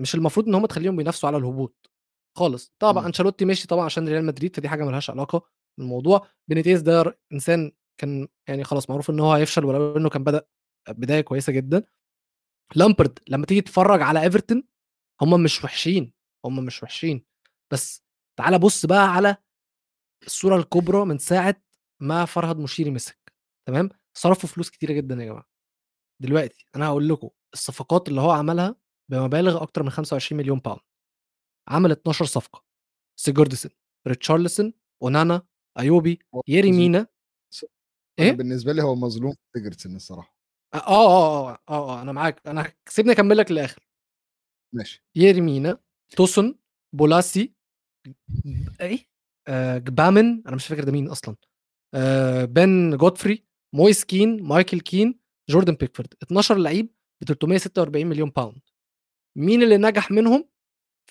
مش 0.00 0.14
المفروض 0.14 0.48
إن 0.48 0.54
هم 0.54 0.66
تخليهم 0.66 0.96
بينافسوا 0.96 1.28
على 1.28 1.38
الهبوط 1.38 1.90
خالص. 2.38 2.74
طبعا 2.78 3.00
مم. 3.02 3.06
أنشيلوتي 3.06 3.44
ماشي 3.44 3.66
طبعا 3.68 3.84
عشان 3.84 4.08
ريال 4.08 4.24
مدريد 4.24 4.56
فدي 4.56 4.68
حاجة 4.68 4.84
ملهاش 4.84 5.10
علاقة 5.10 5.42
بالموضوع. 5.78 6.26
بينيتيز 6.48 6.82
ده 6.82 7.18
إنسان 7.32 7.72
كان 8.00 8.28
يعني 8.48 8.64
خلاص 8.64 8.90
معروف 8.90 9.10
إن 9.10 9.20
هو 9.20 9.32
هيفشل 9.32 9.64
ولو 9.64 9.96
إنه 9.96 10.08
كان 10.08 10.24
بدأ 10.24 10.46
بداية 10.88 11.20
كويسة 11.20 11.52
جدا. 11.52 11.84
لامبارد 12.76 13.18
لما 13.28 13.46
تيجي 13.46 13.60
تتفرج 13.60 14.02
على 14.02 14.22
إيفرتون 14.22 14.62
هم 15.22 15.42
مش 15.42 15.64
وحشين 15.64 16.12
هم 16.44 16.64
مش 16.64 16.82
وحشين. 16.82 17.24
بس 17.72 18.04
تعال 18.38 18.58
بص 18.58 18.86
بقى 18.86 19.14
على 19.14 19.36
الصورة 20.26 20.56
الكبرى 20.56 21.04
من 21.04 21.18
ساعة 21.18 21.62
ما 22.00 22.24
فرهد 22.24 22.58
مشيري 22.58 22.90
مسك 22.90 23.32
تمام؟ 23.68 23.88
صرفوا 24.14 24.48
فلوس 24.48 24.70
كتيرة 24.70 24.92
جدا 24.92 25.14
يا 25.14 25.24
جماعة. 25.24 25.49
دلوقتي 26.22 26.66
أنا 26.76 26.86
هقول 26.86 27.08
لكم 27.08 27.30
الصفقات 27.54 28.08
اللي 28.08 28.20
هو 28.20 28.30
عملها 28.30 28.76
بمبالغ 29.10 29.62
أكتر 29.62 29.82
من 29.82 29.90
25 29.90 30.38
مليون 30.38 30.58
pound 30.58 30.80
عمل 31.68 31.90
12 31.92 32.24
صفقة 32.24 32.64
سيجوردسون 33.20 33.70
ريتشارلسون 34.06 34.72
أونانا 35.02 35.42
أيوبي 35.78 36.18
ييري 36.48 36.72
مينا. 36.72 36.98
أنا 36.98 37.08
إيه؟ 38.18 38.32
بالنسبة 38.32 38.72
لي 38.72 38.82
هو 38.82 38.94
مظلوم 38.94 39.34
سيجوردسون 39.56 39.96
الصراحة. 39.96 40.36
آه 40.74 40.78
آه 40.78 41.50
آه 41.50 41.50
آه, 41.52 41.58
آه 41.68 42.02
أنا 42.02 42.12
معاك 42.12 42.46
أنا 42.46 42.72
سيبني 42.88 43.12
أكمل 43.12 43.36
لك 43.36 43.50
للآخر. 43.50 43.86
ماشي. 44.74 45.04
ييري 45.16 45.40
مينا 45.40 45.78
توسون 46.16 46.58
بولاسي 46.94 47.54
إيه؟ 48.80 49.08
آه 49.48 49.78
جبامن 49.78 50.42
أنا 50.46 50.56
مش 50.56 50.66
فاكر 50.66 50.84
ده 50.84 50.92
مين 50.92 51.08
أصلا. 51.08 51.36
آه 51.94 52.44
بن 52.44 52.96
جودفري 52.96 53.44
مويس 53.74 54.04
كين 54.04 54.42
مايكل 54.42 54.80
كين 54.80 55.19
جوردن 55.48 55.74
بيكفورد 55.74 56.14
12 56.22 56.56
لعيب 56.58 56.94
ب 57.20 57.24
346 57.24 58.06
مليون 58.06 58.30
pound 58.30 58.60
مين 59.36 59.62
اللي 59.62 59.76
نجح 59.76 60.10
منهم؟ 60.10 60.48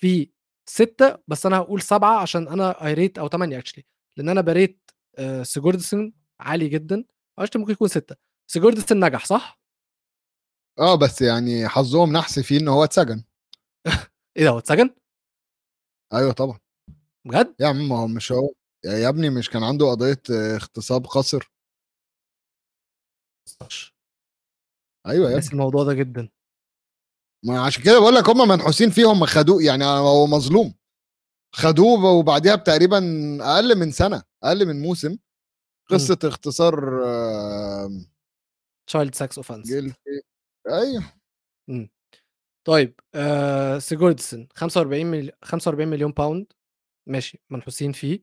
في 0.00 0.30
ستة 0.70 1.18
بس 1.28 1.46
أنا 1.46 1.56
هقول 1.56 1.82
سبعة 1.82 2.20
عشان 2.22 2.48
أنا 2.48 2.86
I 2.86 2.94
rate 2.94 3.18
أو 3.18 3.28
ثمانية 3.28 3.58
actually 3.58 3.84
لأن 4.16 4.28
أنا 4.28 4.40
ب 4.40 4.50
rate 4.50 4.90
آه 5.18 5.42
سيجوردسون 5.42 6.12
عالي 6.40 6.68
جدا. 6.68 7.04
actually 7.38 7.60
ممكن 7.60 7.72
يكون 7.72 7.88
ستة. 7.88 8.16
سيجوردسون 8.50 9.04
نجح 9.04 9.24
صح؟ 9.26 9.60
آه 10.78 10.94
بس 10.94 11.22
يعني 11.22 11.68
حظهم 11.68 12.12
نحس 12.12 12.38
فيه 12.38 12.58
إن 12.60 12.68
هو 12.68 12.84
اتسجن. 12.84 13.24
إيه 14.36 14.44
ده 14.44 14.50
هو 14.50 14.58
اتسجن؟ 14.58 14.90
أيوه 16.12 16.32
طبعا. 16.32 16.58
بجد؟ 17.24 17.54
يا 17.60 17.66
عم 17.66 17.88
ما 17.88 17.98
هو 17.98 18.06
مش 18.06 18.32
هو 18.32 18.52
يا 18.84 19.08
ابني 19.08 19.30
مش 19.30 19.50
كان 19.50 19.62
عنده 19.62 19.90
قضية 19.90 20.22
آه، 20.30 20.54
اغتصاب 20.56 21.06
قصر؟ 21.06 21.52
أيوه 25.06 25.30
يا 25.30 25.38
الموضوع 25.52 25.84
ده 25.84 25.94
جدا. 25.94 26.28
ما 27.44 27.60
عشان 27.60 27.82
كده 27.82 28.00
بقول 28.00 28.14
لك 28.14 28.28
هم 28.28 28.48
منحوسين 28.48 28.90
فيه 28.90 29.12
هم 29.12 29.26
خدوه 29.26 29.62
يعني 29.62 29.84
هو 29.84 30.26
مظلوم. 30.26 30.74
خدوه 31.54 32.04
وبعديها 32.04 32.54
بتقريبا 32.54 32.98
أقل 33.40 33.78
من 33.78 33.90
سنة 33.90 34.22
أقل 34.42 34.66
من 34.66 34.82
موسم 34.82 35.18
قصة 35.90 36.18
اختصار 36.24 37.04
آه، 37.04 37.90
child 38.86 39.14
sex 39.14 39.38
offence 39.38 39.70
أيوه. 40.68 41.12
طيب 42.66 43.00
آه 43.14 43.78
سيجوردسون 43.78 44.48
45 44.54 45.06
ملي... 45.06 45.32
45 45.42 45.88
مليون 45.88 46.12
pound 46.12 46.52
ماشي 47.08 47.40
منحوسين 47.50 47.92
فيه. 47.92 48.22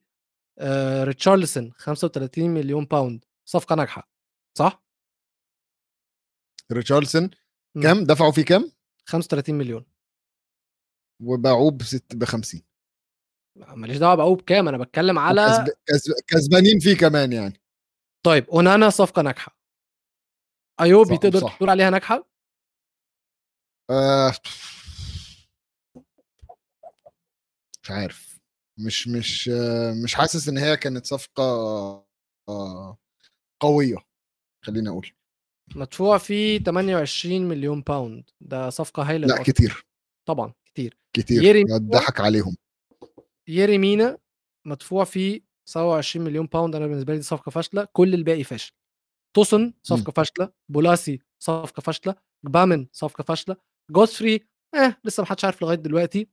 آه 0.60 1.04
ريتشارلسون 1.04 1.72
35 1.78 2.50
مليون 2.50 2.86
pound 2.86 3.26
صفقة 3.50 3.76
ناجحة 3.76 4.10
صح؟ 4.58 4.87
ريتشاردسون. 6.72 7.30
كام؟ 7.84 8.04
دفعوا 8.04 8.32
فيه 8.32 8.46
كام؟ 8.46 8.72
35 9.06 9.56
مليون. 9.56 9.86
وباعوه 11.24 11.72
ب 12.14 12.24
50 12.24 12.62
ماليش 13.56 13.98
دعوة 13.98 14.16
باعوه 14.16 14.36
بكام؟ 14.36 14.68
أنا 14.68 14.78
بتكلم 14.78 15.20
على 15.20 15.66
كسبانين 16.28 16.80
فيه 16.80 16.98
كمان 16.98 17.34
يعني. 17.34 17.62
طيب 18.26 18.50
اونانا 18.50 18.90
صفقة 18.90 19.22
ناجحة. 19.22 19.58
إيوبي 20.82 21.16
صح- 21.16 21.22
تقدر. 21.22 21.40
تقول 21.40 21.70
عليها 21.70 21.90
ناجحة؟ 21.90 22.30
آه 23.90 24.32
مش 27.84 27.92
عارف. 27.92 28.40
مش 28.80 29.08
مش 29.08 29.50
مش 30.04 30.16
حاسس 30.16 30.48
إن 30.50 30.58
هي 30.58 30.78
كانت 30.78 31.06
صفقة 31.06 31.44
آه 32.50 32.98
قوية 33.62 33.98
خليني 34.66 34.90
أقول. 34.90 35.12
مدفوع 35.76 36.18
فيه 36.18 36.60
28 36.60 37.42
مليون 37.48 37.82
pound 37.82 38.30
ده 38.42 38.70
صفقة 38.70 39.04
هايلة 39.04 39.28
لا. 39.28 39.44
كتير. 39.44 39.86
طبعا 40.28 40.54
كتير. 40.66 40.98
كتير. 41.14 41.44
ييري 41.44 41.64
ضحك 41.64 42.20
عليهم. 42.20 42.56
ييري 43.48 43.78
مينا 43.78 44.18
مدفوع 44.66 45.04
فيه 45.04 45.42
27 45.70 46.26
مليون 46.26 46.46
pound 46.46 46.76
أنا 46.76 46.88
بالنسبة 46.88 47.14
لي 47.14 47.20
دي 47.20 47.26
صفقة 47.26 47.50
فاشلة. 47.50 47.88
كل 47.94 48.14
الباقي 48.14 48.44
فاشل. 48.44 48.74
توسن 49.36 49.74
صفقة 49.84 50.12
فاشلة. 50.12 50.50
بولاسي 50.70 51.20
صفقة 51.40 51.82
فاشلة. 51.82 52.16
جبامن 52.46 52.88
صفقة 52.92 53.24
فاشلة. 53.24 53.56
جودفري 53.92 54.48
آه 54.76 54.98
لسه 55.04 55.22
ما 55.22 55.28
حدش 55.30 55.46
عارف 55.46 55.62
لغاية 55.62 55.78
دلوقتي. 55.78 56.28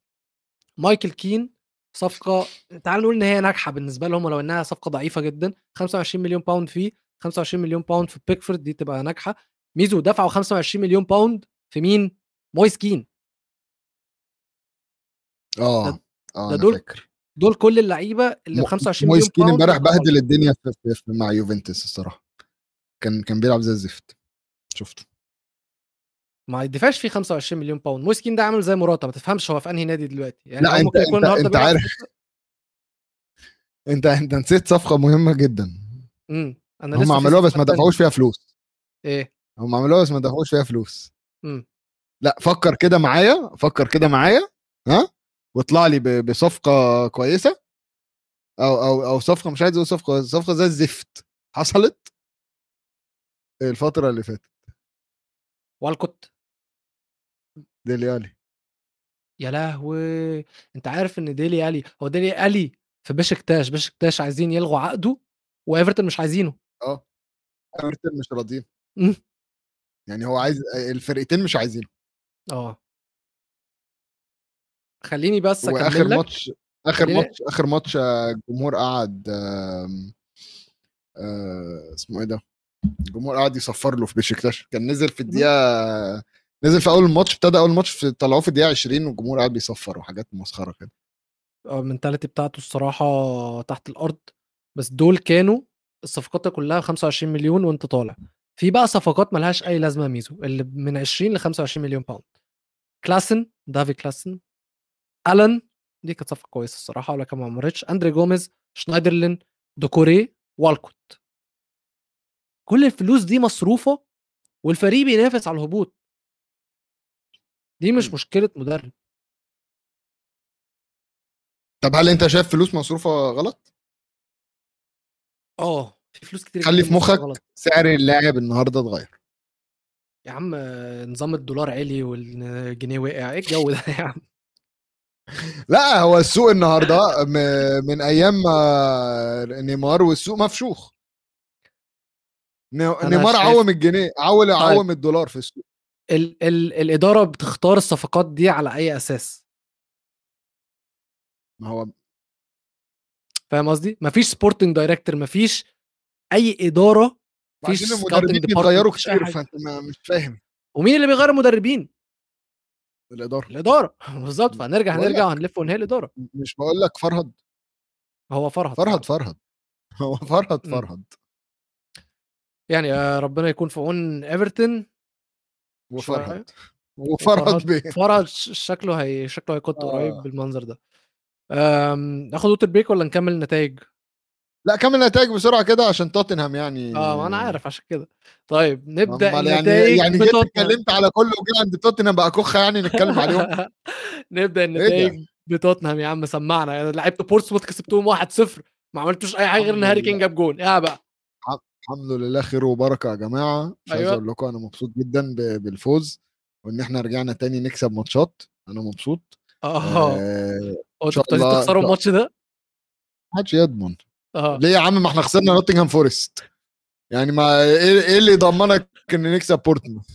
مايكل 0.79 1.11
كين 1.11 1.55
صفقة 1.97 2.47
تعال 2.85 3.01
نقول 3.03 3.15
إن 3.15 3.23
هي 3.23 3.41
ناجحة 3.41 3.71
بالنسبة 3.73 4.09
لهم 4.09 4.25
ولو 4.25 4.41
إنها 4.41 4.63
صفقة 4.63 4.89
ضعيفة 4.89 5.21
جدا. 5.21 5.53
25 5.79 6.23
مليون 6.25 6.41
pound 6.47 6.69
فيه. 6.69 6.93
25 7.25 7.63
مليون 7.63 7.83
pound 7.83 8.11
في 8.11 8.21
بيكفورد 8.29 8.63
دي 8.63 8.73
تبقى 8.73 9.03
ناجحة. 9.03 9.35
ميزو 9.77 10.01
دفعوا 10.01 10.29
25 10.29 10.83
مليون 10.85 11.05
pound 11.05 11.45
في 11.71 11.81
مين؟ 11.81 12.17
مويس 12.57 12.77
كين. 12.77 13.07
آه 15.61 15.91
ده- 15.91 16.03
آه 16.37 16.49
ده 16.49 16.55
أنا 16.55 16.57
دول 16.57 16.73
فاكر. 16.73 17.11
دول 17.37 17.55
كل 17.55 17.79
اللعيبة 17.79 18.37
اللي 18.47 18.63
ب 18.63 18.65
25 18.65 19.09
مليون 19.11 19.21
مويس 19.21 19.31
كين 19.31 19.49
امبارح. 19.49 19.77
بهدل 19.77 20.17
الدنيا 20.17 20.53
في 20.53 20.73
في 20.83 20.95
في 20.95 21.13
مع 21.13 21.33
يوفنتوس 21.33 21.85
الصراحة. 21.85 22.25
كان 23.03 23.23
كان 23.23 23.41
بيلعب 23.41 23.61
زي 23.61 23.73
الزفت. 23.73 24.17
شفته. 24.75 25.05
ما 26.51 26.65
يدفعش 26.65 27.01
فيه 27.01 27.09
25 27.09 27.61
مليون 27.61 27.79
pound 27.79 28.05
مويس 28.05 28.23
كين 28.23 28.37
ده 28.37 28.43
عامل 28.43 28.63
زي 28.63 28.75
موراتا 28.75 29.07
ما 29.07 29.13
تفهمش 29.13 29.51
هو 29.51 29.61
في 29.61 29.71
أنهي 29.71 29.85
نادي 29.85 30.07
دلوقتي. 30.07 30.51
يعني 30.51 30.65
لا، 30.67 30.81
النهارده 30.81 31.37
أنت 31.37 31.47
بيلعب 31.47 31.57
عارف. 31.67 31.83
انت 33.89 34.07
أنت 34.07 34.35
نسيت 34.35 34.69
صفقة 34.69 34.99
مهمة 34.99 35.33
جدا. 35.35 35.71
امم. 36.31 36.64
أنا 36.85 36.97
هم 36.97 37.13
عملوها 37.13 37.41
بس 37.41 37.57
ما. 37.57 37.65
دفعوش 37.65 37.97
فيها 37.97 38.09
فلوس. 38.09 38.57
إيه؟ 39.05 39.33
هم 39.59 39.75
عملوها 39.75 40.03
بس 40.03 40.11
ما 40.11 40.19
دفعوش 40.19 40.51
فيها 40.51 40.63
فلوس. 40.65 41.13
امم 41.45 41.67
لا 42.23 42.37
فكر 42.41 42.75
كده 42.75 42.99
معايا 42.99 43.57
فكر 43.59 43.89
كده 43.89 44.09
معايا 44.09 44.49
ها 44.89 45.09
واطلع 45.57 45.87
لي 45.87 46.23
بصفقة 46.23 47.09
كويسة 47.09 47.61
أو 48.61 48.83
أو 48.83 49.05
أو 49.07 49.21
صفقة 49.21 49.51
مش 49.51 49.63
عايز 49.63 49.77
أقول 49.77 49.87
صفقة 49.87 50.23
صفقة 50.23 50.55
زي 50.55 50.65
الزفت. 50.65 51.27
حصلت؟ 51.57 52.09
الفترة 53.63 54.11
اللي 54.11 54.23
فاتت. 54.23 54.51
والكوت. 55.83 56.33
ديلي 57.87 58.17
ألي. 58.17 58.37
يا 59.41 59.51
لهوي! 59.51 60.39
أنت 60.77 60.87
عارف 60.87 61.19
إن 61.19 61.35
ديلي 61.35 61.69
ألي 61.69 61.83
هو 62.03 62.09
ديلي 62.09 62.47
ألي 62.47 62.73
في 63.07 63.15
بشكتاش 63.15 63.69
بشكتاش 63.69 64.21
عايزين 64.21 64.53
يلغوا 64.53 64.79
عقده 64.79 65.19
وإيفرتون 65.69 66.07
مش 66.07 66.21
عايزينه. 66.21 66.55
آه. 66.83 67.07
ايفرتون 67.77 68.19
مش 68.19 68.33
راضيين. 68.33 68.65
مم. 68.97 69.15
يعني 70.09 70.27
هو 70.27 70.37
عايز 70.37 70.61
الفرقتين 70.91 71.45
مش 71.45 71.57
عايزينه. 71.57 71.87
آه. 72.53 72.77
خليني 75.05 75.41
بس 75.41 75.65
أكمل 75.65 76.11
لك. 76.11 76.17
ماتش 76.17 76.51
آخر 76.87 77.07
ماتش 77.07 77.43
آخر 77.49 77.67
ماتش 77.67 77.97
آه، 77.97 78.31
الجمهور 78.31 78.77
قعد 78.77 79.29
آم، 79.29 80.15
آه، 81.17 81.95
اسمه 81.95 82.21
إيه 82.21 82.27
ده؟ 82.27 82.41
الجمهور 83.01 83.37
قعد 83.37 83.57
يصفر 83.57 83.97
له 83.99 84.07
في 84.07 84.15
بشكتاش 84.15 84.67
كان 84.71 84.91
نزل 84.91 85.09
في 85.09 85.21
الدقيقة 85.21 86.23
نزل 86.65 86.81
في 86.81 86.91
أول 86.91 87.05
الماتش 87.05 87.35
ابتدى 87.35 87.59
أول 87.59 87.71
ماتش 87.71 87.91
في 87.91 88.11
طلعوه 88.11 88.41
في 88.41 88.49
الدقيقة 88.49 88.71
20 88.71 89.07
والجمهور 89.07 89.39
قاعد 89.39 89.53
بيصفر 89.53 89.99
وحاجات 89.99 90.27
مسخرة 90.33 90.73
كده. 90.81 90.91
المنتاليتي 91.67 92.27
بتاعته 92.29 92.59
الصراحة 92.59 93.07
تحت 93.63 93.89
الأرض. 93.89 94.19
بس 94.79 94.89
دول 94.89 95.19
كانوا 95.19 95.61
الصفقات 96.05 96.49
كلها 96.49 96.81
25 96.81 97.33
مليون 97.33 97.65
وانت 97.65 97.87
طالع. 97.87 98.17
في 98.61 98.71
بقى 98.71 98.87
صفقات 98.87 99.35
ملهاش 99.35 99.63
أي 99.67 99.79
لازمة 99.79 100.09
ميزو 100.09 100.45
اللي 100.45 100.63
من 100.65 100.97
20 100.97 101.33
ل 101.35 101.39
25 101.39 101.87
مليون 101.87 102.03
pound 102.03 102.23
كلاسن 103.05 103.47
دافي 103.67 103.95
كلاسن 103.95 104.41
ألان 105.29 105.63
دي 106.05 106.15
كانت 106.15 106.31
صفقة 106.31 106.49
كويسة 106.51 106.75
الصراحة 106.77 107.15
ولكن 107.15 107.39
ما 107.39 107.45
عمرتش 107.45 107.85
أندري 107.85 108.11
جوميز 108.11 108.53
شنايدرلين 108.77 109.39
دوكوري 109.77 110.35
والكوت. 110.61 111.21
كل 112.69 112.85
الفلوس 112.85 113.23
دي 113.25 113.39
مصروفة 113.39 114.05
والفريق 114.65 115.07
بينافس 115.07 115.49
على 115.49 115.57
الهبوط. 115.59 115.95
دي 117.81 117.93
مش. 117.93 118.15
مشكلة 118.15 118.51
مدرب. 118.57 118.93
طب 121.81 121.95
هل 121.97 122.09
أنت 122.09 122.27
شايف 122.27 122.49
فلوس 122.49 122.75
مصروفة 122.75 123.11
غلط؟ 123.11 123.74
آه 125.61 125.99
في 126.13 126.27
فلوس 126.27 126.45
كتير 126.45 126.63
خلي 126.63 126.85
في 126.85 126.95
مخك 126.95 127.19
غلط. 127.19 127.43
سعر 127.55 127.87
اللاعب 127.87 128.37
النهارده 128.37 128.81
اتغير. 128.81 129.21
يا 130.27 130.33
عم 130.33 130.55
نظام 131.13 131.35
الدولار 131.35 131.71
عالي 131.71 132.03
والجنيه 132.03 132.99
وقع 132.99 133.31
إيه 133.31 133.39
الجو 133.39 133.71
ده 133.71 133.83
يا 133.89 134.03
عم؟ 134.03 134.15
لا 135.69 136.01
هو 136.01 136.19
السوق 136.19 136.51
النهارده 136.51 136.99
من 137.89 138.01
أيام 138.01 138.35
ما 138.35 139.47
نيمار 139.49 140.03
والسوق 140.03 140.39
مفشوخ. 140.39 140.91
نيمار 143.05 143.37
عوم 143.37 143.69
الجنيه 143.69 144.11
عول 144.19 144.47
طيب. 144.47 144.57
عوم 144.57 144.91
الدولار 144.91 145.29
في 145.29 145.37
السوق. 145.37 145.65
ال 146.11 146.43
ال 146.43 146.73
الإدارة 146.73 147.25
بتختار 147.25 147.77
الصفقات 147.77 148.27
دي 148.33 148.49
على 148.49 148.75
أي 148.75 148.97
أساس؟ 148.97 149.45
ما 151.61 151.69
هو 151.69 151.87
فاهم 153.55 153.69
قصدي؟ 153.69 153.99
مفيش 154.01 154.27
sporting 154.27 154.77
director 154.77 155.17
مفيش 155.17 155.65
أي 156.33 156.57
إدارة 156.61 157.17
مفيش 157.65 157.93
المدربين 157.93 158.37
department، 158.37 158.47
بيتغيروا 158.47 158.93
كتير. 158.93 159.25
فأنت 159.27 159.49
مش 159.89 159.99
فاهم. 160.05 160.41
ومين 160.77 160.95
اللي 160.97 161.07
بيغير 161.07 161.31
المدربين؟ 161.31 161.89
الإدارة. 163.13 163.47
الإدارة. 163.47 163.97
بالظبط. 164.25 164.55
فهنرجع 164.55 164.97
هنرجع. 164.97 165.27
وهنلف 165.27 165.59
ونهي 165.59 165.75
الإدارة. 165.77 166.11
مش 166.35 166.55
بقول 166.55 166.81
لك 166.81 166.99
فرهد. 166.99 167.33
هو 168.33 168.51
فرهد. 168.51 168.75
فرهد 168.77 169.05
فرهد. 169.05 169.37
هو 170.03 170.17
فرهد. 170.17 170.67
فرهد. 170.67 171.05
يعني 172.69 172.93
آه، 172.93 173.19
ربنا 173.19 173.49
يكون 173.49 173.69
في 173.69 173.81
عون 173.81 174.25
ايفرتون 174.25 174.87
وفرهد. 175.93 176.51
وفرهد 176.97 177.67
بيه. 177.67 177.91
فرهد 177.91 178.27
شكله 178.29 179.03
هي 179.03 179.29
شكله 179.29 179.57
هيكت 179.57 179.69
آه. 179.69 179.93
قريب 179.93 180.15
بالمنظر 180.15 180.65
ده. 180.65 180.79
ناخد 182.31 182.51
water 182.51 182.67
break 182.67 182.91
ولا 182.91 183.05
نكمل 183.05 183.33
النتائج؟ 183.33 183.79
لا 184.67 184.77
كمل 184.77 184.95
النتائج 184.95 185.31
بسرعة 185.31 185.63
كده 185.63 185.85
عشان 185.85 186.13
توتنهام 186.13 186.55
يعني. 186.55 186.97
آه 186.97 187.17
ما 187.17 187.27
أنا 187.27 187.37
عارف 187.37 187.67
عشان 187.67 187.85
كده. 187.91 188.09
طيب 188.49 188.89
نبدأ 188.89 189.31
يعني 189.31 189.71
يعني 189.71 190.19
جيت. 190.19 190.35
اتكلمت 190.35 190.91
على 190.91 191.11
كله 191.11 191.29
وجي 191.29 191.61
عند 191.61 191.77
توتنهام 191.77 192.15
بقى 192.15 192.31
كخة 192.31 192.61
يعني 192.61 192.83
نتكلم 192.83 193.19
عليهم. 193.19 193.69
نبدأ 194.33 194.65
النتائج 194.65 195.25
بتوتنهام 195.47 196.01
يا 196.01 196.07
عم 196.07 196.27
سمعنا. 196.27 196.75
يعني 196.75 196.93
لعبت 196.93 197.23
بورتسموث 197.23 197.65
كسبتوهم 197.65 198.17
1-0 198.17 198.61
ما 198.95 199.01
عملتوش 199.01 199.37
أي 199.37 199.47
حاجة 199.47 199.63
غير 199.63 199.75
إن 199.75 199.85
هاري. 199.85 200.03
كين 200.03 200.19
جاب 200.19 200.35
جون. 200.35 200.61
إيه 200.61 200.79
بقى؟ 200.79 200.99
الحمد 201.83 202.11
لله 202.13 202.41
خير 202.43 202.65
وبركة 202.65 203.11
يا 203.11 203.15
جماعة. 203.15 203.77
مش 203.87 203.93
عايز 203.93 204.03
أيوة. 204.03 204.15
أقول 204.15 204.29
لكم 204.29 204.47
أنا 204.47 204.59
مبسوط 204.59 204.91
جدا 204.97 205.35
بالفوز 205.59 206.21
وإن 206.67 206.81
إحنا 206.81 207.01
رجعنا 207.01 207.33
تاني 207.33 207.61
نكسب 207.61 207.93
ماتشات. 207.93 208.43
أنا 208.69 208.81
مبسوط. 208.81 209.39
آه. 209.65 210.17
آه، 210.17 210.61
شاء 210.61 210.75
أنتوا 211.07 211.23
الله- 211.33 211.61
تخسروا 211.61 211.83
الماتش 211.83 212.09
ده؟ 212.09 212.33
محدش 213.35 213.55
يضمن 213.55 213.97
آه. 214.37 214.59
ليه 214.63 214.69
يا 214.69 214.79
عم؟ 214.79 215.03
ما 215.03 215.09
إحنا 215.09 215.23
خسرنا 215.23 215.53
نوتنغهام 215.53 215.87
فورست 215.89 216.39
يعني 217.13 217.33
ما 217.33 217.63
إيه 217.63 218.01
إيه 218.01 218.19
اللي 218.19 218.33
يضمنك 218.33 218.89
إن 219.15 219.35
نكسب 219.35 219.59
بورتسموث 219.59 220.07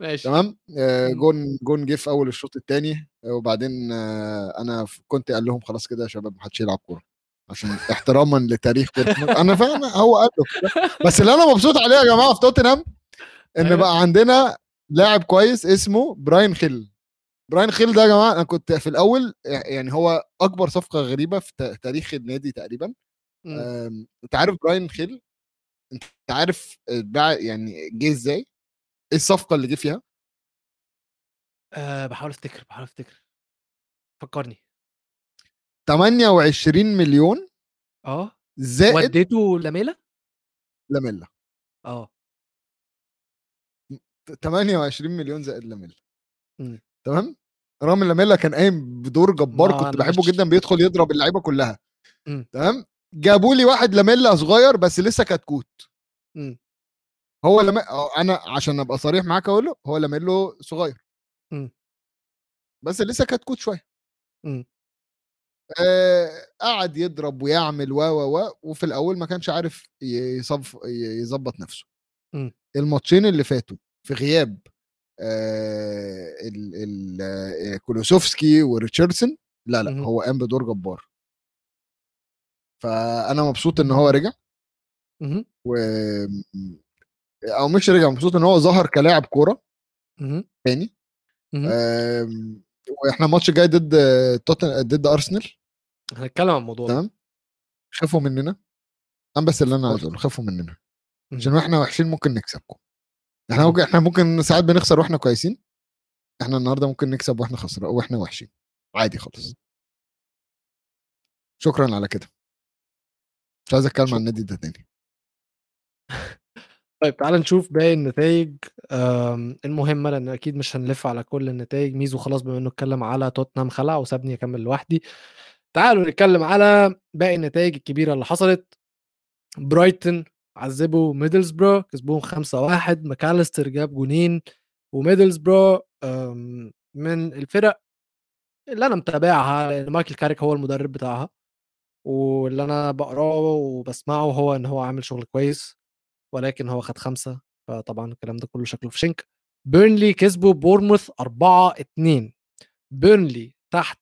ماشي. 0.00 0.22
تمام؟ 0.22 0.56
آه،. 0.78 1.08
جون 1.08 1.58
جون 1.62 1.86
جه 1.86 1.94
في 1.94 2.10
أول 2.10 2.28
الشوط 2.28 2.56
الثاني 2.56 3.08
وبعدين 3.24 3.92
آه، 3.92 4.54
أنا 4.58 4.86
كنت 5.08 5.32
قال 5.32 5.44
لهم 5.44 5.60
خلاص 5.60 5.86
كده 5.86 6.02
يا 6.02 6.08
شباب 6.08 6.34
ما 6.36 6.42
حدش 6.42 6.60
يلعب 6.60 6.78
كورة 6.78 7.02
عشان 7.50 7.70
احتراما 7.70 8.36
لتاريخ 8.38 8.88
بورتسموث 8.96 9.28
أنا 9.38 9.54
فاهم 9.56 9.84
هو 9.84 10.16
قال 10.16 10.28
له. 10.38 10.44
بس 11.06 11.20
اللي 11.20 11.34
أنا 11.34 11.52
مبسوط 11.52 11.76
عليه 11.76 11.96
يا 11.96 12.04
جماعة 12.04 12.34
في 12.34 12.40
توتنهام 12.40 12.84
إن 13.58 13.66
أيوة. 13.66 13.76
بقى 13.78 14.00
عندنا 14.00 14.56
لاعب 14.90 15.22
كويس 15.24 15.66
اسمه 15.66 16.14
براين 16.18 16.54
خيل 16.54 16.89
براين 17.50 17.70
خيل 17.70 17.92
ده 17.94 18.02
يا 18.02 18.06
جماعة 18.08 18.32
أنا 18.32 18.42
كنت 18.42 18.72
في 18.72 18.88
الأول 18.88 19.34
يعني 19.44 19.92
هو 19.92 20.24
أكبر 20.40 20.68
صفقة 20.68 21.00
غريبة 21.00 21.38
في 21.38 21.52
تا- 21.56 21.74
تاريخ 21.76 22.14
النادي 22.14 22.52
تقريبا. 22.52 22.94
مم. 23.46 23.58
آم، 23.58 24.06
أنت 24.24 24.34
عارف 24.34 24.56
براين 24.62 24.88
خيل؟ 24.90 25.20
أنت 25.92 26.04
عارف 26.30 26.78
باع 26.90 27.32
يعني 27.32 27.90
جه 27.90 28.12
إزاي؟ 28.12 28.36
إيه 29.12 29.16
الصفقة 29.18 29.56
اللي 29.56 29.66
جه 29.66 29.74
فيها؟ 29.74 30.02
آه 31.72 32.06
بحاول 32.06 32.30
أفتكر 32.30 32.64
بحاول 32.70 32.82
أفتكر. 32.84 33.22
فكرني. 34.22 34.62
28 35.88 36.86
مليون 36.96 37.48
آه. 38.06 38.30
زائد 38.56 38.94
وديته 39.04 39.58
لاميلا؟ 39.58 39.96
لاميلا. 40.90 41.26
آه. 41.86 42.08
28 44.42 45.10
مليون 45.16 45.42
زائد 45.42 45.64
لاميلا. 45.64 45.94
مم. 46.60 46.80
تمام؟ 47.06 47.36
رامي 47.82 48.06
لاميلا 48.06 48.36
كان 48.36 48.54
قايم 48.54 49.02
بدور 49.02 49.34
جبار 49.34 49.84
كنت 49.84 49.96
بحبه 49.96 50.22
جدا 50.26 50.44
بيدخل 50.48 50.80
يضرب 50.80 51.10
اللعيبة 51.10 51.40
كلها. 51.40 51.78
تمام 52.52 52.84
جابوا 53.14 53.54
لي 53.54 53.64
واحد 53.64 53.94
لاميلا 53.94 54.36
صغير 54.36 54.76
بس 54.76 55.00
لسه 55.00 55.24
كتكوت. 55.24 55.88
هو 57.44 57.60
لما 57.60 57.84
أنا 58.16 58.34
عشان 58.34 58.80
أبقى 58.80 58.98
صريح 58.98 59.24
معاك 59.24 59.48
أقول 59.48 59.64
له 59.64 59.76
هو 59.86 59.96
لاميلو 59.96 60.58
صغير 60.60 61.04
مم. 61.52 61.70
بس 62.84 63.00
لسه 63.00 63.24
كتكوت 63.24 63.58
شوية. 63.58 63.86
آه 65.80 66.30
قعد 66.60 66.96
يضرب 66.96 67.42
ويعمل 67.42 67.92
و 67.92 67.96
و 68.02 68.38
و 68.38 68.52
وفي 68.62 68.86
الأول 68.86 69.18
ما 69.18 69.26
كانش 69.26 69.48
عارف 69.48 69.88
يظبط 71.20 71.60
نفسه. 71.60 71.84
الماتشين 72.76 73.26
اللي 73.26 73.44
فاتوا 73.44 73.76
في 74.06 74.14
غياب 74.14 74.58
كولوسوفسكي 77.86 78.62
وريتشاردسون. 78.62 79.36
لا 79.66 79.82
لا. 79.82 80.00
هو 80.00 80.20
قام 80.20 80.38
بدور 80.38 80.62
جبار. 80.62 81.08
فأنا 82.82 83.42
مبسوط 83.42 83.80
إن 83.80 83.90
هو 83.90 84.08
رجع. 84.08 84.30
و 85.64 85.76
أو 87.44 87.68
مش 87.68 87.90
رجع 87.90 88.10
مبسوط 88.10 88.36
إن 88.36 88.42
هو 88.42 88.58
ظهر 88.58 88.86
كلاعب 88.86 89.26
كورة. 89.26 89.62
تاني. 90.64 90.94
وإحنا 93.04 93.26
الماتش 93.26 93.48
الجاي 93.48 93.66
ضد 93.66 93.94
توتن 94.38 94.82
ضد 94.82 95.06
أرسنال. 95.06 95.42
هنتكلم 96.16 96.50
عن 96.50 96.56
الموضوع 96.56 96.88
تمام. 96.88 97.10
خافوا 97.94 98.20
مننا. 98.20 98.56
أنا 99.36 99.46
بس 99.46 99.62
اللي 99.62 99.74
أنا 99.76 99.88
عايز. 99.88 100.00
أقوله 100.00 100.18
خافوا 100.18 100.44
مننا. 100.44 100.76
عشان 101.32 101.56
إحنا 101.56 101.80
وحشين 101.80 102.06
ممكن 102.06 102.34
نكسبكم. 102.34 102.76
إحنا 103.52 103.66
ممكن 103.66 103.82
إحنا 103.82 104.00
ممكن 104.00 104.42
ساعات 104.42 104.64
بنخسر 104.64 105.00
وإحنا 105.00 105.16
كويسين 105.16 105.58
إحنا 106.42 106.56
النهارده 106.56 106.88
ممكن 106.88 107.10
نكسب 107.10 107.40
وإحنا 107.40 107.56
خسر 107.56 107.84
وإحنا 107.84 108.18
وحشين. 108.18 108.48
عادي 108.96 109.18
خالص. 109.18 109.54
شكرا 111.62 111.94
على 111.94 112.08
كده. 112.08 112.26
مش 113.68 113.74
عايز 113.74 113.86
أتكلم 113.86 114.14
عن 114.14 114.16
النادي 114.20 114.42
ده 114.42 114.56
تاني. 114.56 114.86
طيب 117.02 117.16
تعال 117.16 117.34
نشوف 117.34 117.72
باقي 117.72 117.92
النتائج 117.92 118.56
المهمه 119.64 120.10
لأن 120.10 120.28
أكيد 120.28 120.56
مش 120.56 120.76
هنلف 120.76 121.06
على 121.06 121.22
كل 121.24 121.48
النتائج 121.48 121.94
ميزو 121.94 122.18
خلاص 122.18 122.42
بما 122.42 122.58
إنه 122.58 122.68
اتكلم 122.68 123.04
على 123.04 123.30
توتنهام 123.30 123.68
خلع 123.70 123.96
وسابني 123.96 124.34
أكمل 124.34 124.60
لوحدي. 124.60 125.02
تعالوا 125.76 126.04
نتكلم 126.10 126.42
على 126.42 126.94
باقي 127.14 127.34
النتائج 127.34 127.74
الكبيرة 127.74 128.12
اللي 128.14 128.24
حصلت. 128.24 128.74
برايتون 129.58 130.24
عذبوا 130.56 131.14
ميدلزبرو 131.14 131.82
كسبوهم 131.82 132.20
5-1 132.20 133.04
ماكاليستر 133.06 133.68
جاب 133.68 133.94
جونين 133.94 134.42
وميدلزبرو 134.94 135.80
آم، 136.04 136.72
من 136.96 137.32
الفرق 137.34 137.80
اللي 138.68 138.86
أنا 138.86 138.94
متابعها 138.96 139.70
لأن 139.70 139.90
مايكل 139.92 140.14
كاريك 140.14 140.42
هو 140.42 140.52
المدرب 140.52 140.92
بتاعها 140.92 141.28
واللي 142.06 142.64
أنا 142.64 142.90
بقراه 142.92 143.38
وبسمعه 143.40 144.22
هو 144.32 144.56
إن 144.56 144.66
هو 144.66 144.80
عامل 144.80 145.04
شغل 145.04 145.24
كويس 145.24 145.76
ولكن 146.34 146.68
هو 146.68 146.80
خد 146.80 146.98
خمسة 146.98 147.40
فطبعا 147.68 148.12
الكلام 148.12 148.36
ده 148.38 148.48
كله 148.52 148.64
شكله 148.64 148.90
في 148.90 148.98
شنك. 149.00 149.28
بيرنلي 149.68 150.14
كسبوا 150.14 150.52
بورنموث 150.54 151.10
4 151.20 151.74
2 151.80 152.32
بيرنلي 152.94 153.54
تحت 153.74 154.00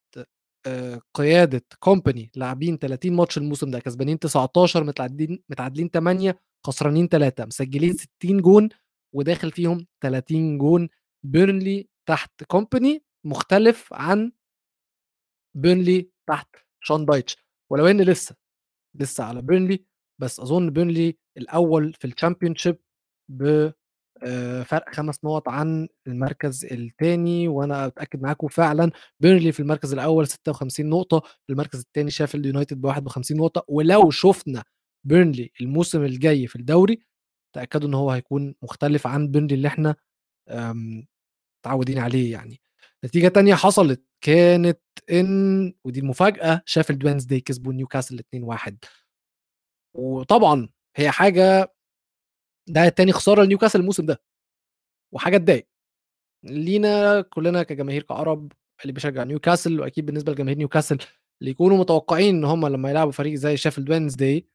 قيادة 1.13 1.61
كومباني 1.79 2.31
لاعبين 2.35 2.77
30 2.77 3.13
ماتش 3.13 3.37
الموسم 3.37 3.71
ده 3.71 3.79
كسبانين 3.79 4.19
19 4.19 4.83
متعادلين 4.83 5.43
متعادلين 5.49 5.89
8 5.89 6.39
خسرانين 6.67 7.07
ثلاثة 7.07 7.45
مسجلين 7.45 7.93
60 7.93 8.41
جون 8.41 8.69
وداخل 9.15 9.51
فيهم 9.51 9.87
30 10.03 10.57
جون. 10.57 10.89
بيرنلي 11.25 11.89
تحت 12.09 12.43
كومباني 12.43 13.03
مختلف 13.25 13.93
عن 13.93 14.31
بيرنلي 15.55 16.09
تحت 16.29 16.55
شون 16.79 17.05
دايش. 17.05 17.37
ولو 17.71 17.87
إن 17.87 18.01
لسه 18.01 18.35
لسه 18.95 19.23
على 19.23 19.41
بيرنلي 19.41 19.85
بس 20.21 20.39
أظن 20.39 20.69
بيرنلي 20.69 21.17
الأول 21.37 21.93
في 21.93 22.05
ال 22.07 22.12
Championship 22.12 22.77
ب 23.29 23.71
فرق 24.65 24.95
خمس 24.95 25.25
نقط 25.25 25.49
عن 25.49 25.87
المركز 26.07 26.65
الثاني 26.65 27.47
وأنا 27.47 27.85
أتأكد 27.85 28.21
معاكم 28.21 28.47
فعلا 28.47 28.91
بيرنلي 29.19 29.51
في 29.51 29.59
المركز 29.59 29.93
الأول 29.93 30.27
56 30.27 30.89
نقطة 30.89 31.19
في 31.19 31.49
المركز 31.53 31.79
الثاني 31.79 32.11
شيفيلد 32.11 32.45
يونايتد 32.45 32.81
ب 32.81 32.85
51 32.85 33.37
نقطة. 33.37 33.63
ولو 33.67 34.09
شفنا 34.11 34.63
بيرنلي 35.03 35.51
الموسم 35.61 36.03
الجاي 36.03 36.47
في 36.47 36.55
الدوري 36.55 36.99
تأكدوا 37.55 37.89
إن 37.89 37.93
هو 37.93 38.11
هيكون 38.11 38.55
مختلف 38.63 39.07
عن 39.07 39.27
بيرنلي 39.27 39.55
اللي 39.55 39.67
إحنا 39.67 39.95
متعودين 41.65 41.99
عليه 41.99 42.31
يعني. 42.31 42.61
نتيجة 43.05 43.27
تانية 43.27 43.55
حصلت 43.55 44.03
كانت 44.21 44.79
إن 45.11 45.73
ودي 45.83 45.99
المفاجأة 45.99 46.61
شيفيلد 46.65 47.05
وينزداي 47.05 47.39
كسبوا 47.41 47.73
نيوكاسل 47.73 48.19
2-1 48.35 48.73
وطبعا 49.95 50.69
هي 50.95 51.11
حاجة 51.11 51.73
ده 52.69 52.89
تاني 52.89 53.11
خسارة 53.11 53.43
لنيوكاسل 53.43 53.79
الموسم 53.79 54.05
ده 54.05 54.21
وحاجة 55.13 55.37
تضايق. 55.37 55.67
لينا 56.43 57.21
كلنا 57.21 57.63
كجماهير 57.63 58.03
كعرب 58.03 58.51
اللي 58.81 58.93
بيشجع 58.93 59.23
نيوكاسل 59.23 59.79
وأكيد 59.79 60.05
بالنسبة 60.05 60.31
لجماهير 60.31 60.57
نيوكاسل 60.57 60.97
اللي 61.41 61.51
يكونوا 61.51 61.77
متوقعين 61.77 62.35
إن 62.35 62.43
هم 62.45 62.67
لما 62.67 62.89
يلعبوا 62.89 63.11
فريق 63.11 63.33
زي 63.35 63.57
شيفيلد 63.57 63.89
وينزداي 63.89 64.47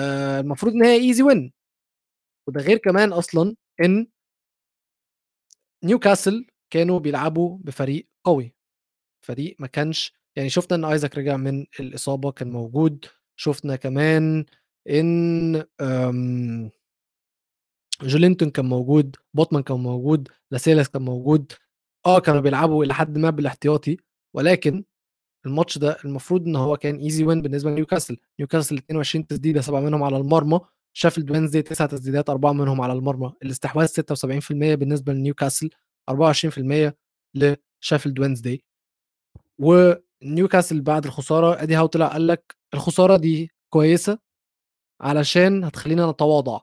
آه 0.00 0.40
المفروض 0.40 0.72
إن 0.74 0.82
هي 0.84 0.94
easy 0.96 1.22
win 1.22 1.52
وده 2.48 2.60
غير 2.60 2.78
كمان 2.78 3.12
أصلا 3.12 3.56
إن 3.84 4.06
نيوكاسل 5.84 6.46
كانوا 6.70 6.98
بيلعبوا 6.98 7.58
بفريق 7.60 8.08
قوي. 8.24 8.54
فريق 9.26 9.56
ما 9.58 9.66
كانش 9.66 10.14
يعني 10.36 10.50
شفنا 10.50 10.76
إن 10.76 10.84
آيزاك 10.84 11.18
رجع 11.18 11.36
من 11.36 11.66
الإصابة 11.80 12.32
كان 12.32 12.50
موجود. 12.50 13.06
شفنا 13.36 13.76
كمان 13.76 14.44
إن 14.90 15.64
جولينتون 18.02 18.50
كان 18.50 18.64
موجود 18.64 19.16
بوتمان 19.34 19.62
كان 19.62 19.76
موجود 19.76 20.28
لاسيلاس 20.50 20.88
كان 20.88 21.02
موجود 21.02 21.52
آه 22.06 22.18
كانوا 22.20 22.40
بيلعبوا 22.40 22.84
إلى 22.84 22.94
حد 22.94 23.18
ما 23.18 23.30
بالاحتياطي 23.30 23.96
ولكن 24.34 24.84
الماتش 25.46 25.78
ده 25.78 25.96
المفروض 26.04 26.46
إن 26.46 26.56
هو 26.56 26.76
كان 26.76 26.96
easy 26.96 27.24
win 27.24 27.42
بالنسبة 27.42 27.70
لنيوكاسل. 27.70 28.16
نيوكاسل 28.40 28.76
22 28.76 29.26
تسديدة 29.26 29.60
سبعة 29.60 29.80
منهم 29.80 30.02
على 30.02 30.16
المرمى 30.16 30.60
شافلد 30.92 31.30
وينزداي 31.30 31.62
تسعه 31.62 31.88
تسديدات 31.88 32.30
أربعة 32.30 32.52
منهم 32.52 32.80
على 32.80 32.92
المرمى. 32.92 33.32
الاستحواذ 33.42 33.86
76% 33.86 34.52
بالنسبة 34.52 35.12
لنيوكاسل 35.12 35.70
24% 36.10 36.92
لشافلد 37.34 38.18
وينزداي. 38.20 38.62
ونيوكاسل 39.58 40.80
بعد 40.80 41.04
الخسارة 41.06 41.62
إدي 41.62 41.74
هاو 41.76 41.86
طلع 41.86 42.06
قال 42.08 42.26
لك 42.26 42.56
الخسارة 42.74 43.16
دي 43.16 43.50
كويسة 43.72 44.18
علشان 45.00 45.64
هتخلينا 45.64 46.10
نتواضع. 46.10 46.60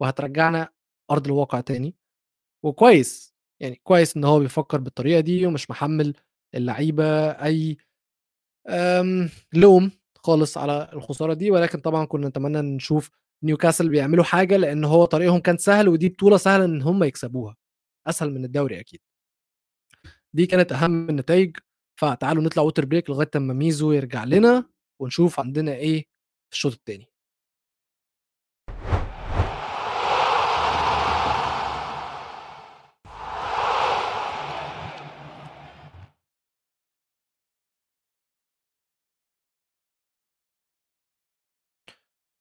وهترجعنا 0.00 0.68
أرض 1.10 1.26
الواقع 1.26 1.60
تاني. 1.60 1.94
وكويس 2.64 3.34
يعني 3.60 3.80
كويس 3.82 4.16
إن 4.16 4.24
هو 4.24 4.38
بيفكر 4.38 4.80
بالطريقة 4.80 5.20
دي 5.20 5.46
ومش 5.46 5.70
محمل 5.70 6.14
اللعيبة 6.54 7.30
أي 7.30 7.76
لوم 9.54 9.90
خالص 10.16 10.58
على 10.58 10.90
الخسارة 10.92 11.34
دي. 11.34 11.50
ولكن 11.50 11.80
طبعا 11.80 12.04
كنا 12.04 12.28
نتمنى 12.28 12.60
نشوف 12.60 13.10
نيوكاسل 13.42 13.88
بيعملوا 13.88 14.24
حاجة 14.24 14.56
لأن 14.56 14.84
هو 14.84 15.04
طريقهم 15.04 15.40
كان 15.40 15.56
سهل 15.56 15.88
ودي 15.88 16.08
بطولة 16.08 16.36
سهلة 16.36 16.64
إن 16.64 16.82
هم 16.82 17.04
يكسبوها. 17.04 17.56
أسهل 18.06 18.30
من 18.34 18.44
الدوري 18.44 18.80
أكيد. 18.80 19.00
دي 20.34 20.46
كانت 20.46 20.72
أهم 20.72 21.08
النتائج 21.10 21.56
فتعالوا 22.00 22.42
نطلع 22.42 22.62
water 22.62 22.84
break 22.84 23.10
لغاية 23.10 23.30
أما 23.36 23.54
ميزو 23.54 23.92
يرجع 23.92 24.24
لنا 24.24 24.70
ونشوف 25.00 25.40
عندنا 25.40 25.72
إيه 25.74 26.06
في 26.50 26.56
الشوط 26.56 26.72
الثاني 26.72 27.06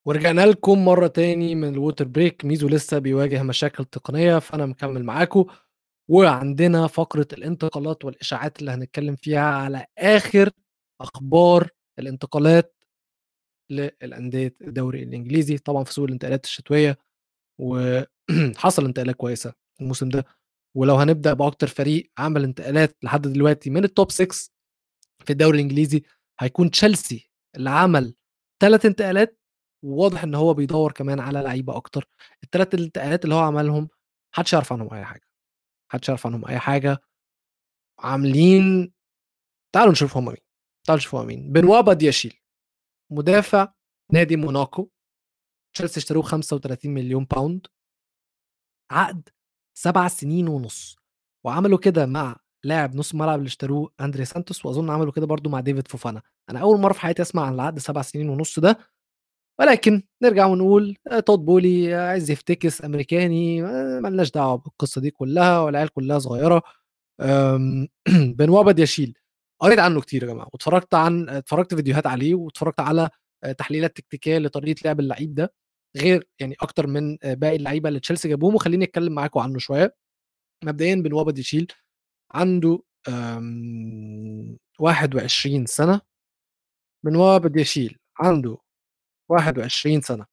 ورجعنا 0.05 0.45
لكم 0.45 0.85
مرة 0.85 1.07
تاني 1.07 1.55
من 1.55 1.73
ال 1.73 1.79
water 1.79 2.05
break. 2.07 2.45
ميزو 2.45 2.67
لسه 2.67 2.99
بيواجه 2.99 3.43
مشاكل 3.43 3.85
تقنية 3.85 4.39
فأنا 4.39 4.65
مكمل 4.65 5.03
معاكم. 5.03 5.45
وعندنا 6.09 6.87
فقرة 6.87 7.27
الانتقالات 7.33 8.05
والإشاعات 8.05 8.59
اللي 8.59 8.71
هنتكلم 8.71 9.15
فيها 9.15 9.41
على 9.41 9.85
آخر 9.97 10.49
أخبار 11.01 11.69
الانتقالات 11.99 12.75
للأندية 13.71 14.55
الدوري 14.61 15.03
الإنجليزي. 15.03 15.57
طبعا 15.57 15.83
في 15.83 15.93
سوق 15.93 16.05
الانتقالات 16.05 16.45
الشتوية 16.45 16.97
وحصل 17.61 18.85
انتقالات 18.87 19.15
كويسة 19.15 19.53
الموسم 19.81 20.09
ده. 20.09 20.25
ولو 20.77 20.95
هنبدأ 20.95 21.33
بأكتر 21.33 21.67
فريق 21.67 22.11
عمل 22.17 22.43
انتقالات 22.43 22.97
لحد 23.03 23.21
دلوقتي 23.21 23.69
من 23.69 23.83
ال 23.83 23.90
top 23.90 24.11
6 24.11 24.51
في 25.25 25.29
الدوري 25.33 25.57
الإنجليزي 25.57 26.03
هيكون 26.39 26.71
تشيلسي 26.71 27.31
اللي 27.55 27.69
عمل 27.69 28.15
ثلاث 28.61 28.85
انتقالات 28.85 29.42
وواضح 29.83 30.23
إن 30.23 30.35
هو 30.35 30.53
بيدور 30.53 30.91
كمان 30.91 31.19
على 31.19 31.39
لعيبة 31.41 31.75
أكتر. 31.75 32.07
الثلاث 32.43 32.73
الانتقالات 32.73 33.23
اللي 33.23 33.35
هو 33.35 33.39
عملهم 33.39 33.89
محدش 34.33 34.53
يعرف 34.53 34.73
عنهم 34.73 34.93
أي 34.93 35.05
حاجة. 35.05 35.27
محدش 35.89 36.09
يعرف 36.09 36.27
عنهم 36.27 36.45
أي 36.47 36.59
حاجة. 36.59 36.97
عاملين 37.99 38.93
تعالوا 39.73 39.91
نشوف 39.91 40.17
هم 40.17 40.25
مين. 40.25 40.37
تعالوا 40.87 40.99
نشوف 40.99 41.15
هم 41.15 41.27
مين. 41.27 41.51
بنوابا 41.51 41.93
دياشيل 41.93 42.39
مدافع 43.11 43.73
نادي 44.13 44.35
موناكو. 44.35 44.89
تشيلسي 45.73 45.99
اشتروه 45.99 46.23
35 46.23 46.93
مليون 46.93 47.25
باوند 47.25 47.67
عقد 48.91 49.29
سبع 49.77 50.07
سنين 50.07 50.47
ونص. 50.47 50.97
وعملوا 51.45 51.77
كده 51.77 52.05
مع 52.05 52.35
لاعب 52.63 52.95
نص 52.95 53.15
ملعب 53.15 53.39
اللي 53.39 53.47
اشتروه 53.47 53.93
أندري 54.01 54.25
سانتوس 54.25 54.65
وأظن 54.65 54.89
عملوا 54.89 55.11
كده 55.11 55.25
برضو 55.25 55.49
مع 55.49 55.59
ديفيد 55.59 55.87
فوفانا. 55.87 56.21
أنا 56.49 56.59
أول 56.61 56.79
مرة 56.79 56.93
في 56.93 56.99
حياتي 57.01 57.21
أسمع 57.21 57.45
عن 57.45 57.53
العقد 57.53 57.79
سبع 57.79 58.01
سنين 58.01 58.29
ونص 58.29 58.59
ده. 58.59 58.77
ولكن 59.59 60.03
نرجع 60.23 60.45
ونقول 60.45 60.97
آه، 61.11 61.19
تود 61.19 61.39
بولي 61.45 61.93
عايز 61.95 62.31
يفتكس 62.31 62.83
أمريكاني 62.85 63.63
آه، 63.63 63.99
ملناش 63.99 64.31
دعوة 64.31 64.55
بالقصة 64.57 65.01
دي 65.01 65.11
كلها 65.11 65.59
والعيال 65.59 65.89
كلها 65.89 66.19
صغيرة. 66.19 66.61
بنوابد 68.37 68.79
يشيل. 68.79 69.13
قريت 69.61 69.79
عنه 69.79 70.01
كتير 70.01 70.23
يا 70.23 70.27
جماعة 70.27 70.49
واتفرجت 70.53 70.93
عن 70.95 71.29
اتفرجت 71.29 71.75
فيديوهات 71.75 72.07
عليه 72.07 72.35
واتفرجت 72.35 72.79
على 72.79 73.09
آه، 73.43 73.51
تحليلات 73.51 73.97
تكتيكية 73.97 74.37
لطريقة 74.37 74.79
لعب 74.85 74.99
اللعيب 74.99 75.35
ده 75.35 75.53
غير 75.97 76.27
يعني 76.39 76.55
أكتر 76.61 76.87
من 76.87 77.17
باقي 77.23 77.55
اللعيبة 77.55 77.89
اللي 77.89 77.99
تشيلسي 77.99 78.29
جابوهم. 78.29 78.55
وخليني 78.55 78.85
أتكلم 78.85 79.13
معاكم 79.13 79.39
عنه 79.39 79.59
شوية. 79.59 79.95
مبدئيا 80.65 80.95
بنوابد 80.95 81.37
يشيل 81.39 81.67
عنده 82.33 82.79
21 84.79 85.65
سنة. 85.65 86.01
بنوابد 87.05 87.57
يشيل 87.57 87.97
عنده 88.19 88.57
21 89.33 90.01
سنة. 90.01 90.25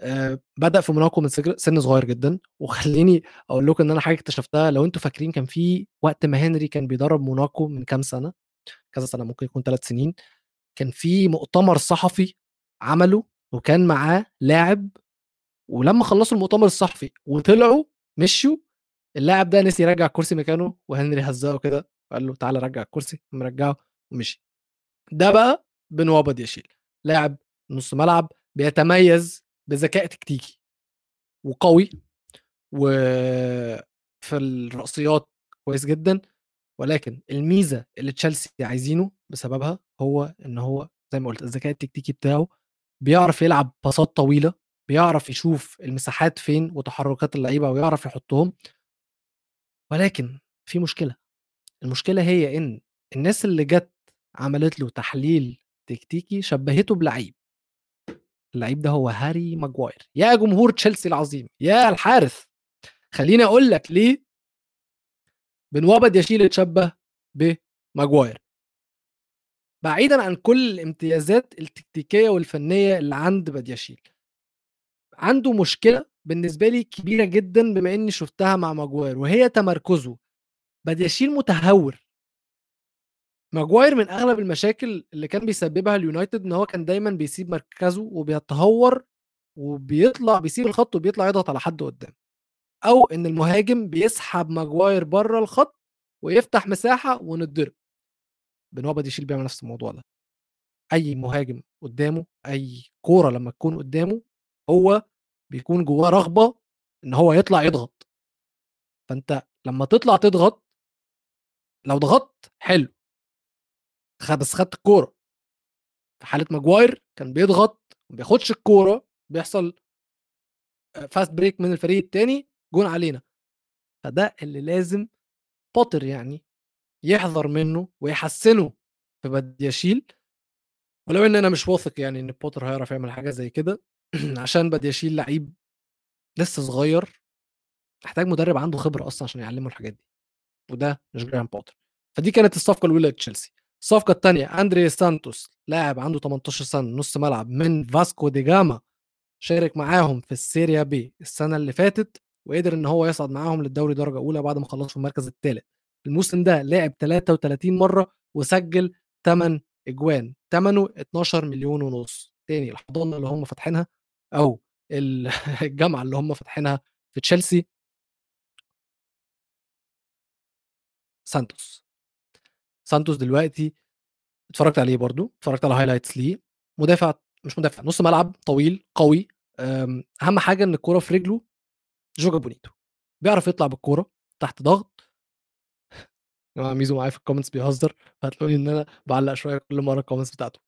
آه، 0.00 0.38
بدأ 0.58 0.80
في 0.80 0.92
موناكو 0.92 1.20
من 1.20 1.28
سن 1.56 1.80
صغير 1.80 2.04
جدا. 2.04 2.38
وخليني 2.60 3.22
أقول 3.50 3.66
لكم 3.66 3.84
إن 3.84 3.90
أنا 3.90 4.00
حاجة 4.00 4.14
اكتشفتها 4.14 4.70
لو 4.70 4.84
أنتم 4.84 5.00
فاكرين 5.00 5.32
كان 5.32 5.44
في 5.44 5.86
وقت 6.02 6.26
ما 6.26 6.38
هنري 6.38 6.68
كان 6.68 6.86
بيدرب 6.86 7.20
موناكو 7.20 7.68
من 7.68 7.84
كام 7.84 8.02
سنة 8.02 8.32
كذا 8.92 9.06
سنة 9.06 9.24
ممكن 9.24 9.46
يكون 9.46 9.62
ثلاث 9.62 9.84
سنين 9.88 10.14
كان 10.78 10.90
في 10.90 11.28
مؤتمر 11.28 11.78
صحفي 11.78 12.34
عمله 12.82 13.24
وكان 13.52 13.86
معاه 13.86 14.26
لاعب 14.40 14.88
ولما 15.70 16.04
خلصوا 16.04 16.36
المؤتمر 16.36 16.66
الصحفي 16.66 17.10
وطلعوا 17.26 17.84
مشوا 18.18 18.56
اللاعب 19.16 19.50
ده 19.50 19.62
نسي 19.62 19.82
يرجع 19.82 20.06
الكرسي 20.06 20.34
مكانه 20.34 20.74
وهنري 20.88 21.20
هزقه 21.20 21.58
كده 21.58 21.88
وقال 22.10 22.26
له 22.26 22.34
تعالى 22.34 22.58
رجع 22.58 22.82
الكرسي 22.82 23.22
مرجعه 23.32 23.76
ومشي. 24.12 24.42
ده 25.12 25.30
بقى 25.30 25.66
بن 25.90 26.34
يشيل. 26.38 26.68
لاعب 27.04 27.36
نص 27.70 27.94
ملعب 27.94 28.32
بيتميز 28.58 29.44
بذكاء 29.70 30.06
تكتيكي 30.06 30.60
وقوي 31.46 31.90
وفي 32.74 34.32
الرأسيات 34.32 35.28
كويس 35.64 35.86
جدا 35.86 36.20
ولكن 36.80 37.20
الميزة 37.30 37.84
اللي 37.98 38.12
تشيلسي 38.12 38.50
عايزينه 38.60 39.10
بسببها 39.32 39.78
هو 40.00 40.34
إن 40.44 40.58
هو 40.58 40.88
زي 41.12 41.20
ما 41.20 41.28
قلت 41.28 41.42
الذكاء 41.42 41.72
التكتيكي 41.72 42.12
بتاعه 42.12 42.48
بيعرف 43.02 43.42
يلعب 43.42 43.72
باصات 43.84 44.16
طويلة 44.16 44.54
بيعرف 44.88 45.30
يشوف 45.30 45.80
المساحات 45.80 46.38
فين 46.38 46.70
وتحركات 46.74 47.36
اللعيبة 47.36 47.70
ويعرف 47.70 48.06
يحطهم. 48.06 48.52
ولكن 49.92 50.38
في 50.68 50.78
مشكلة 50.78 51.16
المشكلة 51.82 52.22
هي 52.22 52.56
إن 52.56 52.80
الناس 53.16 53.44
اللي 53.44 53.64
جت 53.64 53.92
عملت 54.36 54.80
له 54.80 54.88
تحليل 54.88 55.60
تكتيكي 55.90 56.42
شبهته 56.42 56.94
بلعيب. 56.94 57.34
اللعيب 58.56 58.82
ده 58.82 58.90
هو 58.90 59.08
هاري 59.08 59.56
ماجواير. 59.56 60.08
يا 60.14 60.34
جمهور 60.34 60.70
تشيلسي 60.70 61.08
العظيم 61.08 61.48
يا 61.60 61.88
الحارث 61.88 62.44
خليني 63.14 63.44
أقول 63.44 63.70
لك 63.70 63.92
ليه 63.92 64.22
بن 65.72 66.16
يشيل 66.16 66.40
يتشبه 66.40 66.92
بماجواير 67.34 68.38
بعيدا 69.84 70.22
عن 70.22 70.34
كل 70.34 70.70
الامتيازات 70.70 71.54
التكتيكية 71.58 72.28
والفنية 72.28 72.98
اللي 72.98 73.14
عند 73.14 73.50
بدياشيل 73.50 74.00
عنده 75.14 75.52
مشكلة 75.52 76.04
بالنسبة 76.24 76.68
لي 76.68 76.84
كبيرة 76.84 77.24
جدا 77.24 77.74
بما 77.74 77.94
إني 77.94 78.10
شفتها 78.10 78.56
مع 78.56 78.72
ماجواير 78.72 79.18
وهي 79.18 79.48
تمركزه. 79.48 80.16
بدياشيل 80.86 81.30
متهور. 81.30 82.05
ماجواير 83.54 83.94
من 83.94 84.08
أغلب 84.08 84.38
المشاكل 84.38 85.04
اللي 85.14 85.28
كان 85.28 85.46
بيسببها 85.46 85.96
اليونايتد 85.96 86.44
إن 86.44 86.52
هو 86.52 86.66
كان 86.66 86.84
دايما 86.84 87.10
بيسيب 87.10 87.50
مركزه 87.50 88.02
وبيتهور 88.02 89.04
وبيطلع 89.58 90.38
بيسيب 90.38 90.66
الخط 90.66 90.96
وبيطلع 90.96 91.28
يضغط 91.28 91.50
على 91.50 91.60
حد 91.60 91.82
قدام. 91.82 92.12
أو 92.84 93.04
إن 93.06 93.26
المهاجم 93.26 93.88
بيسحب 93.88 94.50
ماجواير 94.50 95.04
بره 95.04 95.38
الخط 95.38 95.80
ويفتح 96.24 96.66
مساحة 96.66 97.22
ونضرب 97.22 97.72
بدياشيل 98.72 99.24
بيعمل 99.24 99.44
نفس 99.44 99.62
الموضوع 99.62 99.92
ده. 99.92 100.02
أي 100.92 101.14
مهاجم 101.14 101.62
قدامه 101.82 102.26
أي 102.46 102.84
كورة 103.02 103.30
لما 103.30 103.50
تكون 103.50 103.78
قدامه 103.78 104.22
هو 104.70 105.02
بيكون 105.52 105.84
جواه 105.84 106.10
رغبة 106.10 106.54
إن 107.04 107.14
هو 107.14 107.32
يطلع 107.32 107.62
يضغط. 107.62 108.06
فأنت 109.08 109.42
لما 109.66 109.84
تطلع 109.84 110.16
تضغط 110.16 110.64
لو 111.86 111.98
ضغطت 111.98 112.52
حلو. 112.58 112.95
بس 114.40 114.54
خدت 114.54 114.74
الكورة. 114.74 115.14
في 116.20 116.26
حالة 116.26 116.46
ماجواير 116.50 117.02
كان 117.18 117.32
بيضغط 117.32 117.96
ما 118.10 118.16
بياخدش 118.16 118.50
الكورة 118.50 119.06
بيحصل 119.32 119.74
fast 121.10 121.32
break 121.32 121.60
من 121.60 121.72
الفريق 121.72 122.04
الثاني 122.04 122.48
جون 122.74 122.86
علينا. 122.86 123.22
فده 124.04 124.36
اللي 124.42 124.60
لازم 124.60 125.08
بوتر 125.76 126.04
يعني 126.04 126.44
يحذر 127.04 127.48
منه 127.48 127.88
ويحسنه 128.00 128.72
في 129.22 129.28
بدياشيل 129.28 130.06
ولو 131.08 131.26
إن 131.26 131.36
أنا 131.36 131.48
مش 131.48 131.68
واثق 131.68 132.00
يعني 132.00 132.20
إن 132.20 132.26
بوتر 132.32 132.66
هيعرف 132.68 132.90
يعمل 132.90 133.10
حاجة 133.10 133.30
زي 133.30 133.50
كده 133.50 133.82
عشان 134.42 134.70
بدياشيل 134.70 135.16
لعيب 135.16 135.54
لسه 136.38 136.62
صغير 136.62 137.22
محتاج 138.04 138.26
مدرب 138.26 138.56
عنده 138.56 138.78
خبرة 138.78 139.06
أصلا 139.06 139.24
عشان 139.28 139.40
يعلمه 139.40 139.66
الحاجات 139.68 139.92
دي. 139.92 140.04
وده 140.72 141.02
مش 141.14 141.24
جرام 141.24 141.46
بوتر. 141.46 141.78
فدي 142.16 142.30
كانت 142.30 142.56
الصفقة 142.56 142.86
الأولى 142.86 143.08
لتشيلسي. 143.08 143.54
الصفقة 143.82 144.12
الثانية 144.12 144.60
أندري 144.60 144.88
سانتوس 144.88 145.50
لاعب 145.68 146.00
عنده 146.00 146.18
18 146.18 146.64
سنة 146.64 146.88
نص 146.90 147.16
ملعب 147.16 147.48
من 147.48 147.84
فاسكو 147.84 148.28
دي 148.28 148.42
جاما 148.42 148.80
شارك 149.42 149.76
معاهم 149.76 150.20
في 150.20 150.32
السيريا 150.32 150.82
بي 150.82 151.14
السنة 151.20 151.56
اللي 151.56 151.72
فاتت 151.72 152.22
وقدر 152.48 152.74
إن 152.74 152.86
هو 152.86 153.06
يصعد 153.06 153.30
معاهم 153.30 153.62
للدوري 153.62 153.94
درجة 153.94 154.16
أولى 154.16 154.42
بعد 154.42 154.58
ما 154.58 154.66
خلص 154.66 154.90
في 154.90 154.96
المركز 154.96 155.26
الثالث 155.26 155.64
الموسم 156.06 156.42
ده 156.44 156.62
لعب 156.62 156.94
33 157.00 157.78
مرة 157.78 158.12
وسجل 158.36 158.92
8 159.26 159.60
أجوان 159.88 160.34
ثمنه 160.52 160.88
12 160.98 161.44
مليون 161.44 161.82
ونص. 161.82 162.34
تاني 162.48 162.70
الحضانة 162.70 163.16
اللي 163.16 163.28
هم 163.28 163.44
فاتحينها 163.44 163.86
أو 164.34 164.60
الجامعة 165.62 166.02
اللي 166.02 166.16
هم 166.16 166.34
فاتحينها 166.34 166.80
في 167.14 167.20
تشيلسي. 167.20 167.66
سانتوس. 171.24 171.85
سانتوس 172.88 173.16
دلوقتي 173.16 173.74
اتفرجت 174.50 174.78
عليه 174.78 174.96
برضو 174.96 175.32
اتفرجت 175.38 175.64
على 175.64 175.74
highlights 175.74 176.16
ليه 176.16 176.40
مدافع 176.80 177.14
مش 177.44 177.58
مدافع 177.58 177.82
نص 177.82 178.00
ملعب 178.00 178.36
طويل 178.46 178.84
قوي 178.94 179.28
أهم 180.22 180.38
حاجة 180.38 180.64
إن 180.64 180.74
الكورة 180.74 180.98
في 180.98 181.14
رجله 181.14 181.40
joga 182.18 182.38
bonito 182.38 182.70
بيعرف 183.24 183.46
يطلع 183.48 183.66
بالكورة 183.66 184.10
تحت 184.42 184.62
ضغط. 184.62 185.10
ميزو 186.58 186.96
معايا 186.96 187.10
في 187.10 187.16
ال 187.16 187.20
comments 187.20 187.50
بيهزر 187.50 187.94
فهتلاقوني 188.22 188.54
إن 188.54 188.68
أنا 188.68 188.86
بعلق 189.06 189.34
شوية 189.34 189.58
كل 189.58 189.82
مرة 189.82 190.00
ال 190.00 190.03
comments 190.03 190.30
بتاعته. 190.30 190.60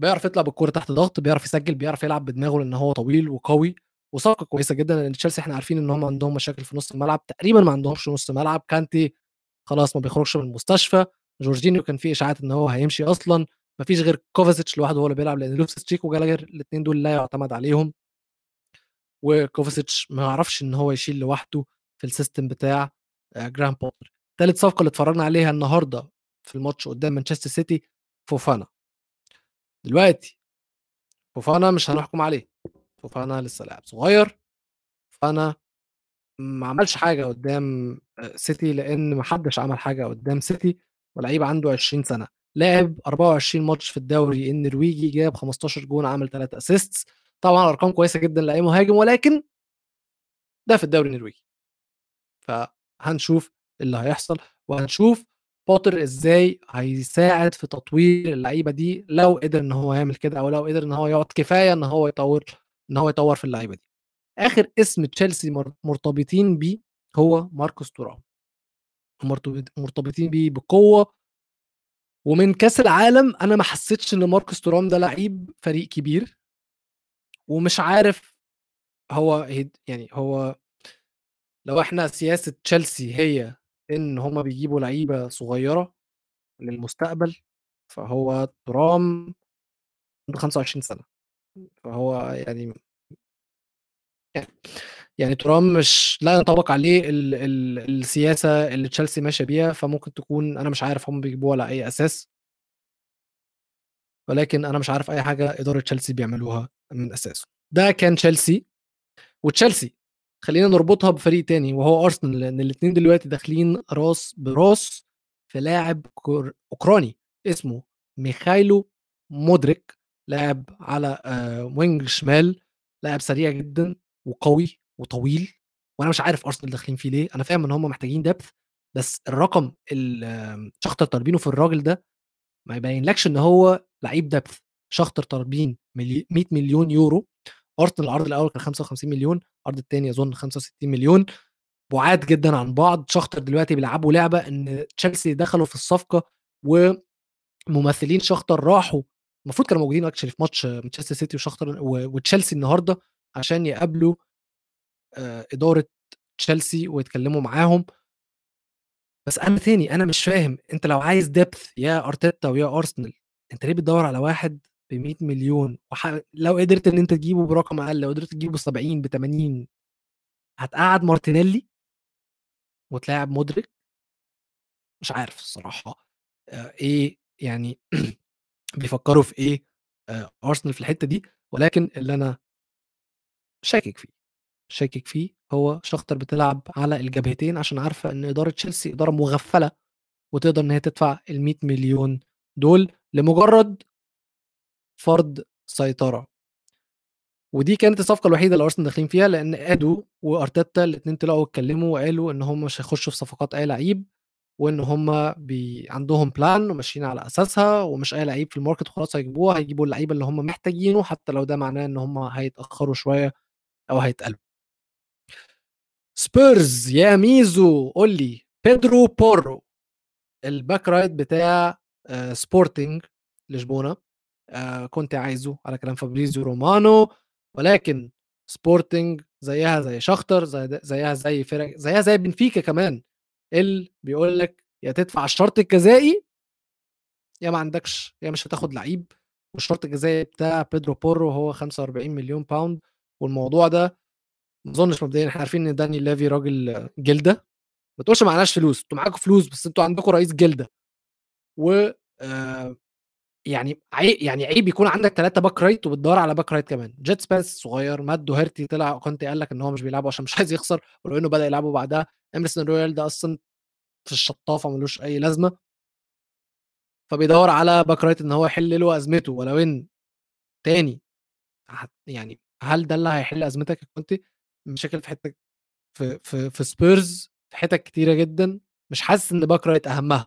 بيعرف 0.00 0.24
يطلع 0.24 0.42
بالكورة 0.42 0.70
تحت 0.70 0.92
ضغط 0.92 1.20
بيعرف 1.20 1.44
يسجل 1.44 1.74
بيعرف 1.74 2.02
يلعب 2.02 2.24
بدماغه 2.24 2.58
لأن 2.58 2.74
هو 2.74 2.92
طويل 2.92 3.28
وقوي 3.28 3.74
وصفقة 4.14 4.46
كويسة 4.46 4.74
جدا 4.74 4.94
لأن 5.02 5.12
تشيلسي 5.12 5.40
إحنا 5.40 5.54
عارفين 5.54 5.78
إن 5.78 5.90
هم 5.90 6.04
عندهم 6.04 6.34
مشاكل 6.34 6.64
في 6.64 6.76
نص 6.76 6.92
الملعب 6.92 7.26
تقريبا 7.26 7.60
ما 7.60 7.72
عندهمش 7.72 8.08
نص 8.08 8.30
ملعب 8.30 8.64
كانتي 8.68 9.14
خلاص 9.68 9.96
ما 9.96 10.02
بيخرجش 10.02 10.36
من 10.36 10.42
المستشفى. 10.44 11.06
جورجينيو 11.42 11.82
كان 11.82 11.96
في 11.96 12.12
إشاعات 12.12 12.40
إن 12.40 12.50
هو 12.50 12.68
هيمشي 12.68 13.04
أصلا 13.04 13.46
ما 13.78 13.84
فيش 13.84 14.00
غير 14.00 14.22
كوفاسيتش 14.32 14.78
لوحده 14.78 15.00
هو 15.00 15.06
اللي 15.06 15.14
بيلعب 15.16 15.38
لأن 15.38 15.54
لوفس 15.54 15.74
تشيك 15.74 16.04
وجالاجر 16.04 16.42
الاثنين 16.42 16.82
دول 16.82 17.02
لا 17.02 17.12
يعتمد 17.12 17.52
عليهم. 17.52 17.92
وكوفاسيتش 19.22 20.10
ما 20.10 20.22
يعرفش 20.22 20.62
إن 20.62 20.74
هو 20.74 20.92
يشيل 20.92 21.18
لوحده 21.18 21.64
في 21.98 22.06
ال 22.06 22.12
system 22.12 22.48
بتاع 22.48 22.90
آه، 23.36 23.48
جرام 23.48 23.74
بوتر. 23.74 24.12
ثالث 24.38 24.60
صفقة 24.60 24.78
اللي 24.80 24.88
اتفرجنا 24.88 25.24
عليها 25.24 25.50
النهارده 25.50 26.10
في 26.42 26.54
الماتش 26.54 26.88
قدام 26.88 27.12
مانشستر 27.12 27.50
سيتي 27.50 27.82
فوفانا. 28.30 28.66
دلوقتي 29.84 30.38
فوفانا 31.34 31.70
مش 31.70 31.90
هنحكم 31.90 32.20
عليه. 32.22 32.48
فوفانا 33.02 33.42
لسه 33.42 33.64
لاعب 33.64 33.82
صغير. 33.84 34.38
فوفانا 35.10 35.54
ما 36.40 36.66
عملش 36.66 36.96
حاجة 36.96 37.24
قدام 37.24 37.98
سيتي 38.36 38.72
لأن 38.72 39.14
ما 39.14 39.22
حدش 39.22 39.58
عمل 39.58 39.78
حاجة 39.78 40.04
قدام 40.04 40.40
سيتي. 40.40 40.78
ولعيب 41.16 41.42
عنده 41.42 41.70
20 41.72 42.02
سنة 42.02 42.26
لعب 42.56 42.94
24 43.06 43.66
ماتش 43.66 43.90
في 43.90 43.96
الدوري 43.96 44.50
النرويجي 44.50 45.08
جاب 45.10 45.34
15 45.36 45.84
جون 45.84 46.06
عمل 46.06 46.28
3 46.28 46.56
assists 46.58 47.06
طبعا 47.40 47.68
أرقام 47.68 47.90
كويسة 47.92 48.20
جدا 48.20 48.40
لأي 48.42 48.60
مهاجم 48.60 48.94
ولكن 48.96 49.42
ده 50.68 50.76
في 50.76 50.84
الدوري 50.84 51.08
النرويجي. 51.08 51.44
فهنشوف 52.40 53.50
اللي 53.80 53.96
هيحصل 53.96 54.36
وهنشوف 54.68 55.24
بوتر 55.68 56.02
إزاي 56.02 56.60
هيساعد 56.70 57.54
في 57.54 57.66
تطوير 57.66 58.32
اللعيبة 58.32 58.70
دي 58.70 59.06
لو 59.08 59.40
قدر 59.42 59.60
إن 59.60 59.72
هو 59.72 59.94
يعمل 59.94 60.14
كده 60.14 60.38
أو 60.40 60.48
لو 60.48 60.64
قدر 60.66 60.82
إن 60.82 60.92
هو 60.92 61.06
يقعد 61.06 61.26
كفاية 61.34 61.72
إن 61.72 61.84
هو 61.84 62.08
يطور 62.08 62.44
إن 62.90 62.96
هو 62.96 63.08
يطور 63.08 63.36
في 63.36 63.44
اللعيبة 63.44 63.74
دي. 63.74 63.82
آخر 64.38 64.66
اسم 64.78 65.04
تشيلسي 65.04 65.50
مرتبطين 65.84 66.58
بيه 66.58 66.78
هو 67.16 67.48
ماركوس 67.52 67.90
تورام. 67.92 68.22
مرتبطين 69.78 70.30
بيه 70.30 70.50
بقوة 70.50 71.14
ومن 72.26 72.54
كأس 72.54 72.80
العالم 72.80 73.36
أنا 73.36 73.56
ما 73.56 73.62
حسيتش 73.62 74.14
إن 74.14 74.24
ماركوس 74.24 74.60
تورام 74.60 74.88
ده 74.88 74.98
لعيب 74.98 75.50
فريق 75.62 75.88
كبير 75.88 76.38
ومش 77.48 77.80
عارف 77.80 78.34
هو 79.12 79.46
يعني 79.88 80.08
هو 80.12 80.56
لو 81.66 81.80
إحنا 81.80 82.06
سياسة 82.08 82.54
تشيلسي 82.64 83.14
هي 83.14 83.56
إن 83.90 84.18
هم 84.18 84.42
بيجيبوا 84.42 84.80
لعيبة 84.80 85.28
صغيرة 85.28 85.94
للمستقبل 86.60 87.36
فهو 87.92 88.48
ترام 88.66 89.34
عنده 90.28 90.40
25 90.40 90.82
سنة 90.82 91.02
فهو 91.84 92.20
يعني 92.46 92.74
يعني 94.36 94.46
ترام 95.18 95.72
مش 95.72 96.18
لا 96.22 96.34
ينطبق 96.34 96.70
عليه 96.70 97.08
ال 97.08 97.34
ال 97.34 97.78
السياسة 98.00 98.74
اللي 98.74 98.88
تشيلسي 98.88 99.20
ماشية 99.20 99.44
بيها 99.44 99.72
فممكن 99.72 100.12
تكون 100.14 100.58
أنا 100.58 100.70
مش 100.70 100.82
عارف 100.82 101.08
هم 101.10 101.20
بيجيبوها 101.20 101.52
على 101.52 101.68
أي 101.68 101.88
أساس. 101.88 102.28
ولكن 104.28 104.64
أنا 104.64 104.78
مش 104.78 104.90
عارف 104.90 105.10
أي 105.10 105.22
حاجة 105.22 105.60
إدارة 105.60 105.80
تشيلسي 105.80 106.12
بيعملوها 106.12 106.68
من 106.92 107.12
أساسه. 107.12 107.46
ده 107.72 107.90
كان 107.90 108.14
تشيلسي. 108.16 108.66
وتشيلسي 109.44 109.94
خلينا 110.44 110.68
نربطها 110.68 111.10
بفريق 111.10 111.44
تاني 111.44 111.72
وهو 111.72 112.04
أرسنال 112.04 112.40
لأن 112.40 112.60
الاثنين 112.60 112.92
دلوقتي 112.92 113.28
داخلين 113.28 113.82
راس 113.92 114.34
براس 114.38 115.06
في 115.52 115.60
لاعب 115.60 116.06
أوكراني 116.72 117.16
اسمه 117.46 117.82
ميخايلو 118.18 118.90
مودريك 119.32 119.98
لاعب 120.28 120.64
على 120.80 121.18
wing 121.76 122.06
شمال 122.08 122.60
لاعب 123.04 123.20
سريع 123.20 123.50
جدا 123.50 123.96
وقوي. 124.26 124.78
وطويل 125.00 125.52
وأنا 125.98 126.10
مش 126.10 126.20
عارف 126.20 126.46
ارسنال 126.46 126.70
داخلين 126.70 126.96
فيه 126.96 127.10
ليه 127.10 127.28
أنا 127.34 127.42
فاهم 127.44 127.64
إن 127.64 127.70
هم 127.70 127.84
محتاجين 127.84 128.22
depth 128.22 128.50
بس 128.96 129.20
الرقم 129.28 129.72
اللي 129.92 130.70
شاختار 130.84 131.04
طالبينه 131.06 131.38
في 131.38 131.46
الراجل 131.46 131.82
ده 131.82 132.04
ما 132.68 132.76
يبينلكش 132.76 133.26
إن 133.26 133.36
هو 133.36 133.84
لعيب 134.04 134.28
depth 134.28 134.58
شاختار 134.92 135.22
طالبين 135.22 135.78
100 135.94 136.24
مليون 136.50 136.90
يورو 136.90 137.26
ارسنال 137.80 138.08
العرض 138.08 138.26
الأول 138.26 138.48
كان 138.50 138.60
55 138.62 139.10
مليون 139.10 139.40
العرض 139.66 139.78
الثاني 139.78 140.10
أظن 140.10 140.34
65 140.34 140.90
مليون 140.90 141.26
بعاد 141.92 142.26
جدا 142.26 142.56
عن 142.56 142.74
بعض. 142.74 143.04
شخطر 143.10 143.38
دلوقتي 143.38 143.74
بيلعبوا 143.74 144.12
لعبة 144.12 144.38
إن 144.38 144.86
تشيلسي 144.96 145.34
دخلوا 145.34 145.66
في 145.66 145.74
الصفقة 145.74 146.22
وممثلين 147.68 148.20
شخطر 148.20 148.64
راحوا. 148.64 149.02
المفروض 149.46 149.68
كانوا 149.68 149.82
موجودين 149.82 150.04
actually 150.04 150.30
في 150.30 150.36
ماتش 150.40 150.66
مانشستر 150.66 151.14
سيتي 151.14 151.36
وشخطر 151.36 151.78
وتشيلسي 151.82 152.54
النهارده 152.54 152.96
عشان 153.36 153.66
يقابلوا 153.66 154.14
إدارة 155.52 155.84
تشيلسي 156.38 156.88
ويتكلموا 156.88 157.40
معاهم. 157.40 157.84
بس 159.28 159.38
أنا 159.38 159.58
تاني 159.58 159.94
أنا 159.94 160.04
مش 160.04 160.24
فاهم 160.24 160.58
أنت 160.72 160.86
لو 160.86 161.00
عايز 161.00 161.28
depth 161.28 161.72
يا 161.78 162.06
أرتيتا 162.08 162.48
ويا 162.48 162.66
أرسنال 162.78 163.12
أنت 163.52 163.64
ليه 163.66 163.72
بتدور 163.74 164.06
على 164.06 164.18
واحد 164.18 164.66
ب 164.90 164.94
100 164.94 165.14
مليون؟ 165.20 165.78
وح... 165.92 166.20
لو 166.34 166.58
قدرت 166.58 166.86
إن 166.88 166.98
أنت 166.98 167.14
تجيبه 167.14 167.46
برقم 167.46 167.80
أقل 167.80 168.00
لو 168.00 168.08
قدرت 168.08 168.32
تجيبه 168.32 168.52
ب 168.52 168.56
70 168.56 169.00
ب 169.02 169.06
80 169.06 169.68
هتقعد 170.58 171.04
مارتينيلي؟ 171.04 171.68
وتلاعب 172.92 173.30
مدرك 173.30 173.70
مش 175.02 175.12
عارف 175.12 175.38
الصراحة. 175.38 176.06
آه، 176.48 176.74
إيه 176.80 177.18
يعني 177.42 177.78
بيفكروا 178.80 179.22
في 179.22 179.38
إيه 179.38 179.64
آه، 180.08 180.30
أرسنال 180.44 180.74
في 180.74 180.80
الحتة 180.80 181.06
دي؟ 181.06 181.22
ولكن 181.52 181.90
اللي 181.96 182.14
أنا 182.14 182.38
شاكك 183.64 183.98
فيه. 183.98 184.23
شاكك 184.74 185.08
فيه 185.08 185.30
هو 185.52 185.80
شختر 185.84 186.16
بتلعب 186.18 186.62
على 186.76 186.96
الجبهتين 186.96 187.58
عشان 187.58 187.78
عارفة 187.78 188.10
إن 188.10 188.24
إدارة 188.24 188.50
تشيلسي 188.50 188.92
إدارة 188.92 189.10
مغفلة 189.10 189.70
وتقدر 190.34 190.62
إن 190.62 190.70
هي 190.70 190.80
تدفع 190.80 191.18
ال 191.30 191.40
100 191.42 191.54
مليون 191.64 192.20
دول 192.58 192.92
لمجرد 193.14 193.82
فرض 195.00 195.40
سيطرة. 195.66 196.26
ودي 197.54 197.76
كانت 197.76 198.00
الصفقة 198.00 198.28
الوحيدة 198.28 198.54
اللي 198.54 198.64
أرسنال 198.64 198.84
داخلين 198.84 199.08
فيها 199.08 199.28
لأن 199.28 199.54
إيدو 199.54 200.04
وأرتيتا 200.22 200.84
الاثنين 200.84 201.16
طلعوا 201.16 201.44
اتكلموا 201.44 201.94
وقالوا 201.94 202.32
إن 202.32 202.42
هم 202.42 202.64
مش 202.64 202.80
هيخشوا 202.80 203.12
في 203.12 203.18
صفقات 203.18 203.54
أي 203.54 203.66
لعيب 203.66 204.04
وإن 204.60 204.80
هم 204.80 205.32
بي 205.32 205.86
عندهم 205.90 206.30
plan 206.30 206.70
وماشيين 206.70 207.04
على 207.04 207.26
أساسها 207.26 207.82
ومش 207.82 208.14
أي 208.14 208.24
لعيب 208.24 208.50
في 208.52 208.56
ال 208.56 208.61
market 208.61 208.88
خلاص 208.88 209.16
هيجيبوه 209.16 209.58
هيجيبوا 209.58 209.84
اللعيبة 209.86 210.12
اللي 210.14 210.24
هم 210.24 210.36
محتاجينه 210.36 211.02
حتى 211.02 211.32
لو 211.32 211.44
ده 211.44 211.56
معناه 211.56 211.84
إن 211.86 211.96
هم 211.96 212.18
هيتأخروا 212.18 212.94
شوية 212.94 213.32
أو 213.90 213.98
هيتقلبوا. 214.00 214.43
سبيرز 216.18 216.90
يا 216.90 217.16
ميزو 217.16 217.90
قول 217.90 218.16
لي. 218.16 218.40
بيدرو 218.64 219.06
بورو 219.06 219.64
ال 220.44 220.53
back 220.53 220.88
right 220.88 221.10
بتاع 221.10 221.78
سبورتنج 222.32 223.02
لشبونة. 223.48 223.96
كنت 224.90 225.14
عايزه 225.14 225.58
على 225.66 225.78
كلام 225.78 225.94
فابريزيو 225.94 226.42
رومانو. 226.42 227.08
ولكن 227.56 228.10
سبورتنج 228.50 229.22
زيها 229.40 229.80
زي 229.80 230.00
شختر 230.00 230.44
زي 230.44 230.80
زيها 230.82 231.14
زي 231.14 231.44
فرق 231.44 231.76
زيها 231.76 232.00
زي 232.00 232.18
بنفيكا 232.18 232.60
كمان. 232.60 233.02
اللي 233.52 233.92
بيقول 234.02 234.38
لك 234.38 234.64
يا 234.82 234.92
تدفع 234.92 235.24
الشرط 235.24 235.58
الجزائي 235.58 236.24
يا 237.42 237.50
ما 237.50 237.58
عندكش 237.58 238.16
يا 238.22 238.30
مش 238.30 238.46
هتاخد 238.46 238.74
لعيب. 238.74 239.12
والشرط 239.54 239.84
الجزائي 239.84 240.24
بتاع 240.24 240.62
بيدرو 240.62 240.94
بورو 240.94 241.30
هو 241.30 241.52
45 241.52 242.10
مليون 242.10 242.42
pound 242.42 242.80
والموضوع 243.22 243.68
ده 243.68 244.03
ما 244.64 244.72
أظنش 244.72 245.02
مبدئيا 245.02 245.28
إحنا 245.28 245.40
عارفين 245.40 245.68
إن 245.68 245.74
دانيال 245.74 245.98
ليفي 246.00 246.28
راجل 246.28 246.88
جلدة. 246.98 247.46
ما 247.98 248.04
تقولش 248.04 248.22
معناش 248.22 248.54
فلوس 248.54 248.82
أنتوا 248.82 248.98
معاكم 248.98 249.16
فلوس 249.18 249.48
بس 249.48 249.66
أنتوا 249.66 249.84
عندكم 249.84 250.10
رئيس 250.10 250.32
جلدة. 250.34 250.70
و 251.58 251.90
آه 252.20 252.76
يعني 253.46 253.82
عيب 253.92 254.22
يعني 254.22 254.44
عيب 254.46 254.68
يكون 254.68 254.86
عندك 254.86 255.14
ثلاثة 255.14 255.40
back 255.40 255.62
right 255.62 255.86
وبتدور 255.86 256.18
على 256.18 256.34
back 256.34 256.52
right 256.52 256.68
كمان. 256.68 256.94
جيد 257.02 257.20
سبنس 257.20 257.56
صغير 257.56 258.02
مات 258.02 258.20
دوهرتي 258.20 258.66
طلع 258.66 258.98
كنت 258.98 259.24
قال 259.24 259.38
لك 259.38 259.52
إن 259.52 259.60
هو 259.62 259.70
مش 259.70 259.82
بيلعبه 259.82 260.08
عشان 260.08 260.24
مش 260.24 260.36
عايز 260.38 260.52
يخسر 260.52 260.80
ولو 261.04 261.18
انه 261.18 261.28
بدأ 261.28 261.46
يلعبه 261.46 261.72
بعدها. 261.72 262.06
إمرسون 262.36 262.64
رويال 262.64 262.94
ده 262.94 263.06
أصلا 263.06 263.38
في 264.06 264.12
الشطافة 264.12 264.70
ملوش 264.70 265.02
أي 265.02 265.18
لازمة. 265.18 265.58
فبيدور 267.10 267.50
على 267.50 267.84
back 267.84 268.04
right 268.04 268.20
إن 268.20 268.32
هو 268.32 268.46
يحل 268.46 268.80
له 268.80 268.96
أزمته 268.96 269.32
ولو 269.32 269.58
إن 269.58 269.86
تاني 270.66 271.00
يعني 272.06 272.40
هل 272.62 272.86
ده 272.86 272.94
اللي 272.94 273.08
هيحل 273.08 273.42
أزمتك 273.42 273.82
يا 273.82 273.88
كونتي؟ 273.94 274.24
مشاكل 274.66 275.00
في 275.02 275.08
حتة 275.08 275.34
في 275.98 276.18
في 276.24 276.50
في 276.50 276.64
سبيرز 276.64 277.32
في 277.50 277.56
حتت 277.56 277.82
كتيرة 277.82 278.14
جدا 278.14 278.60
مش 278.90 279.00
حاسس 279.00 279.32
إن 279.32 279.40
back 279.46 279.66
right 279.66 279.86
أهمها. 279.86 280.26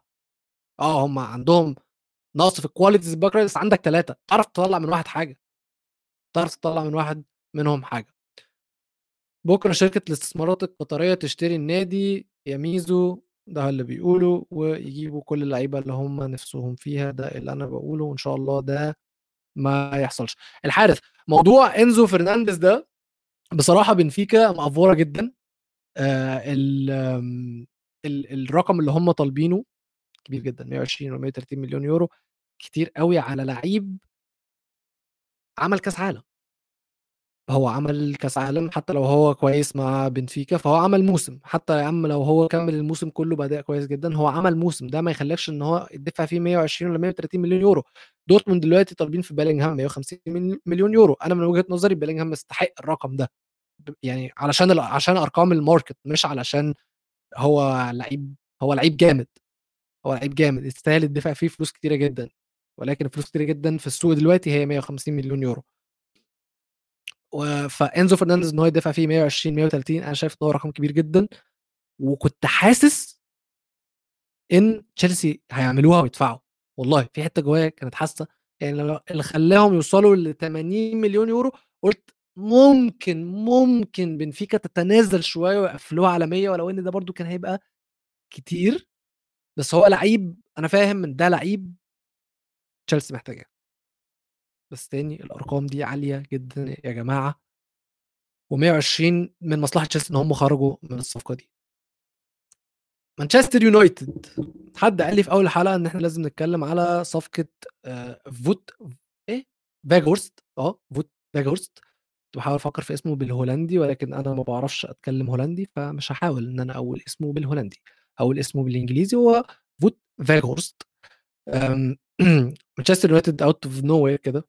آه 0.79 1.05
هم 1.05 1.19
عندهم 1.19 1.75
نقص 2.35 2.59
في 2.59 2.65
ال 2.65 2.71
quality 2.71 3.10
ك 3.10 3.15
back 3.15 3.35
right 3.35 3.45
بس 3.45 3.57
عندك 3.57 3.81
ثلاثة 3.81 4.15
تعرف 4.27 4.45
تطلع 4.45 4.79
من 4.79 4.89
واحد 4.89 5.07
حاجة. 5.07 5.39
تعرف 6.35 6.55
تطلع 6.55 6.83
من 6.83 6.93
واحد 6.95 7.23
منهم 7.55 7.83
حاجة. 7.83 8.13
بكرة 9.45 9.71
شركة 9.71 10.01
الاستثمارات 10.07 10.63
القطرية 10.63 11.13
تشتري 11.13 11.55
النادي 11.55 12.27
يا 12.47 12.62
ميزو 12.62 13.21
ده 13.47 13.69
اللي 13.69 13.83
بيقولوا 13.83 14.43
ويجيبوا 14.51 15.21
كل 15.21 15.43
اللعيبة 15.43 15.79
اللي 15.79 15.93
هم 15.93 16.23
نفسهم 16.23 16.75
فيها 16.75 17.11
ده 17.11 17.27
اللي 17.27 17.51
أنا 17.51 17.65
بقوله 17.65 18.05
وإن 18.05 18.17
شاء 18.17 18.35
الله 18.35 18.61
ده 18.61 18.97
ما 19.57 19.91
يحصلش. 20.01 20.37
الحارس 20.65 20.99
موضوع 21.27 21.75
إنزو 21.75 22.07
فرنانديز 22.07 22.57
ده 22.57 22.87
بصراحة 23.53 23.93
بنفيكا 23.93 24.51
مقفوره 24.51 24.93
جدا. 24.93 25.31
آه 25.97 26.53
ال 26.53 26.91
ال 28.05 28.49
الرقم 28.49 28.79
اللي 28.79 28.91
هم 28.91 29.11
طالبينه 29.11 29.65
كبير 30.25 30.41
جدا 30.41 30.65
120 30.65 31.13
و 31.13 31.17
130 31.19 31.59
مليون 31.59 31.83
يورو 31.85 32.09
كتير 32.59 32.91
قوي 32.97 33.19
على 33.19 33.43
لعيب 33.45 33.97
عمل 35.59 35.79
كاس 35.79 35.99
عالم. 35.99 36.21
هو 37.49 37.67
عمل 37.67 38.15
كاس 38.15 38.37
عالم 38.37 38.69
حتى 38.71 38.93
لو 38.93 39.03
هو 39.05 39.35
كويس 39.35 39.75
مع 39.75 40.07
بنفيكا 40.07 40.57
فهو 40.57 40.75
عمل 40.75 41.03
موسم. 41.05 41.39
حتى 41.43 41.77
يا 41.79 41.83
عم 41.83 42.07
لو 42.07 42.23
هو 42.23 42.47
كمل 42.47 42.75
الموسم 42.75 43.09
كله 43.09 43.35
بأداء 43.35 43.61
كويس 43.61 43.87
جدا 43.87 44.15
هو 44.15 44.27
عمل 44.27 44.57
موسم. 44.57 44.87
ده 44.87 45.01
ما 45.01 45.11
يخليكش 45.11 45.49
إن 45.49 45.61
هو 45.61 45.87
يدفع 45.93 46.25
فيه 46.25 46.39
120 46.39 46.91
ولا 46.91 46.99
130 46.99 47.41
مليون 47.41 47.61
يورو. 47.61 47.83
دورتموند 48.29 48.61
دلوقتي 48.63 48.95
طالبين 48.95 49.21
في 49.21 49.33
بيلينغهام 49.33 49.75
150 49.77 50.19
مليون 50.65 50.93
يورو. 50.93 51.13
أنا 51.13 51.33
من 51.35 51.43
وجهة 51.43 51.65
نظري 51.69 51.95
بيلينغهام 51.95 52.31
يستحق 52.33 52.67
الرقم 52.79 53.15
ده. 53.15 53.31
يعني 54.03 54.31
علشان 54.37 54.79
عشان 54.79 55.17
أرقام 55.17 55.51
ال 55.51 55.58
market 55.58 55.97
مش 56.05 56.25
علشان 56.25 56.73
هو 57.37 57.91
لعيب 57.93 58.35
هو 58.63 58.73
لعيب 58.75 58.97
جامد. 58.97 59.27
هو 60.07 60.15
لعيب 60.15 60.35
جامد. 60.35 60.65
يستاهل 60.65 61.03
الدفع 61.05 61.33
فيه 61.33 61.47
فلوس 61.49 61.71
كتيرة 61.73 61.95
جدا. 61.95 62.29
ولكن 62.79 63.09
فلوس 63.09 63.25
كتيرة 63.29 63.43
جدا 63.43 63.77
في 63.77 63.87
السوق 63.87 64.13
دلوقتي 64.13 64.51
هي 64.51 64.65
150 64.65 65.15
مليون 65.15 65.43
يورو. 65.43 65.63
فإنزو 67.69 68.15
فرنانديز 68.15 68.53
إن 68.53 68.59
هو 68.59 68.65
يدفع 68.65 68.91
فيه 68.91 69.07
120 69.07 69.55
130 69.55 70.03
أنا 70.03 70.13
شايف 70.13 70.33
إن 70.33 70.37
هو 70.43 70.51
رقم 70.51 70.71
كبير 70.71 70.91
جدا. 70.91 71.27
وكنت 71.99 72.45
حاسس 72.45 73.13
إن 74.53 74.83
تشيلسي 74.95 75.41
هيعملوها 75.51 76.01
ويدفعوا. 76.01 76.37
والله 76.77 77.07
في 77.13 77.23
حتة 77.23 77.41
جوايا 77.41 77.69
كانت 77.69 77.95
حاسة. 77.95 78.27
يعني 78.61 78.81
اللي 79.11 79.23
خلاهم 79.23 79.73
يوصلوا 79.73 80.15
ل 80.15 80.33
80 80.37 80.97
مليون 80.97 81.29
يورو 81.29 81.51
قلت 81.83 82.09
ممكن 82.37 83.25
ممكن 83.25 84.17
بنفيكا 84.17 84.57
تتنازل 84.57 85.23
شوية 85.23 85.59
ويقفلوها 85.59 86.09
على 86.11 86.27
100 86.27 86.49
ولو 86.49 86.69
إن 86.69 86.83
ده 86.83 86.91
برده 86.91 87.13
كان 87.13 87.27
هيبقى 87.27 87.59
كتير. 88.33 88.87
بس 89.57 89.75
هو 89.75 89.87
لعيب 89.87 90.35
أنا 90.59 90.67
فاهم 90.67 91.03
إن 91.03 91.15
ده 91.15 91.29
لعيب 91.29 91.75
تشيلسي 92.87 93.13
محتاجاه. 93.13 93.45
بس 94.71 94.87
تاني 94.87 95.23
الأرقام 95.23 95.67
دي 95.67 95.83
عالية 95.83 96.23
جدا 96.33 96.75
يا 96.85 96.91
جماعة. 96.91 97.41
و120 98.53 99.01
من 99.41 99.59
مصلحة 99.61 99.85
تشيلسي 99.85 100.11
إن 100.13 100.15
هم 100.15 100.33
خرجوا 100.33 100.75
من 100.83 100.97
الصفقة 100.99 101.33
دي. 101.35 101.49
مانشستر 103.19 103.63
يونايتد. 103.63 104.25
حد 104.77 105.01
قال 105.01 105.15
لي 105.15 105.23
في 105.23 105.31
أول 105.31 105.49
حلقه 105.49 105.75
إن 105.75 105.85
إحنا 105.85 105.99
لازم 105.99 106.27
نتكلم 106.27 106.63
على 106.63 107.03
صفقة 107.03 107.45
آه 107.85 108.21
فوت 108.45 108.69
إيه؟ 109.29 109.45
فاجهورست 109.89 110.43
آه 110.57 110.79
فوت 110.95 111.11
فاجهورست 111.33 111.79
كنت 112.25 112.37
بحاول 112.37 112.55
أفكر 112.55 112.81
في 112.81 112.93
اسمه 112.93 113.15
بالهولندي 113.15 113.79
ولكن 113.79 114.13
أنا 114.13 114.33
ما 114.33 114.43
بعرفش 114.43 114.85
أتكلم 114.85 115.29
هولندي 115.29 115.69
فمش 115.75 116.11
هحاول 116.11 116.47
إن 116.49 116.59
أنا 116.59 116.75
أقول 116.77 117.01
اسمه 117.07 117.33
بالهولندي. 117.33 117.81
أقول 118.19 118.39
اسمه 118.39 118.63
بالإنجليزي 118.63 119.17
هو 119.17 119.45
فوت 119.81 119.99
فاجهورست 120.27 120.83
مانشستر 122.77 123.09
يونايتد 123.09 123.41
out 123.41 123.65
of 123.65 123.83
nowhere 123.83 124.17
كده. 124.17 124.45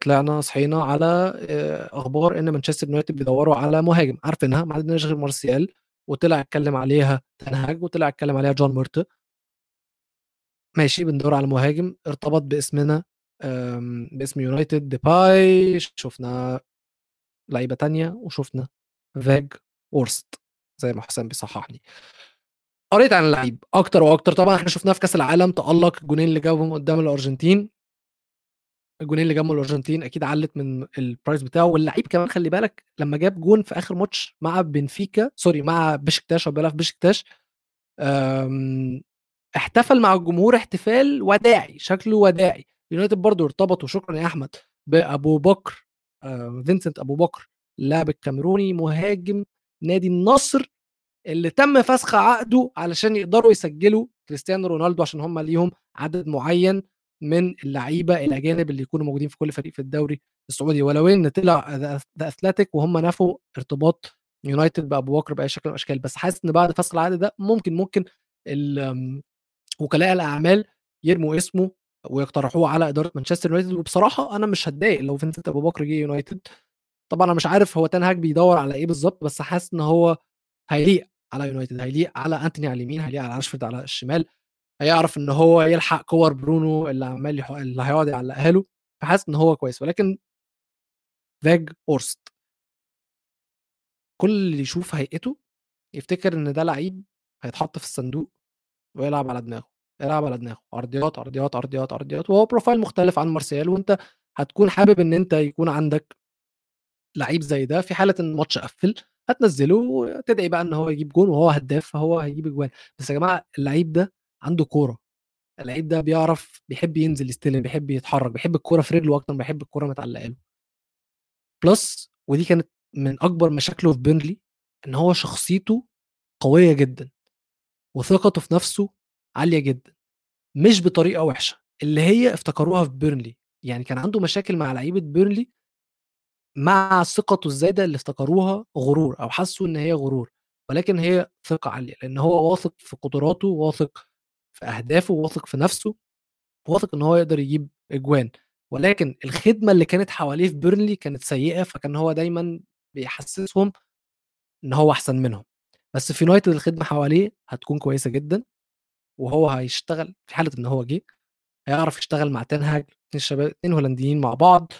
طلعنا 0.00 0.40
صحينا 0.40 0.82
على 0.84 1.32
آه، 1.48 1.90
أخبار 1.92 2.38
إن 2.38 2.50
مانشستر 2.50 2.86
يونايتد 2.88 3.16
بيدوروا 3.16 3.56
على 3.56 3.82
مهاجم. 3.82 4.16
عارفينها؟ 4.24 4.64
ما 4.64 4.74
عندناش 4.74 5.06
غير 5.06 5.16
مارسيال 5.16 5.68
وطلع 6.08 6.40
اتكلم 6.40 6.76
عليها 6.76 7.22
تنهاج 7.38 7.82
وطلع 7.82 8.08
اتكلم 8.08 8.36
عليها 8.36 8.52
جون 8.52 8.74
مورتو 8.74 9.06
ماشي 10.76 11.04
بندور 11.04 11.34
على 11.34 11.46
مهاجم. 11.46 11.94
ارتبط 12.06 12.42
باسمنا 12.42 13.04
باسم 14.12 14.40
يونايتد 14.40 14.88
ديباي. 14.88 15.80
شفنا 15.80 16.60
لعيبة 17.50 17.74
تانية 17.74 18.08
وشفنا 18.08 18.68
فاجهورست 19.20 20.34
زي 20.80 20.92
ما 20.92 21.02
حسام 21.02 21.28
بيصححني. 21.28 21.82
قريت 22.92 23.12
عن 23.12 23.24
اللعيب 23.24 23.64
أكتر 23.74 24.02
وأكتر. 24.02 24.32
طبعا 24.32 24.56
إحنا 24.56 24.68
شفناه 24.68 24.92
في 24.92 25.00
كأس 25.00 25.14
العالم. 25.16 25.50
تألق 25.50 25.98
الجونين 26.02 26.28
اللي 26.28 26.40
جابهم 26.40 26.72
قدام 26.72 27.00
الأرجنتين. 27.00 27.73
الجونين 29.04 29.22
اللي 29.22 29.34
جابهم 29.34 29.52
الأرجنتين 29.52 30.02
أكيد 30.02 30.24
علت 30.24 30.56
من 30.56 30.86
ال 30.98 31.05
price 31.05 31.42
بتاعه 31.42 31.64
واللعيب 31.64 32.06
كمان 32.06 32.28
خلي 32.28 32.50
بالك 32.50 32.84
لما 32.98 33.16
جاب 33.16 33.40
جون 33.40 33.62
في 33.62 33.78
آخر 33.78 33.94
ماتش 33.94 34.36
مع 34.40 34.60
بنفيكا 34.60 35.30
sorry 35.36 35.62
مع 35.62 35.96
بشكتاش 35.96 36.46
أو 36.46 36.52
بيلعب 36.52 36.70
في 36.70 36.76
بشكتاش 36.76 37.24
احتفل 39.56 40.00
مع 40.00 40.14
الجمهور 40.14 40.56
احتفال 40.56 41.22
وداعي 41.22 41.78
شكله 41.78 42.16
وداعي. 42.16 42.66
يونايتد 42.90 43.18
برضه 43.18 43.44
ارتبط 43.44 43.84
وشكرا 43.84 44.16
يا 44.16 44.26
أحمد 44.26 44.56
بأبو 44.86 45.38
بكر 45.38 45.86
فينسنت 46.66 46.98
أبو 46.98 47.14
بكر 47.16 47.48
اللاعب 47.78 48.08
الكاميروني 48.08 48.72
مهاجم 48.72 49.44
نادي 49.82 50.06
النصر 50.06 50.72
اللي 51.26 51.50
تم 51.50 51.82
فسخ 51.82 52.14
عقده 52.14 52.70
علشان 52.76 53.16
يقدروا 53.16 53.50
يسجلوا 53.50 54.06
كريستيانو 54.28 54.66
رونالدو 54.66 55.02
عشان 55.02 55.20
هم 55.20 55.38
ليهم 55.38 55.70
عدد 55.96 56.26
معين. 56.26 56.82
من 57.22 57.54
اللعيبة 57.64 58.24
الأجانب 58.24 58.70
اللي 58.70 58.82
يكونوا 58.82 59.06
موجودين 59.06 59.28
في 59.28 59.36
كل 59.38 59.52
فريق 59.52 59.72
في 59.72 59.78
الدوري 59.78 60.20
السعودي 60.50 60.82
ولو 60.82 61.08
إن 61.08 61.28
طلع 61.28 61.76
ذا 61.76 62.00
أثلتيك 62.20 62.74
وهم 62.74 62.98
نفوا 62.98 63.36
ارتباط 63.58 64.18
يونايتد 64.46 64.88
بأبو 64.88 65.18
بكر 65.20 65.34
بأي 65.34 65.48
شكل 65.48 65.68
من 65.68 65.70
الأشكال. 65.72 65.98
بس 65.98 66.16
حاسس 66.16 66.44
إن 66.44 66.52
بعد 66.52 66.72
فصل 66.78 66.98
العقد 66.98 67.18
ده 67.18 67.34
ممكن 67.38 67.74
ممكن 67.74 68.04
وكلاء 69.80 70.12
الأعمال 70.12 70.64
يرموا 71.04 71.36
اسمه 71.36 71.70
ويقترحوه 72.10 72.68
على 72.68 72.88
إدارة 72.88 73.12
مانشستر 73.14 73.50
يونايتد 73.50 73.72
وبصراحة 73.72 74.36
أنا 74.36 74.46
مش 74.46 74.68
هتضايق 74.68 75.00
لو 75.00 75.16
فينسنت 75.16 75.48
أبو 75.48 75.60
بكر 75.60 75.84
جه 75.84 75.92
يونايتد 75.92 76.40
طبعا 77.12 77.26
أنا 77.26 77.34
مش 77.34 77.46
عارف 77.46 77.78
هو 77.78 77.86
تنهاج 77.86 78.18
بيدور 78.18 78.58
على 78.58 78.74
إيه 78.74 78.86
بالظبط 78.86 79.24
بس 79.24 79.42
حاسس 79.42 79.74
إن 79.74 79.80
هو 79.80 80.16
هيليق 80.70 81.08
على 81.32 81.48
يونايتد 81.48 81.80
هيليق 81.80 82.18
على 82.18 82.36
انتوني 82.36 82.66
على 82.68 82.76
اليمين 82.76 83.00
هيليق 83.00 83.22
على 83.22 83.34
راشفورد 83.36 83.64
على 83.64 83.82
الشمال. 83.82 84.26
هيعرف 84.80 85.16
إن 85.18 85.28
هو 85.28 85.62
يلحق 85.62 86.02
كور 86.02 86.32
برونو 86.32 86.88
اللي 86.88 87.06
عمال 87.06 87.38
يحق... 87.38 87.54
اللي 87.54 87.82
هيقعد 87.82 88.08
يعلقها 88.08 88.50
له 88.50 88.64
فحاسس 89.02 89.28
إن 89.28 89.34
هو 89.34 89.56
كويس. 89.56 89.82
ولكن 89.82 90.18
فاجهورست. 91.44 92.28
كل 94.20 94.30
اللي 94.30 94.58
يشوف 94.60 94.94
هيئته 94.94 95.36
يفتكر 95.94 96.32
إن 96.34 96.52
ده 96.52 96.62
لعيب 96.62 97.04
هيتحط 97.44 97.78
في 97.78 97.84
الصندوق 97.84 98.30
ويلعب 98.98 99.30
على 99.30 99.40
دماغه 99.40 99.68
يلعب 100.02 100.24
على 100.24 100.38
دماغه. 100.38 100.62
عرضيات 100.74 101.18
عرضيات 101.18 101.56
عرضيات 101.56 101.92
عرضيات 101.92 102.30
وهو 102.30 102.46
profile 102.46 102.80
مختلف 102.80 103.18
عن 103.18 103.28
مارسيال 103.28 103.68
وأنت 103.68 103.98
هتكون 104.36 104.70
حابب 104.70 105.00
إن 105.00 105.12
أنت 105.14 105.32
يكون 105.32 105.68
عندك 105.68 106.16
لعيب 107.16 107.42
زي 107.42 107.66
ده 107.66 107.80
في 107.80 107.94
حالة 107.94 108.14
إن 108.20 108.24
الماتش 108.30 108.58
قفل 108.58 108.94
هتنزله 109.30 109.76
وتدعي 109.76 110.48
بقى 110.48 110.60
إن 110.60 110.72
هو 110.72 110.88
يجيب 110.90 111.08
جون 111.08 111.28
وهو 111.28 111.50
هداف 111.50 111.86
فهو 111.86 112.18
هيجيب 112.20 112.46
أجوان. 112.46 112.70
بس 112.98 113.10
يا 113.10 113.14
جماعة 113.14 113.44
اللعيب 113.58 113.92
ده 113.92 114.12
عنده 114.44 114.64
كورة 114.64 114.98
اللعيب 115.60 115.88
ده 115.88 116.00
بيعرف 116.00 116.62
بيحب 116.68 116.96
ينزل 116.96 117.28
يستلم 117.30 117.62
بيحب 117.62 117.90
يتحرك 117.90 118.32
بيحب 118.32 118.54
الكورة 118.56 118.82
في 118.82 118.94
رجله 118.98 119.16
أكتر 119.16 119.32
ما 119.32 119.38
بيحب 119.38 119.62
الكورة 119.62 119.86
متعلقة 119.86 120.26
له. 120.26 120.36
plus 121.64 122.10
ودي 122.28 122.44
كانت 122.44 122.68
من 122.94 123.22
أكبر 123.22 123.50
مشاكله 123.50 123.92
في 123.92 123.98
بيرنلي 123.98 124.40
إن 124.86 124.94
هو 124.94 125.12
شخصيته 125.12 125.86
قوية 126.42 126.72
جدا 126.72 127.10
وثقته 127.96 128.40
في 128.40 128.54
نفسه 128.54 128.88
عالية 129.36 129.58
جدا 129.58 129.94
مش 130.56 130.82
بطريقة 130.82 131.22
وحشة. 131.22 131.56
اللي 131.82 132.00
هي 132.00 132.34
افتكروها 132.34 132.84
في 132.84 132.90
بيرنلي 132.90 133.36
يعني 133.64 133.84
كان 133.84 133.98
عنده 133.98 134.20
مشاكل 134.20 134.56
مع 134.56 134.72
لعيبة 134.72 135.00
بيرنلي 135.00 135.50
مع 136.56 137.02
ثقته 137.02 137.48
الزايدة 137.48 137.84
اللي 137.84 137.96
افتكروها 137.96 138.64
غرور 138.78 139.20
أو 139.20 139.30
حسوا 139.30 139.66
إن 139.66 139.76
هي 139.76 139.92
غرور 139.92 140.32
ولكن 140.70 140.98
هي 140.98 141.30
ثقة 141.46 141.70
عالية 141.70 141.94
لأن 142.02 142.18
هو 142.18 142.50
واثق 142.50 142.74
في 142.78 142.96
قدراته 142.96 143.48
واثق 143.48 144.08
في 144.54 144.66
أهدافه 144.66 145.14
واثق 145.14 145.46
في 145.46 145.56
نفسه 145.56 145.94
واثق 146.68 146.94
إن 146.94 147.02
هو 147.02 147.16
يقدر 147.16 147.38
يجيب 147.38 147.68
أجوان. 147.92 148.30
ولكن 148.72 149.16
الخدمة 149.24 149.72
اللي 149.72 149.84
كانت 149.84 150.10
حواليه 150.10 150.48
في 150.48 150.54
بيرنلي 150.54 150.96
كانت 150.96 151.22
سيئة 151.24 151.62
فكان 151.62 151.96
هو 151.96 152.12
دايما 152.12 152.60
بيحسسهم 152.94 153.72
إن 154.64 154.72
هو 154.72 154.92
أحسن 154.92 155.16
منهم. 155.22 155.44
بس 155.94 156.12
في 156.12 156.24
يونايتد 156.24 156.52
الخدمة 156.52 156.84
حواليه 156.84 157.32
هتكون 157.48 157.78
كويسة 157.78 158.10
جدا 158.10 158.44
وهو 159.20 159.48
هيشتغل 159.50 160.14
في 160.26 160.34
حالة 160.36 160.50
إن 160.58 160.66
هو 160.66 160.84
جه 160.84 161.00
هيعرف 161.68 161.98
يشتغل 161.98 162.32
مع 162.32 162.42
تنهاج 162.42 162.82
اتنين 163.08 163.20
شباب 163.20 163.48
اتنين 163.50 163.72
هولنديين 163.74 164.20
مع 164.20 164.34
بعض. 164.34 164.72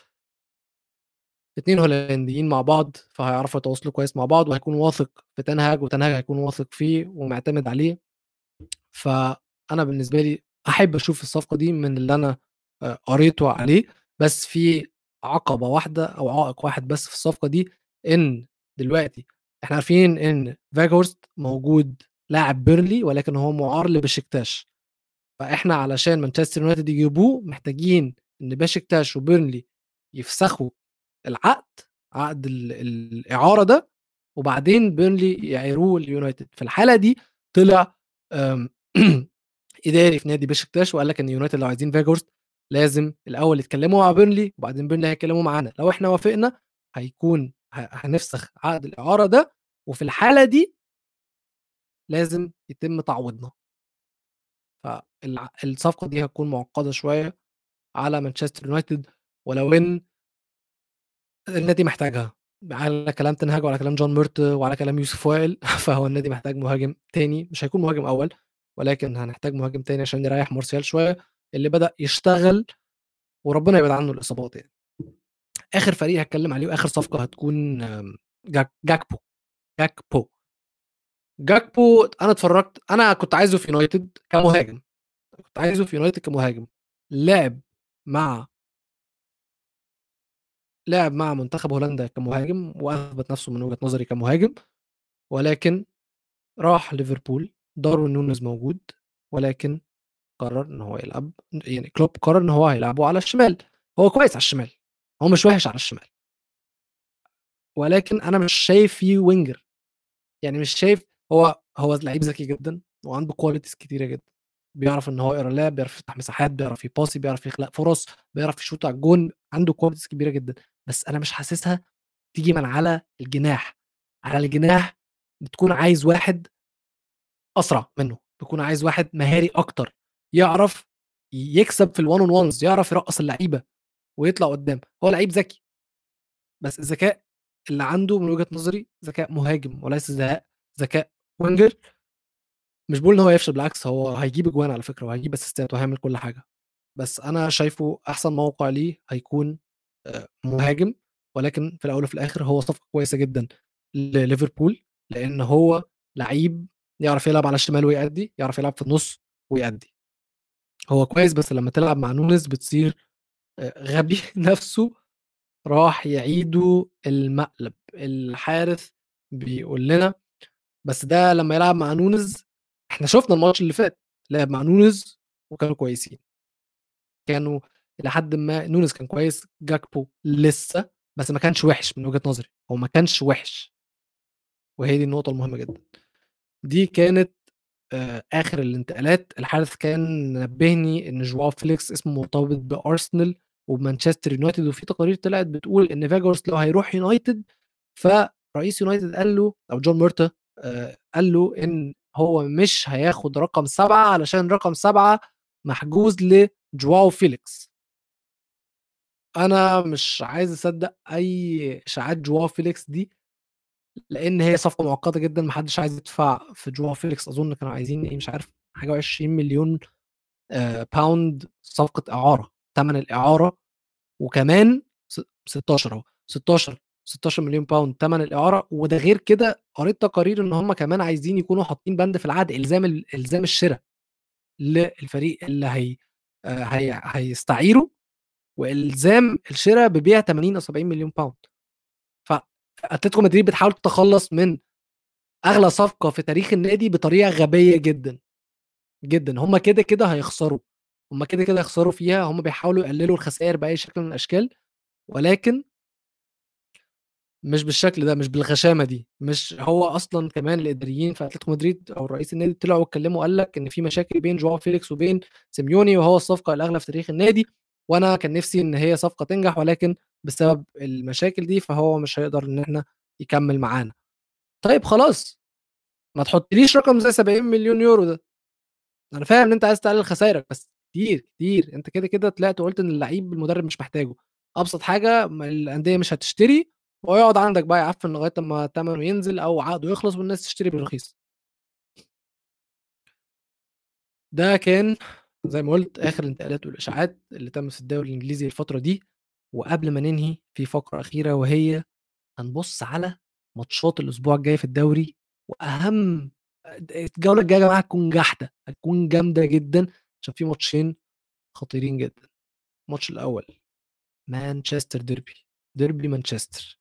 اتنين 1.59 1.79
هولنديين 1.79 2.49
مع 2.49 2.61
بعض 2.62 2.97
فهيعرفوا 3.11 3.61
يتواصلوا 3.61 3.93
كويس 3.93 4.16
مع 4.16 4.25
بعض 4.25 4.49
وهيكون 4.49 4.75
واثق 4.75 5.25
في 5.37 5.43
تنهاج 5.43 5.83
وتنهاج 5.83 6.14
هيكون 6.14 6.39
واثق 6.39 6.68
فيه 6.75 7.07
ومعتمد 7.14 7.68
عليه. 7.68 7.99
فانا 9.71 9.85
بالنسبة 9.85 10.23
لي 10.23 10.43
أحب 10.69 10.95
أشوف 10.95 11.23
الصفقة 11.23 11.57
دي 11.57 11.73
من 11.73 11.97
اللي 11.97 12.15
أنا 12.15 12.37
قريته 13.07 13.51
عليه 13.51 13.85
بس 14.19 14.47
في 14.47 14.87
عقبة 15.25 15.69
واحدة 15.69 16.07
أو 16.07 16.29
عائق 16.29 16.65
واحد 16.65 16.89
بس 16.89 17.09
في 17.09 17.15
الصفقة 17.15 17.49
دي 17.49 17.69
إن 18.07 18.47
دلوقتي 18.79 19.27
إحنا 19.65 19.77
عارفين 19.77 20.19
إن 20.19 20.57
فاجورست 20.77 21.25
موجود 21.37 22.03
لاعب 22.31 22.65
بيرنلي 22.64 23.05
ولكن 23.05 23.37
هو 23.37 23.53
معار 23.53 23.91
لبشكتاش 23.91 24.69
فإحنا 25.41 25.75
علشان 25.75 26.21
مانشستر 26.21 26.61
يونايتد 26.61 26.89
يجيبوه 26.89 27.41
محتاجين 27.41 28.15
إن 28.43 28.49
بشكتاش 28.55 29.17
وبيرنلي 29.17 29.65
يفسخوا 30.15 30.71
العقد 31.27 31.81
عقد 32.12 32.47
الإعارة 32.47 33.62
ده 33.62 33.89
وبعدين 34.39 34.95
بيرنلي 34.95 35.35
يعيروه 35.35 35.97
اليونايتد 35.97 36.49
في 36.53 36.62
الحالة 36.62 36.97
دي 36.97 37.19
طلع 37.57 37.95
إداري 39.87 40.18
في 40.18 40.28
نادي 40.28 40.47
بشكتاش 40.47 40.95
وقال 40.95 41.09
لك 41.09 41.20
إن 41.20 41.28
يونايتد 41.28 41.59
لو 41.59 41.66
عايزين 41.66 41.91
فاجورست 41.93 42.28
لازم 42.72 43.12
الأول 43.28 43.61
يتكلموا 43.61 44.01
مع 44.01 44.12
بيرنلي 44.12 44.55
وبعدين 44.59 44.89
بيرنلي 44.89 45.07
هيتكلموا 45.07 45.43
معانا. 45.43 45.72
لو 45.78 45.91
إحنا 45.91 46.09
وافقنا 46.09 46.61
هيكون 46.97 47.53
هنفسخ 47.74 48.51
عقد 48.64 48.85
الإعارة 48.85 49.26
ده 49.26 49.53
وفي 49.89 50.03
الحالة 50.03 50.45
دي 50.45 50.74
لازم 52.11 52.51
يتم 52.70 53.01
تعويضنا. 53.01 53.51
فالصفقه 54.85 56.07
دي 56.07 56.24
هتكون 56.24 56.51
معقدة 56.51 56.91
شوية 56.91 57.39
على 57.97 58.20
مانشستر 58.20 58.66
يونايتد 58.66 59.07
ولو 59.47 59.72
إن 59.72 60.01
النادي 61.49 61.85
محتاجها. 61.85 62.32
على 62.72 63.12
كلام 63.12 63.35
تنهاج 63.35 63.64
وعلى 63.64 63.78
كلام 63.78 63.95
جون 63.95 64.14
ميرت 64.14 64.41
وعلى 64.41 64.76
كلام 64.76 64.99
يوسف 64.99 65.26
وائل 65.26 65.59
فهو 65.87 66.07
النادي 66.07 66.28
محتاج 66.28 66.57
مهاجم 66.57 66.95
تاني 67.12 67.49
مش 67.51 67.64
هيكون 67.64 67.80
مهاجم 67.82 68.05
أول. 68.07 68.30
ولكن 68.79 69.16
هنحتاج 69.16 69.55
مهاجم 69.55 69.83
تاني 69.83 70.03
عشان 70.03 70.25
يريح 70.25 70.53
مارسيال 70.53 70.85
شوية 70.85 71.16
اللي 71.55 71.68
بدأ 71.68 71.95
يشتغل 71.99 72.66
وربنا 73.45 73.79
يبعد 73.79 73.91
عنه 73.91 74.12
الإصابات 74.12 74.57
يعني. 74.57 74.70
آخر 75.75 75.95
فريق 75.95 76.20
هتكلم 76.20 76.53
عليه 76.55 76.66
وآخر 76.66 76.89
صفقة 76.89 77.22
هتكون 77.22 77.79
جاك 78.47 78.72
جاكبو. 78.85 79.18
جاكبو. 79.81 80.29
جاكبو 81.41 82.05
أنا 82.05 82.31
اتفرجت 82.31 82.79
أنا 82.91 83.12
كنت 83.12 83.35
عايزه 83.35 83.59
في 83.59 83.68
يونايتد 83.72 84.18
كمهاجم. 84.31 84.81
كنت 85.37 85.59
عايزه 85.59 85.85
في 85.85 85.97
يونايتد 85.97 86.18
كمهاجم. 86.18 86.66
لعب 87.11 87.61
مع 88.07 88.47
لعب 90.89 91.12
مع 91.12 91.35
منتخب 91.35 91.72
هولندا 91.72 92.07
كمهاجم 92.07 92.72
وأثبت 92.83 93.31
نفسه 93.33 93.53
من 93.53 93.62
وجهة 93.62 93.79
نظري 93.83 94.05
كمهاجم 94.05 94.55
ولكن 95.33 95.84
راح 96.59 96.95
ليفربول. 96.95 97.53
داروين 97.76 98.13
نونز 98.13 98.42
موجود 98.42 98.80
ولكن 99.33 99.80
قرر 100.41 100.67
إن 100.67 100.80
هو 100.80 100.96
يلعب 100.99 101.33
يعني 101.53 101.91
كلوب 101.91 102.11
قرر 102.22 102.41
إن 102.42 102.51
هو 102.51 102.67
هيلعبه 102.67 103.07
على 103.07 103.18
الشمال. 103.18 103.59
هو 103.99 104.11
كويس 104.11 104.30
على 104.30 104.37
الشمال 104.37 104.71
هو 105.22 105.29
مش 105.29 105.46
وحش 105.46 105.67
على 105.67 105.75
الشمال. 105.76 106.09
ولكن 107.76 108.21
أنا 108.21 108.38
مش 108.38 108.53
شايف 108.53 108.95
فيه 108.95 109.18
winger. 109.18 109.64
يعني 110.45 110.59
مش 110.59 110.71
شايف 110.71 111.05
هو 111.33 111.63
هو 111.79 111.95
لعيب 111.95 112.25
ذكي 112.25 112.45
جدا 112.46 112.80
وعنده 113.07 113.34
qualities 113.34 113.75
كتيرة 113.75 114.05
جدا. 114.05 114.33
بيعرف 114.76 115.09
إن 115.09 115.21
هو 115.21 115.34
يقرأ 115.34 115.51
لعب 115.51 115.75
بيعرف 115.75 115.95
يفتح 115.96 116.17
مساحات 116.17 116.51
بيعرف 116.51 116.84
يباصي 116.84 117.18
بيعرف 117.18 117.46
يخلق 117.46 117.76
فرص 117.76 118.07
بيعرف 118.34 118.61
يشوط 118.61 118.87
على 118.87 118.95
الجون 118.95 119.30
عنده 119.53 119.72
qualities 119.72 120.07
كبيرة 120.07 120.30
جدا. 120.30 120.55
بس 120.88 121.05
أنا 121.09 121.18
مش 121.18 121.33
حاسسها 121.33 121.84
تيجي 122.37 122.53
من 122.53 122.64
على 122.64 123.01
الجناح. 123.21 123.76
على 124.25 124.46
الجناح 124.46 124.96
بتكون 125.42 125.72
عايز 125.72 126.07
واحد 126.07 126.46
أسرع 127.57 127.91
منه 127.99 128.18
بيكون 128.41 128.61
عايز 128.61 128.85
واحد 128.85 129.11
مهاري 129.13 129.51
أكتر 129.55 129.97
يعرف 130.35 130.87
يكسب 131.35 131.95
في 131.95 132.01
ال 132.01 132.05
one 132.05 132.21
on 132.21 132.30
ones 132.30 132.64
يعرف 132.64 132.93
يرقص 132.93 133.21
اللعيبة 133.21 133.63
ويطلع 134.18 134.47
قدام. 134.47 134.81
هو 135.05 135.09
لعيب 135.09 135.31
ذكي. 135.31 135.63
بس 136.63 136.79
الذكاء 136.79 137.25
اللي 137.71 137.85
عنده 137.85 138.18
من 138.18 138.31
وجهة 138.31 138.47
نظري 138.53 138.89
ذكاء 139.05 139.33
مهاجم 139.33 139.85
وليس 139.85 140.11
ذكاء 140.11 140.47
ذكاء 140.81 141.11
وينجر. 141.41 141.75
مش 142.91 142.99
بقول 143.01 143.14
إن 143.14 143.21
هو 143.21 143.31
يفشل 143.31 143.53
بالعكس 143.53 143.87
هو 143.87 144.09
هيجيب 144.17 144.49
أجوان 144.49 144.71
على 144.71 144.83
فكرة 144.83 145.07
وهيجيب 145.07 145.33
أسيستات 145.35 145.75
وهيعمل 145.75 145.97
كل 145.97 146.17
حاجة. 146.17 146.43
بس 146.99 147.21
أنا 147.21 147.49
شايفه 147.51 148.01
أحسن 148.09 148.33
موقع 148.33 148.68
ليه 148.68 149.01
هيكون 149.11 149.59
مهاجم 150.47 150.95
ولكن 151.37 151.76
في 151.81 151.85
الأول 151.85 152.05
وفي 152.05 152.14
الآخر 152.14 152.45
هو 152.45 152.61
صفقة 152.61 152.87
كويسة 152.93 153.18
جدا 153.18 153.49
لليفربول 153.97 154.85
لأن 155.13 155.41
هو 155.41 155.85
لعيب 156.17 156.67
يعرف 157.05 157.26
يلعب 157.26 157.47
على 157.47 157.55
الشمال 157.55 157.85
ويأدي 157.85 158.33
يعرف 158.39 158.59
يلعب 158.59 158.76
في 158.76 158.83
النص 158.83 159.21
ويأدي. 159.51 159.95
هو 160.91 161.07
كويس 161.07 161.33
بس 161.33 161.53
لما 161.53 161.71
تلعب 161.71 161.97
مع 161.97 162.13
نونز 162.13 162.47
بتصير 162.47 162.97
غبي 163.79 164.18
نفسه 164.37 164.95
راح 165.67 166.07
يعيدوا 166.07 166.85
المقلب. 167.07 167.72
الحارس 167.95 168.93
بيقول 169.33 169.89
لنا 169.89 170.14
بس 170.87 171.05
ده 171.05 171.33
لما 171.33 171.55
يلعب 171.55 171.76
مع 171.76 171.93
نونز 171.93 172.45
إحنا 172.91 173.07
شفنا 173.07 173.35
الماتش 173.37 173.61
اللي 173.61 173.72
فات 173.72 173.99
لعب 174.31 174.51
مع 174.51 174.63
نونز 174.63 175.21
وكانوا 175.53 175.75
كويسين. 175.75 176.18
كانوا 177.29 177.61
إلى 178.01 178.11
حد 178.11 178.35
ما 178.35 178.67
نونز 178.67 178.93
كان 178.93 179.07
كويس 179.07 179.47
جاكبو 179.63 180.07
لسه 180.25 180.91
بس 181.18 181.31
ما 181.31 181.39
كانش 181.39 181.64
وحش 181.64 181.99
من 181.99 182.07
وجهة 182.07 182.22
نظري. 182.26 182.49
هو 182.71 182.76
ما 182.76 182.87
كانش 182.87 183.22
وحش. 183.22 183.75
وهي 184.79 184.99
دي 184.99 185.05
النقطة 185.05 185.31
المهمة 185.31 185.57
جدا. 185.59 185.81
دي 186.64 186.86
كانت 186.86 187.32
آخر 188.32 188.58
الانتقالات. 188.58 189.32
الحارس 189.38 189.76
كان 189.76 190.32
نبهني 190.32 191.08
إن 191.08 191.22
جواو 191.22 191.50
فيليكس 191.50 191.92
اسمه 191.92 192.12
مرتبط 192.12 192.57
بأرسنال 192.58 193.34
وبمانشستر 193.70 194.32
يونايتد 194.32 194.66
وفي 194.66 194.86
تقارير 194.86 195.14
طلعت 195.14 195.46
بتقول 195.46 195.86
إن 195.86 196.08
فيجورست 196.09 196.49
لو 196.49 196.57
هيروح 196.57 196.95
يونايتد 196.95 197.42
فرئيس 198.00 198.80
يونايتد 198.80 199.14
قال 199.16 199.36
له 199.36 199.54
أو 199.72 199.80
جون 199.80 199.99
ميرتا 199.99 200.30
قال 201.14 201.32
له 201.32 201.54
إن 201.58 201.95
هو 202.16 202.42
مش 202.49 202.88
هياخد 202.88 203.38
رقم 203.38 203.66
سبعة 203.66 204.07
علشان 204.07 204.49
رقم 204.49 204.74
سبعة 204.74 205.20
محجوز 205.66 206.16
لجواو 206.22 207.11
فيليكس. 207.11 207.70
أنا 209.36 209.80
مش 209.80 210.22
عايز 210.26 210.53
أصدق 210.53 210.95
أي 211.12 211.82
إشاعات 211.86 212.16
جواو 212.16 212.49
فيليكس 212.49 212.91
دي. 212.91 213.11
لأن 214.11 214.41
هي 214.41 214.57
صفقة 214.57 214.84
معقده 214.84 215.21
جدا 215.21 215.42
محدش 215.42 215.79
عايز 215.79 215.99
يدفع 215.99 216.53
في 216.54 216.71
جواو 216.71 216.95
فيليكس. 216.95 217.29
أظن 217.29 217.54
كانوا 217.54 217.72
عايزين 217.75 218.04
إيه 218.04 218.16
مش 218.16 218.29
عارف 218.29 218.53
حاجة 218.76 219.00
و20 219.00 219.21
مليون 219.22 219.79
آه، 220.50 220.87
pound 220.95 221.49
صفقة 221.62 222.12
إعارة 222.12 222.50
ثمن 222.76 222.96
الإعارة 222.96 223.57
وكمان 224.21 224.83
16 225.49 225.92
أهو 225.95 226.03
16 226.30 226.79
16 227.08 227.42
مليون 227.42 227.64
pound 227.64 227.96
ثمن 228.00 228.21
الإعارة. 228.21 228.68
وده 228.71 228.96
غير 228.96 229.18
كده 229.18 229.62
قريت 229.75 230.03
تقارير 230.03 230.41
إن 230.42 230.53
هم 230.53 230.72
كمان 230.72 231.00
عايزين 231.00 231.38
يكونوا 231.38 231.64
حاطين 231.64 231.96
بند 231.96 232.16
في 232.16 232.25
العقد 232.25 232.50
إلزام 232.53 232.84
إلزام 233.14 233.42
الشراء 233.42 233.80
للفريق 234.61 235.38
اللي 235.45 235.66
هي 235.66 235.96
آه، 236.45 236.64
هي 236.64 237.00
هيستعيره 237.04 237.91
وإلزام 238.58 239.38
الشراء 239.50 239.88
ببيع 239.88 240.21
80 240.21 240.54
أو 240.54 240.61
70 240.61 240.87
مليون 240.87 241.12
pound 241.17 241.34
فاتلتيكو 242.76 243.22
مدريد 243.22 243.45
بتحاول 243.45 243.72
تتخلص 243.72 244.33
من 244.33 244.59
أغلى 245.46 245.71
صفقة 245.71 246.11
في 246.11 246.22
تاريخ 246.22 246.53
النادي 246.53 246.88
بطريقة 246.88 247.30
غبية 247.30 247.76
جدا 247.76 248.18
جدا. 249.05 249.41
هم 249.41 249.57
كده 249.59 249.83
كده 249.83 250.07
هيخسروا 250.07 250.59
هم 251.13 251.25
كده 251.25 251.45
كده 251.45 251.59
هيخسروا 251.61 251.92
فيها 251.92 252.22
هم 252.25 252.41
بيحاولوا 252.42 252.84
يقللوا 252.84 253.17
الخسائر 253.17 253.57
بأي 253.57 253.76
شكل 253.76 254.01
من 254.01 254.09
الأشكال 254.09 254.51
ولكن 255.09 255.64
مش 257.42 257.64
بالشكل 257.64 258.05
ده 258.07 258.14
مش 258.14 258.29
بالغشامة 258.29 258.84
دي. 258.84 259.07
مش 259.21 259.55
هو 259.61 259.84
أصلا 259.84 260.29
كمان 260.29 260.61
الإداريين 260.61 261.14
في 261.14 261.25
أتلتيكو 261.25 261.51
مدريد 261.51 261.91
أو 261.96 262.07
رئيس 262.07 262.33
النادي 262.33 262.55
طلعوا 262.55 262.83
اتكلموا 262.83 263.21
قال 263.22 263.37
لك 263.37 263.59
إن 263.59 263.68
في 263.68 263.83
مشاكل 263.83 264.21
بين 264.21 264.37
جواو 264.37 264.57
فيليكس 264.59 264.92
وبين 264.92 265.21
سيميوني 265.51 265.96
وهو 265.96 266.17
الصفقة 266.17 266.55
الأغلى 266.55 266.80
في 266.80 266.87
تاريخ 266.87 267.11
النادي. 267.11 267.46
وأنا 267.91 268.17
كان 268.17 268.33
نفسي 268.33 268.61
إن 268.61 268.75
هي 268.75 268.97
صفقة 268.97 269.25
تنجح 269.25 269.59
ولكن 269.59 269.97
بسبب 270.27 270.65
المشاكل 270.81 271.47
دي 271.47 271.61
فهو 271.61 271.99
مش 271.99 272.19
هيقدر 272.19 272.45
إن 272.45 272.59
إحنا 272.59 272.85
يكمل 273.21 273.59
معانا. 273.59 273.93
طيب 274.65 274.85
خلاص 274.85 275.41
ما 276.17 276.25
تحطليش 276.25 276.77
رقم 276.77 277.01
زي 277.01 277.13
70 277.13 277.45
مليون 277.45 277.81
يورو 277.81 278.05
ده. 278.05 278.23
أنا 279.15 279.25
فاهم 279.25 279.47
إن 279.47 279.53
أنت 279.53 279.65
عايز 279.65 279.81
تقلل 279.81 280.05
خسائرك 280.05 280.47
بس 280.51 280.71
كتير 280.95 281.27
كتير. 281.37 281.71
أنت 281.75 281.91
كده 281.91 282.07
كده 282.07 282.29
طلعت 282.29 282.61
وقلت 282.61 282.81
إن 282.81 282.91
اللعيب 282.91 283.33
المدرب 283.33 283.65
مش 283.65 283.81
محتاجه. 283.81 284.15
أبسط 284.57 284.83
حاجة 284.83 285.25
الأندية 285.25 285.97
مش 285.99 286.13
هتشتري 286.15 286.71
ويقعد 287.05 287.37
عندك 287.39 287.65
بقى 287.65 287.79
يعفن 287.79 288.13
لغاية 288.13 288.33
أما 288.39 288.67
ثمنه 288.67 289.05
ينزل 289.05 289.39
أو 289.39 289.61
عقده 289.61 289.91
يخلص 289.91 290.17
والناس 290.17 290.43
تشتري 290.43 290.71
بالرخيص. 290.71 291.17
ده 294.33 294.57
كان 294.57 294.97
زي 295.46 295.62
ما 295.62 295.72
قلت 295.72 295.99
آخر 295.99 296.22
الانتقالات 296.25 296.66
والإشاعات 296.66 297.18
اللي 297.33 297.50
تم 297.50 297.68
في 297.71 297.80
الدوري 297.80 298.08
الإنجليزي 298.08 298.46
الفترة 298.46 298.79
دي 298.79 299.03
وقبل 299.54 299.91
ما 299.91 300.00
ننهي 300.00 300.37
في 300.54 300.66
فقرة 300.66 301.00
أخيرة 301.00 301.34
وهي 301.34 301.84
هنبص 302.38 302.83
على 302.83 303.18
ماتشات 303.58 304.00
الأسبوع 304.00 304.34
الجاي 304.34 304.57
في 304.57 304.64
الدوري 304.64 305.16
وأهم 305.50 306.30
الجولة 306.91 307.41
الجاية 307.41 307.58
يا 307.61 307.64
جماعة 307.66 307.79
هتكون 307.79 308.11
جحده 308.11 308.53
هتكون 308.68 309.08
جامدة 309.08 309.45
جدا 309.45 309.87
عشان 310.22 310.34
في 310.34 310.45
ماتشين 310.45 310.96
خطيرين 311.57 311.96
جدا. 311.96 312.29
الماتش 312.88 313.11
الأول 313.11 313.46
مانشستر 314.30 315.03
ديربي 315.03 315.34
ديربي 315.76 316.08
مانشستر. 316.08 316.79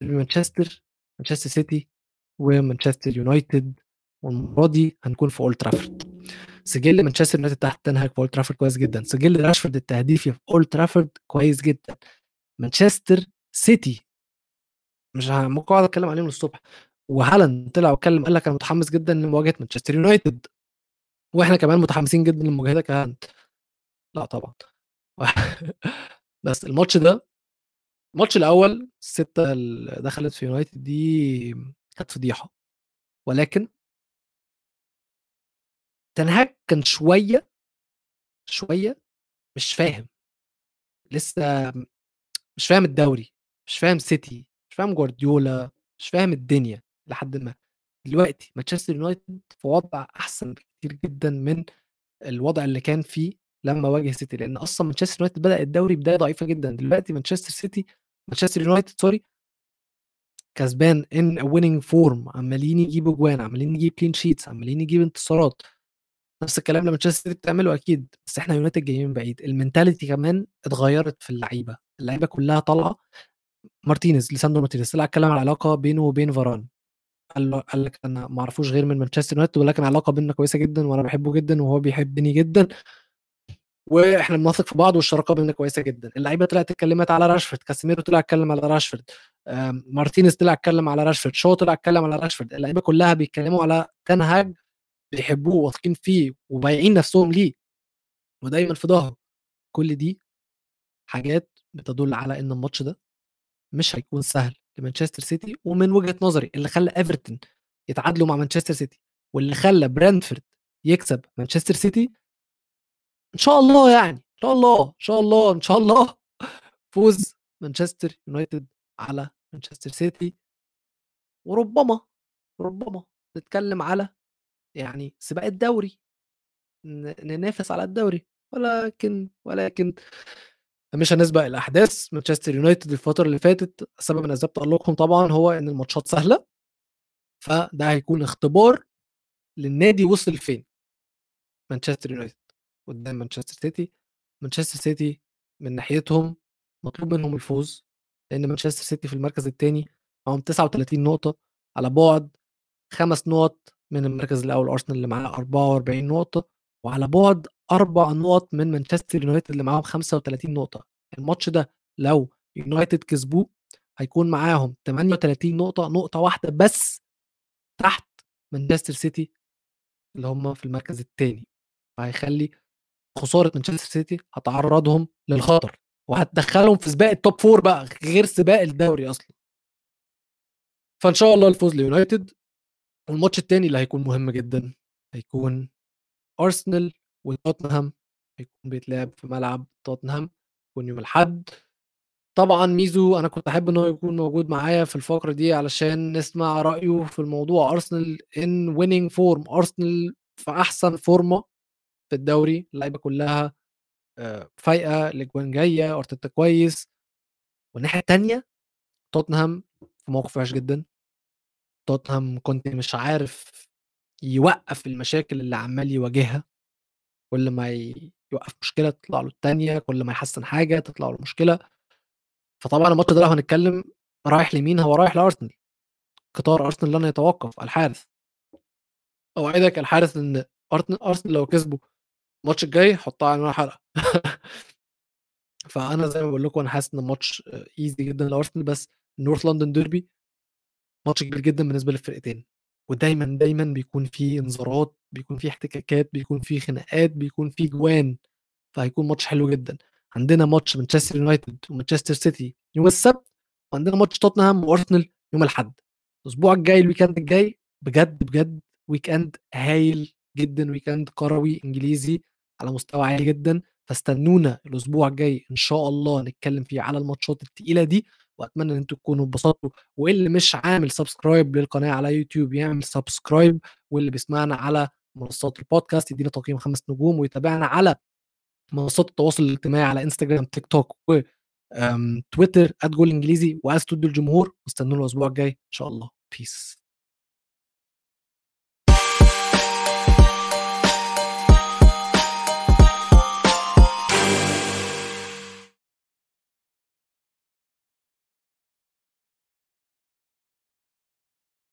ديربي 0.00 0.16
مانشستر 0.16 0.82
مانشستر 1.20 1.50
سيتي 1.50 1.88
ومانشستر 2.40 3.16
يونايتد. 3.16 3.80
والمرة 4.26 4.66
دي 4.66 4.98
هنكون 5.04 5.28
في 5.28 5.40
أولد 5.40 5.56
ترافورد. 5.56 6.02
سجل 6.64 7.02
مانشستر 7.04 7.38
يونايتد 7.38 7.56
تحت 7.58 7.84
تنهاج 7.84 8.10
في 8.10 8.18
أولد 8.18 8.30
ترافورد 8.30 8.58
كويس 8.58 8.76
جدا. 8.76 9.02
سجل 9.02 9.44
راشفورد 9.44 9.76
التهديفي 9.76 10.32
في 10.32 10.38
أولد 10.50 10.66
ترافورد 10.66 11.08
كويس 11.26 11.62
جدا. 11.62 11.96
مانشستر 12.60 13.24
سيتي 13.52 14.06
مش 15.16 15.28
ممكن 15.28 15.74
أقعد 15.74 15.84
أتكلم 15.84 16.08
عليهم 16.08 16.24
للصبح. 16.26 16.60
وهالاند 17.10 17.70
طلع 17.70 17.90
واتكلم 17.90 18.24
قال 18.24 18.34
لك 18.34 18.46
أنا 18.46 18.54
متحمس 18.54 18.90
جدا 18.90 19.14
لمواجهة 19.14 19.54
مانشستر 19.60 19.94
يونايتد. 19.94 20.46
وإحنا 21.34 21.56
كمان 21.56 21.78
متحمسين 21.78 22.24
جدا 22.24 22.44
لمواجهتك 22.44 22.90
يا 22.90 23.16
لا 24.14 24.24
طبعا. 24.24 24.54
بس 26.46 26.64
الماتش 26.64 26.96
ده 26.96 27.26
الماتش 28.14 28.36
الأول 28.36 28.88
السته 29.02 29.52
اللي 29.52 29.96
دخلت 30.02 30.34
في 30.34 30.46
يونايتد 30.46 30.82
دي 30.82 31.54
كانت 31.96 32.10
فضيحة. 32.10 32.52
ولكن 33.28 33.68
تنهاج 36.18 36.56
كان 36.68 36.82
شوية 36.82 37.48
شوية 38.46 38.98
مش 39.56 39.74
فاهم. 39.74 40.08
لسه 41.12 41.72
مش 42.56 42.66
فاهم 42.66 42.84
الدوري 42.84 43.32
مش 43.66 43.78
فاهم 43.78 43.98
سيتي 43.98 44.46
مش 44.70 44.76
فاهم 44.76 44.94
جوارديولا 44.94 45.70
مش 45.98 46.08
فاهم 46.08 46.32
الدنيا 46.32 46.82
لحد 47.06 47.36
ما. 47.36 47.54
دلوقتي 48.06 48.52
مانشستر 48.56 48.96
يونايتد 48.96 49.40
في 49.58 49.66
وضع 49.68 50.06
أحسن 50.16 50.54
بكتير 50.54 50.92
جدا 51.04 51.30
من 51.30 51.64
الوضع 52.26 52.64
اللي 52.64 52.80
كان 52.80 53.02
فيه 53.02 53.32
لما 53.64 53.88
واجه 53.88 54.10
سيتي 54.12 54.36
لأن 54.36 54.56
أصلا 54.56 54.86
مانشستر 54.86 55.16
يونايتد 55.20 55.42
بدأ 55.42 55.60
الدوري 55.62 55.96
بداية 55.96 56.16
ضعيفة 56.16 56.46
جدا. 56.46 56.70
دلوقتي 56.76 57.12
مانشستر 57.12 57.50
سيتي 57.50 57.86
مانشستر 58.28 58.62
يونايتد 58.62 59.00
sorry 59.00 59.24
كسبان 60.54 61.04
in 61.14 61.42
winning 61.42 61.82
form 61.82 62.28
عمالين 62.34 62.78
يجيبوا 62.78 63.12
اجوان 63.14 63.40
عمالين 63.40 63.74
يجيب 63.74 63.92
clean 63.92 64.12
sheets 64.12 64.48
عمالين 64.48 64.80
يجيب 64.80 65.02
انتصارات. 65.02 65.62
نفس 66.42 66.58
الكلام 66.58 66.84
مانشستر 66.84 67.10
سيتي 67.10 67.34
بتعمله 67.34 67.74
أكيد 67.74 68.14
بس 68.26 68.38
إحنا 68.38 68.54
يونايتد 68.54 68.84
جايين 68.84 69.12
بعيد. 69.12 69.40
ال 69.42 69.48
mentality 69.48 70.06
كمان 70.06 70.46
اتغيرت 70.66 71.22
في 71.22 71.30
اللعيبة. 71.30 71.76
اللعيبة 72.00 72.26
كلها 72.26 72.60
طالعة. 72.60 72.96
مارتينيز 73.86 74.32
لساندرو 74.32 74.60
مارتينيز 74.60 74.90
طلع 74.90 75.04
اتكلم 75.04 75.24
على 75.24 75.34
العلاقه 75.34 75.74
بينه 75.74 76.02
وبين 76.02 76.32
فاران 76.32 76.66
قال 77.34 77.50
له 77.50 77.60
قال 77.60 77.84
لك 77.84 77.98
أنا 78.04 78.26
ما 78.28 78.40
أعرفوش 78.40 78.70
غير 78.72 78.84
من 78.86 78.98
مانشستر 78.98 79.36
يونايتد 79.36 79.58
ولكن 79.58 79.84
علاقة 79.84 80.12
بيننا 80.12 80.32
كويسة 80.32 80.58
جدا 80.58 80.86
وأنا 80.86 81.02
بحبه 81.02 81.32
جدا 81.32 81.62
وهو 81.62 81.80
بيحبني 81.80 82.32
جدا. 82.32 82.68
وإحنا 83.90 84.36
بنثق 84.36 84.66
في 84.66 84.78
بعض 84.78 84.96
والشراكة 84.96 85.34
بيننا 85.34 85.52
كويسة 85.52 85.82
جدا. 85.82 86.10
اللعيبة 86.16 86.44
طلعت 86.46 86.70
اتكلمت 86.70 87.10
على 87.10 87.26
راشفورد 87.26 87.62
كاسيميرو 87.62 88.02
طلع 88.02 88.18
اتكلم 88.18 88.52
على 88.52 88.60
راشفورد 88.60 89.10
مارتينيز 89.86 90.36
طلع 90.36 90.52
اتكلم 90.52 90.88
على 90.88 91.04
راشفورد 91.04 91.34
شو 91.34 91.54
طلع 91.54 91.72
اتكلم 91.72 92.04
على 92.04 92.16
راشفورد 92.16 92.54
اللعيبة 92.54 92.80
كلها 92.80 93.14
بيتكلموا 93.14 93.62
على 93.62 93.86
تنهاج 94.08 94.54
بيحبوه 95.12 95.54
واثقين 95.54 95.94
فيه 95.94 96.32
وبايعين 96.50 96.94
نفسهم 96.94 97.32
ليه. 97.32 97.52
ودايما 98.44 98.74
في 98.74 98.88
ظهره. 98.88 99.16
كل 99.76 99.94
دي 99.96 100.20
حاجات 101.10 101.58
بتدل 101.74 102.14
على 102.14 102.38
إن 102.40 102.52
الماتش 102.52 102.82
ده 102.82 102.98
مش 103.74 103.96
هيكون 103.96 104.22
سهل 104.22 104.56
لمانشستر 104.78 105.22
سيتي 105.22 105.56
ومن 105.64 105.92
وجهة 105.92 106.16
نظري 106.22 106.50
اللي 106.54 106.68
خلى 106.68 106.90
إيفرتون 106.96 107.38
يتعادلوا 107.88 108.26
مع 108.26 108.36
مانشستر 108.36 108.74
سيتي 108.74 109.00
واللي 109.34 109.54
خلى 109.54 109.88
برنتفورد 109.88 110.42
يكسب 110.84 111.24
مانشستر 111.38 111.74
سيتي 111.74 112.04
إن 113.34 113.38
شاء 113.38 113.58
الله 113.58 113.92
يعني 113.92 114.16
إن 114.16 114.36
شاء 114.42 114.52
الله 114.52 114.88
إن 114.88 115.00
شاء 115.00 115.20
الله 115.20 115.52
إن 115.52 115.60
شاء 115.60 115.78
الله 115.78 116.14
فوز 116.94 117.34
مانشستر 117.62 118.18
يونايتد 118.28 118.66
على 118.98 119.30
مانشستر 119.52 119.90
سيتي. 119.90 120.34
وربما 121.46 122.00
ربما 122.60 123.04
نتكلم 123.36 123.82
على 123.82 124.08
يعني 124.76 125.14
سباق 125.18 125.44
الدوري 125.44 125.98
ننافس 127.24 127.70
على 127.70 127.84
الدوري 127.84 128.26
ولكن 128.52 129.30
ولكن 129.44 129.94
مش 130.94 131.12
هنسبق 131.12 131.40
الأحداث. 131.44 132.14
مانشستر 132.14 132.54
يونايتد 132.54 132.92
الفترة 132.92 133.24
اللي 133.26 133.38
فاتت 133.38 133.90
سبب 133.98 134.24
من 134.24 134.30
أسباب 134.30 134.52
تألقهم 134.52 134.94
طبعا 134.94 135.32
هو 135.32 135.50
إن 135.50 135.68
الماتشات 135.68 136.08
سهلة. 136.08 136.46
فده 137.44 137.90
هيكون 137.90 138.22
اختبار 138.22 138.84
للنادي 139.58 140.04
وصل 140.04 140.36
فين؟ 140.36 140.64
مانشستر 141.70 142.10
يونايتد 142.10 142.36
قدام 142.88 143.14
مانشستر 143.16 143.54
سيتي. 143.62 143.92
مانشستر 144.42 144.78
سيتي 144.80 145.20
من 145.62 145.74
ناحيتهم 145.74 146.36
مطلوب 146.84 147.14
منهم 147.14 147.34
الفوز 147.34 147.86
لأن 148.30 148.46
مانشستر 148.48 148.82
سيتي 148.84 149.08
في 149.08 149.14
المركز 149.14 149.46
الثاني 149.46 149.88
معاهم 150.26 150.40
39 150.40 151.02
نقطة 151.02 151.34
على 151.76 151.90
بعد 151.90 152.36
خمس 152.92 153.28
نقط 153.28 153.75
من 153.92 154.04
المركز 154.04 154.44
الأول 154.44 154.68
أرسنال 154.68 154.96
اللي 154.96 155.06
معاه 155.06 155.34
44 155.34 156.06
نقطة 156.06 156.48
وعلى 156.84 157.06
بعد 157.08 157.46
أربع 157.72 158.12
نقط 158.12 158.54
من 158.54 158.70
مانشستر 158.70 159.22
يونايتد 159.24 159.50
اللي 159.50 159.62
معاهم 159.62 159.82
35 159.82 160.54
نقطة. 160.54 160.86
الماتش 161.18 161.48
ده 161.50 161.72
لو 161.98 162.30
يونايتد 162.56 163.04
كسبوه 163.04 163.50
هيكون 163.98 164.30
معاهم 164.30 164.74
38 164.86 165.56
نقطة 165.56 165.88
نقطة 165.88 166.20
واحدة 166.20 166.50
بس 166.50 167.00
تحت 167.82 168.08
مانشستر 168.54 168.92
سيتي 168.92 169.30
اللي 170.16 170.26
هم 170.28 170.54
في 170.54 170.64
المركز 170.64 171.00
الثاني 171.00 171.46
فهيخلي 171.98 172.50
خسارة 173.18 173.52
مانشستر 173.54 173.76
سيتي 173.76 174.16
هتعرضهم 174.34 175.08
للخطر 175.28 175.78
وهتدخلهم 176.10 176.76
في 176.76 176.90
سباق 176.90 177.10
ال 177.10 177.18
top 177.18 177.40
four 177.40 177.60
بقى 177.60 177.84
غير 178.04 178.26
سباق 178.26 178.60
الدوري 178.60 179.10
أصلا. 179.10 179.26
فإن 181.02 181.14
شاء 181.14 181.34
الله 181.34 181.48
الفوز 181.48 181.74
ليونايتد. 181.74 182.30
والماتش 183.10 183.38
الثاني 183.38 183.66
اللي 183.66 183.78
هيكون 183.78 184.04
مهم 184.04 184.30
جدا 184.30 184.72
هيكون 185.14 185.68
ارسنال 186.40 186.92
وتوتنهام 187.26 187.92
هيكون 188.40 188.70
بيتلعب 188.70 189.12
في 189.18 189.26
ملعب 189.26 189.66
توتنهام 189.86 190.30
يكون 190.72 190.88
يوم 190.88 190.98
الأحد. 190.98 191.48
طبعا 192.38 192.66
ميزو 192.66 193.18
أنا 193.18 193.28
كنت 193.28 193.48
أحب 193.48 193.68
إن 193.68 193.76
هو 193.76 193.86
يكون 193.86 194.16
موجود 194.16 194.48
معايا 194.50 194.84
في 194.84 194.96
الفقرة 194.96 195.32
دي 195.32 195.52
علشان 195.52 196.18
نسمع 196.18 196.62
رأيه 196.62 197.04
في 197.04 197.18
الموضوع. 197.18 197.72
ارسنال 197.72 198.18
in 198.38 198.68
winning 198.68 199.10
form 199.10 199.44
ارسنال 199.50 200.14
في 200.36 200.50
أحسن 200.50 200.96
فورمه 200.96 201.44
في 202.10 202.16
الدوري 202.16 202.68
اللعيبة 202.74 202.98
كلها 202.98 203.54
آه، 204.18 204.50
فايقة 204.56 205.08
الأجوان 205.10 205.50
جاية 205.52 205.98
أرتيتا 205.98 206.28
كويس. 206.28 206.88
والناحية 207.76 208.00
الثانية 208.00 208.46
توتنهام 209.14 209.64
في 210.06 210.12
موقف 210.12 210.36
وحش 210.36 210.52
جدا. 210.54 210.84
توتنهام 211.86 212.40
كنت 212.42 212.68
مش 212.68 212.94
عارف 212.94 213.66
يوقف 214.22 214.86
المشاكل 214.86 215.40
اللي 215.40 215.56
عمال 215.56 215.90
يواجهها. 215.92 216.44
كل 217.32 217.50
ما 217.50 217.70
يوقف 218.32 218.54
مشكلة 218.62 218.90
تطلع 218.90 219.20
له 219.20 219.28
الثانية 219.28 219.78
كل 219.78 220.04
ما 220.04 220.12
يحسن 220.12 220.44
حاجة 220.44 220.78
تطلع 220.78 221.10
له 221.10 221.18
مشكلة. 221.20 221.58
فطبعا 222.62 222.88
الماتش 222.88 223.14
ده 223.14 223.20
لو 223.20 223.26
هنتكلم 223.26 223.84
رايح 224.26 224.54
لمين؟ 224.54 224.80
هو 224.80 224.94
رايح 224.94 225.16
لأرسنال. 225.16 225.52
قطار 226.34 226.66
أرسنال 226.66 226.92
لن 226.92 227.04
يتوقف 227.08 227.60
الحارس. 227.62 228.06
أوعدك 229.38 229.78
الحارس 229.78 230.16
إن 230.16 230.44
أرسنال 230.72 231.32
لو 231.34 231.46
كسبوا 231.46 231.78
الماتش 232.44 232.64
الجاي 232.64 232.96
حطها 232.96 233.28
على 233.28 233.52
حلقه 233.52 233.80
فأنا 235.70 236.06
زي 236.06 236.22
ما 236.22 236.28
بقول 236.28 236.42
لكم 236.42 236.60
أنا 236.60 236.68
حاسس 236.68 236.94
إن 236.94 237.00
الماتش 237.00 237.42
easy 237.78 238.04
جدا 238.04 238.24
لأرسنال 238.28 238.64
بس 238.64 238.88
North 239.18 239.46
London 239.46 239.72
derby 239.72 240.08
ماتش 241.06 241.22
كبير 241.22 241.40
جدا 241.40 241.68
بالنسبة 241.68 241.92
للفرقتين 241.92 242.44
ودايما 242.90 243.24
دايما 243.38 243.64
بيكون 243.64 244.04
في 244.04 244.38
انذارات 244.38 244.96
بيكون 245.12 245.38
في 245.38 245.48
احتكاكات 245.48 246.10
بيكون 246.12 246.40
في 246.40 246.60
خناقات 246.60 247.10
بيكون 247.10 247.50
في 247.50 247.66
جوان 247.66 248.16
فهيكون 248.76 249.08
ماتش 249.08 249.26
حلو 249.26 249.50
جدا. 249.50 249.78
عندنا 250.16 250.46
ماتش 250.46 250.76
مانشستر 250.76 251.16
يونايتد 251.16 251.58
ومانشستر 251.70 252.14
سيتي 252.14 252.54
يوم 252.74 252.86
السبت 252.86 253.32
وعندنا 253.72 253.96
ماتش 253.96 254.18
توتنهام 254.18 254.64
وأرسنال 254.64 255.10
يوم 255.32 255.42
الأحد. 255.42 255.72
الأسبوع 256.26 256.52
الجاي 256.52 256.80
ال 256.80 256.85
weekend 256.85 257.18
الجاي 257.18 257.58
بجد 257.82 258.24
بجد 258.24 258.60
weekend 258.88 259.36
هايل 259.54 260.12
جدا 260.36 260.70
weekend 260.70 261.08
كروي 261.08 261.60
إنجليزي 261.64 262.22
على 262.60 262.70
مستوى 262.72 263.06
عالي 263.06 263.24
جدا. 263.24 263.62
فاستنونا 263.88 264.60
الأسبوع 264.66 265.08
الجاي 265.08 265.46
إن 265.50 265.56
شاء 265.56 265.88
الله 265.88 266.22
نتكلم 266.22 266.64
فيه 266.64 266.80
على 266.80 266.98
الماتشات 266.98 267.42
التقيلة 267.42 267.84
دي. 267.84 268.06
وأتمنى 268.38 268.72
إن 268.72 268.76
أنتم 268.76 268.96
تكونوا 268.96 269.24
اتبسطتوا. 269.24 269.70
واللي 269.96 270.28
مش 270.28 270.54
عامل 270.54 270.90
subscribe 270.90 271.56
للقناة 271.56 271.90
على 271.90 272.14
يوتيوب 272.14 272.54
يعمل 272.54 272.84
subscribe 272.84 273.60
واللي 273.90 274.10
بيسمعنا 274.10 274.54
على 274.56 274.88
منصات 275.14 275.58
البودكاست 275.58 276.10
يدينا 276.10 276.30
تقييم 276.30 276.58
خمس 276.58 276.82
نجوم 276.88 277.18
ويتابعنا 277.18 277.66
على 277.66 277.96
منصات 278.72 279.08
التواصل 279.10 279.42
الاجتماعي 279.42 279.84
على 279.84 280.02
انستجرام 280.02 280.44
تيك 280.44 280.66
توك 280.66 280.96
و 281.08 281.20
تويتر 282.30 282.72
@جول 282.84 283.10
إنجليزي 283.10 283.60
واستوديو 283.64 284.08
الجمهور. 284.08 284.54
واستنونا 284.66 285.00
الأسبوع 285.00 285.28
الجاي. 285.28 285.48
إن 285.48 285.56
شاء 285.70 285.88
الله. 285.88 286.10
بيس 286.38 286.76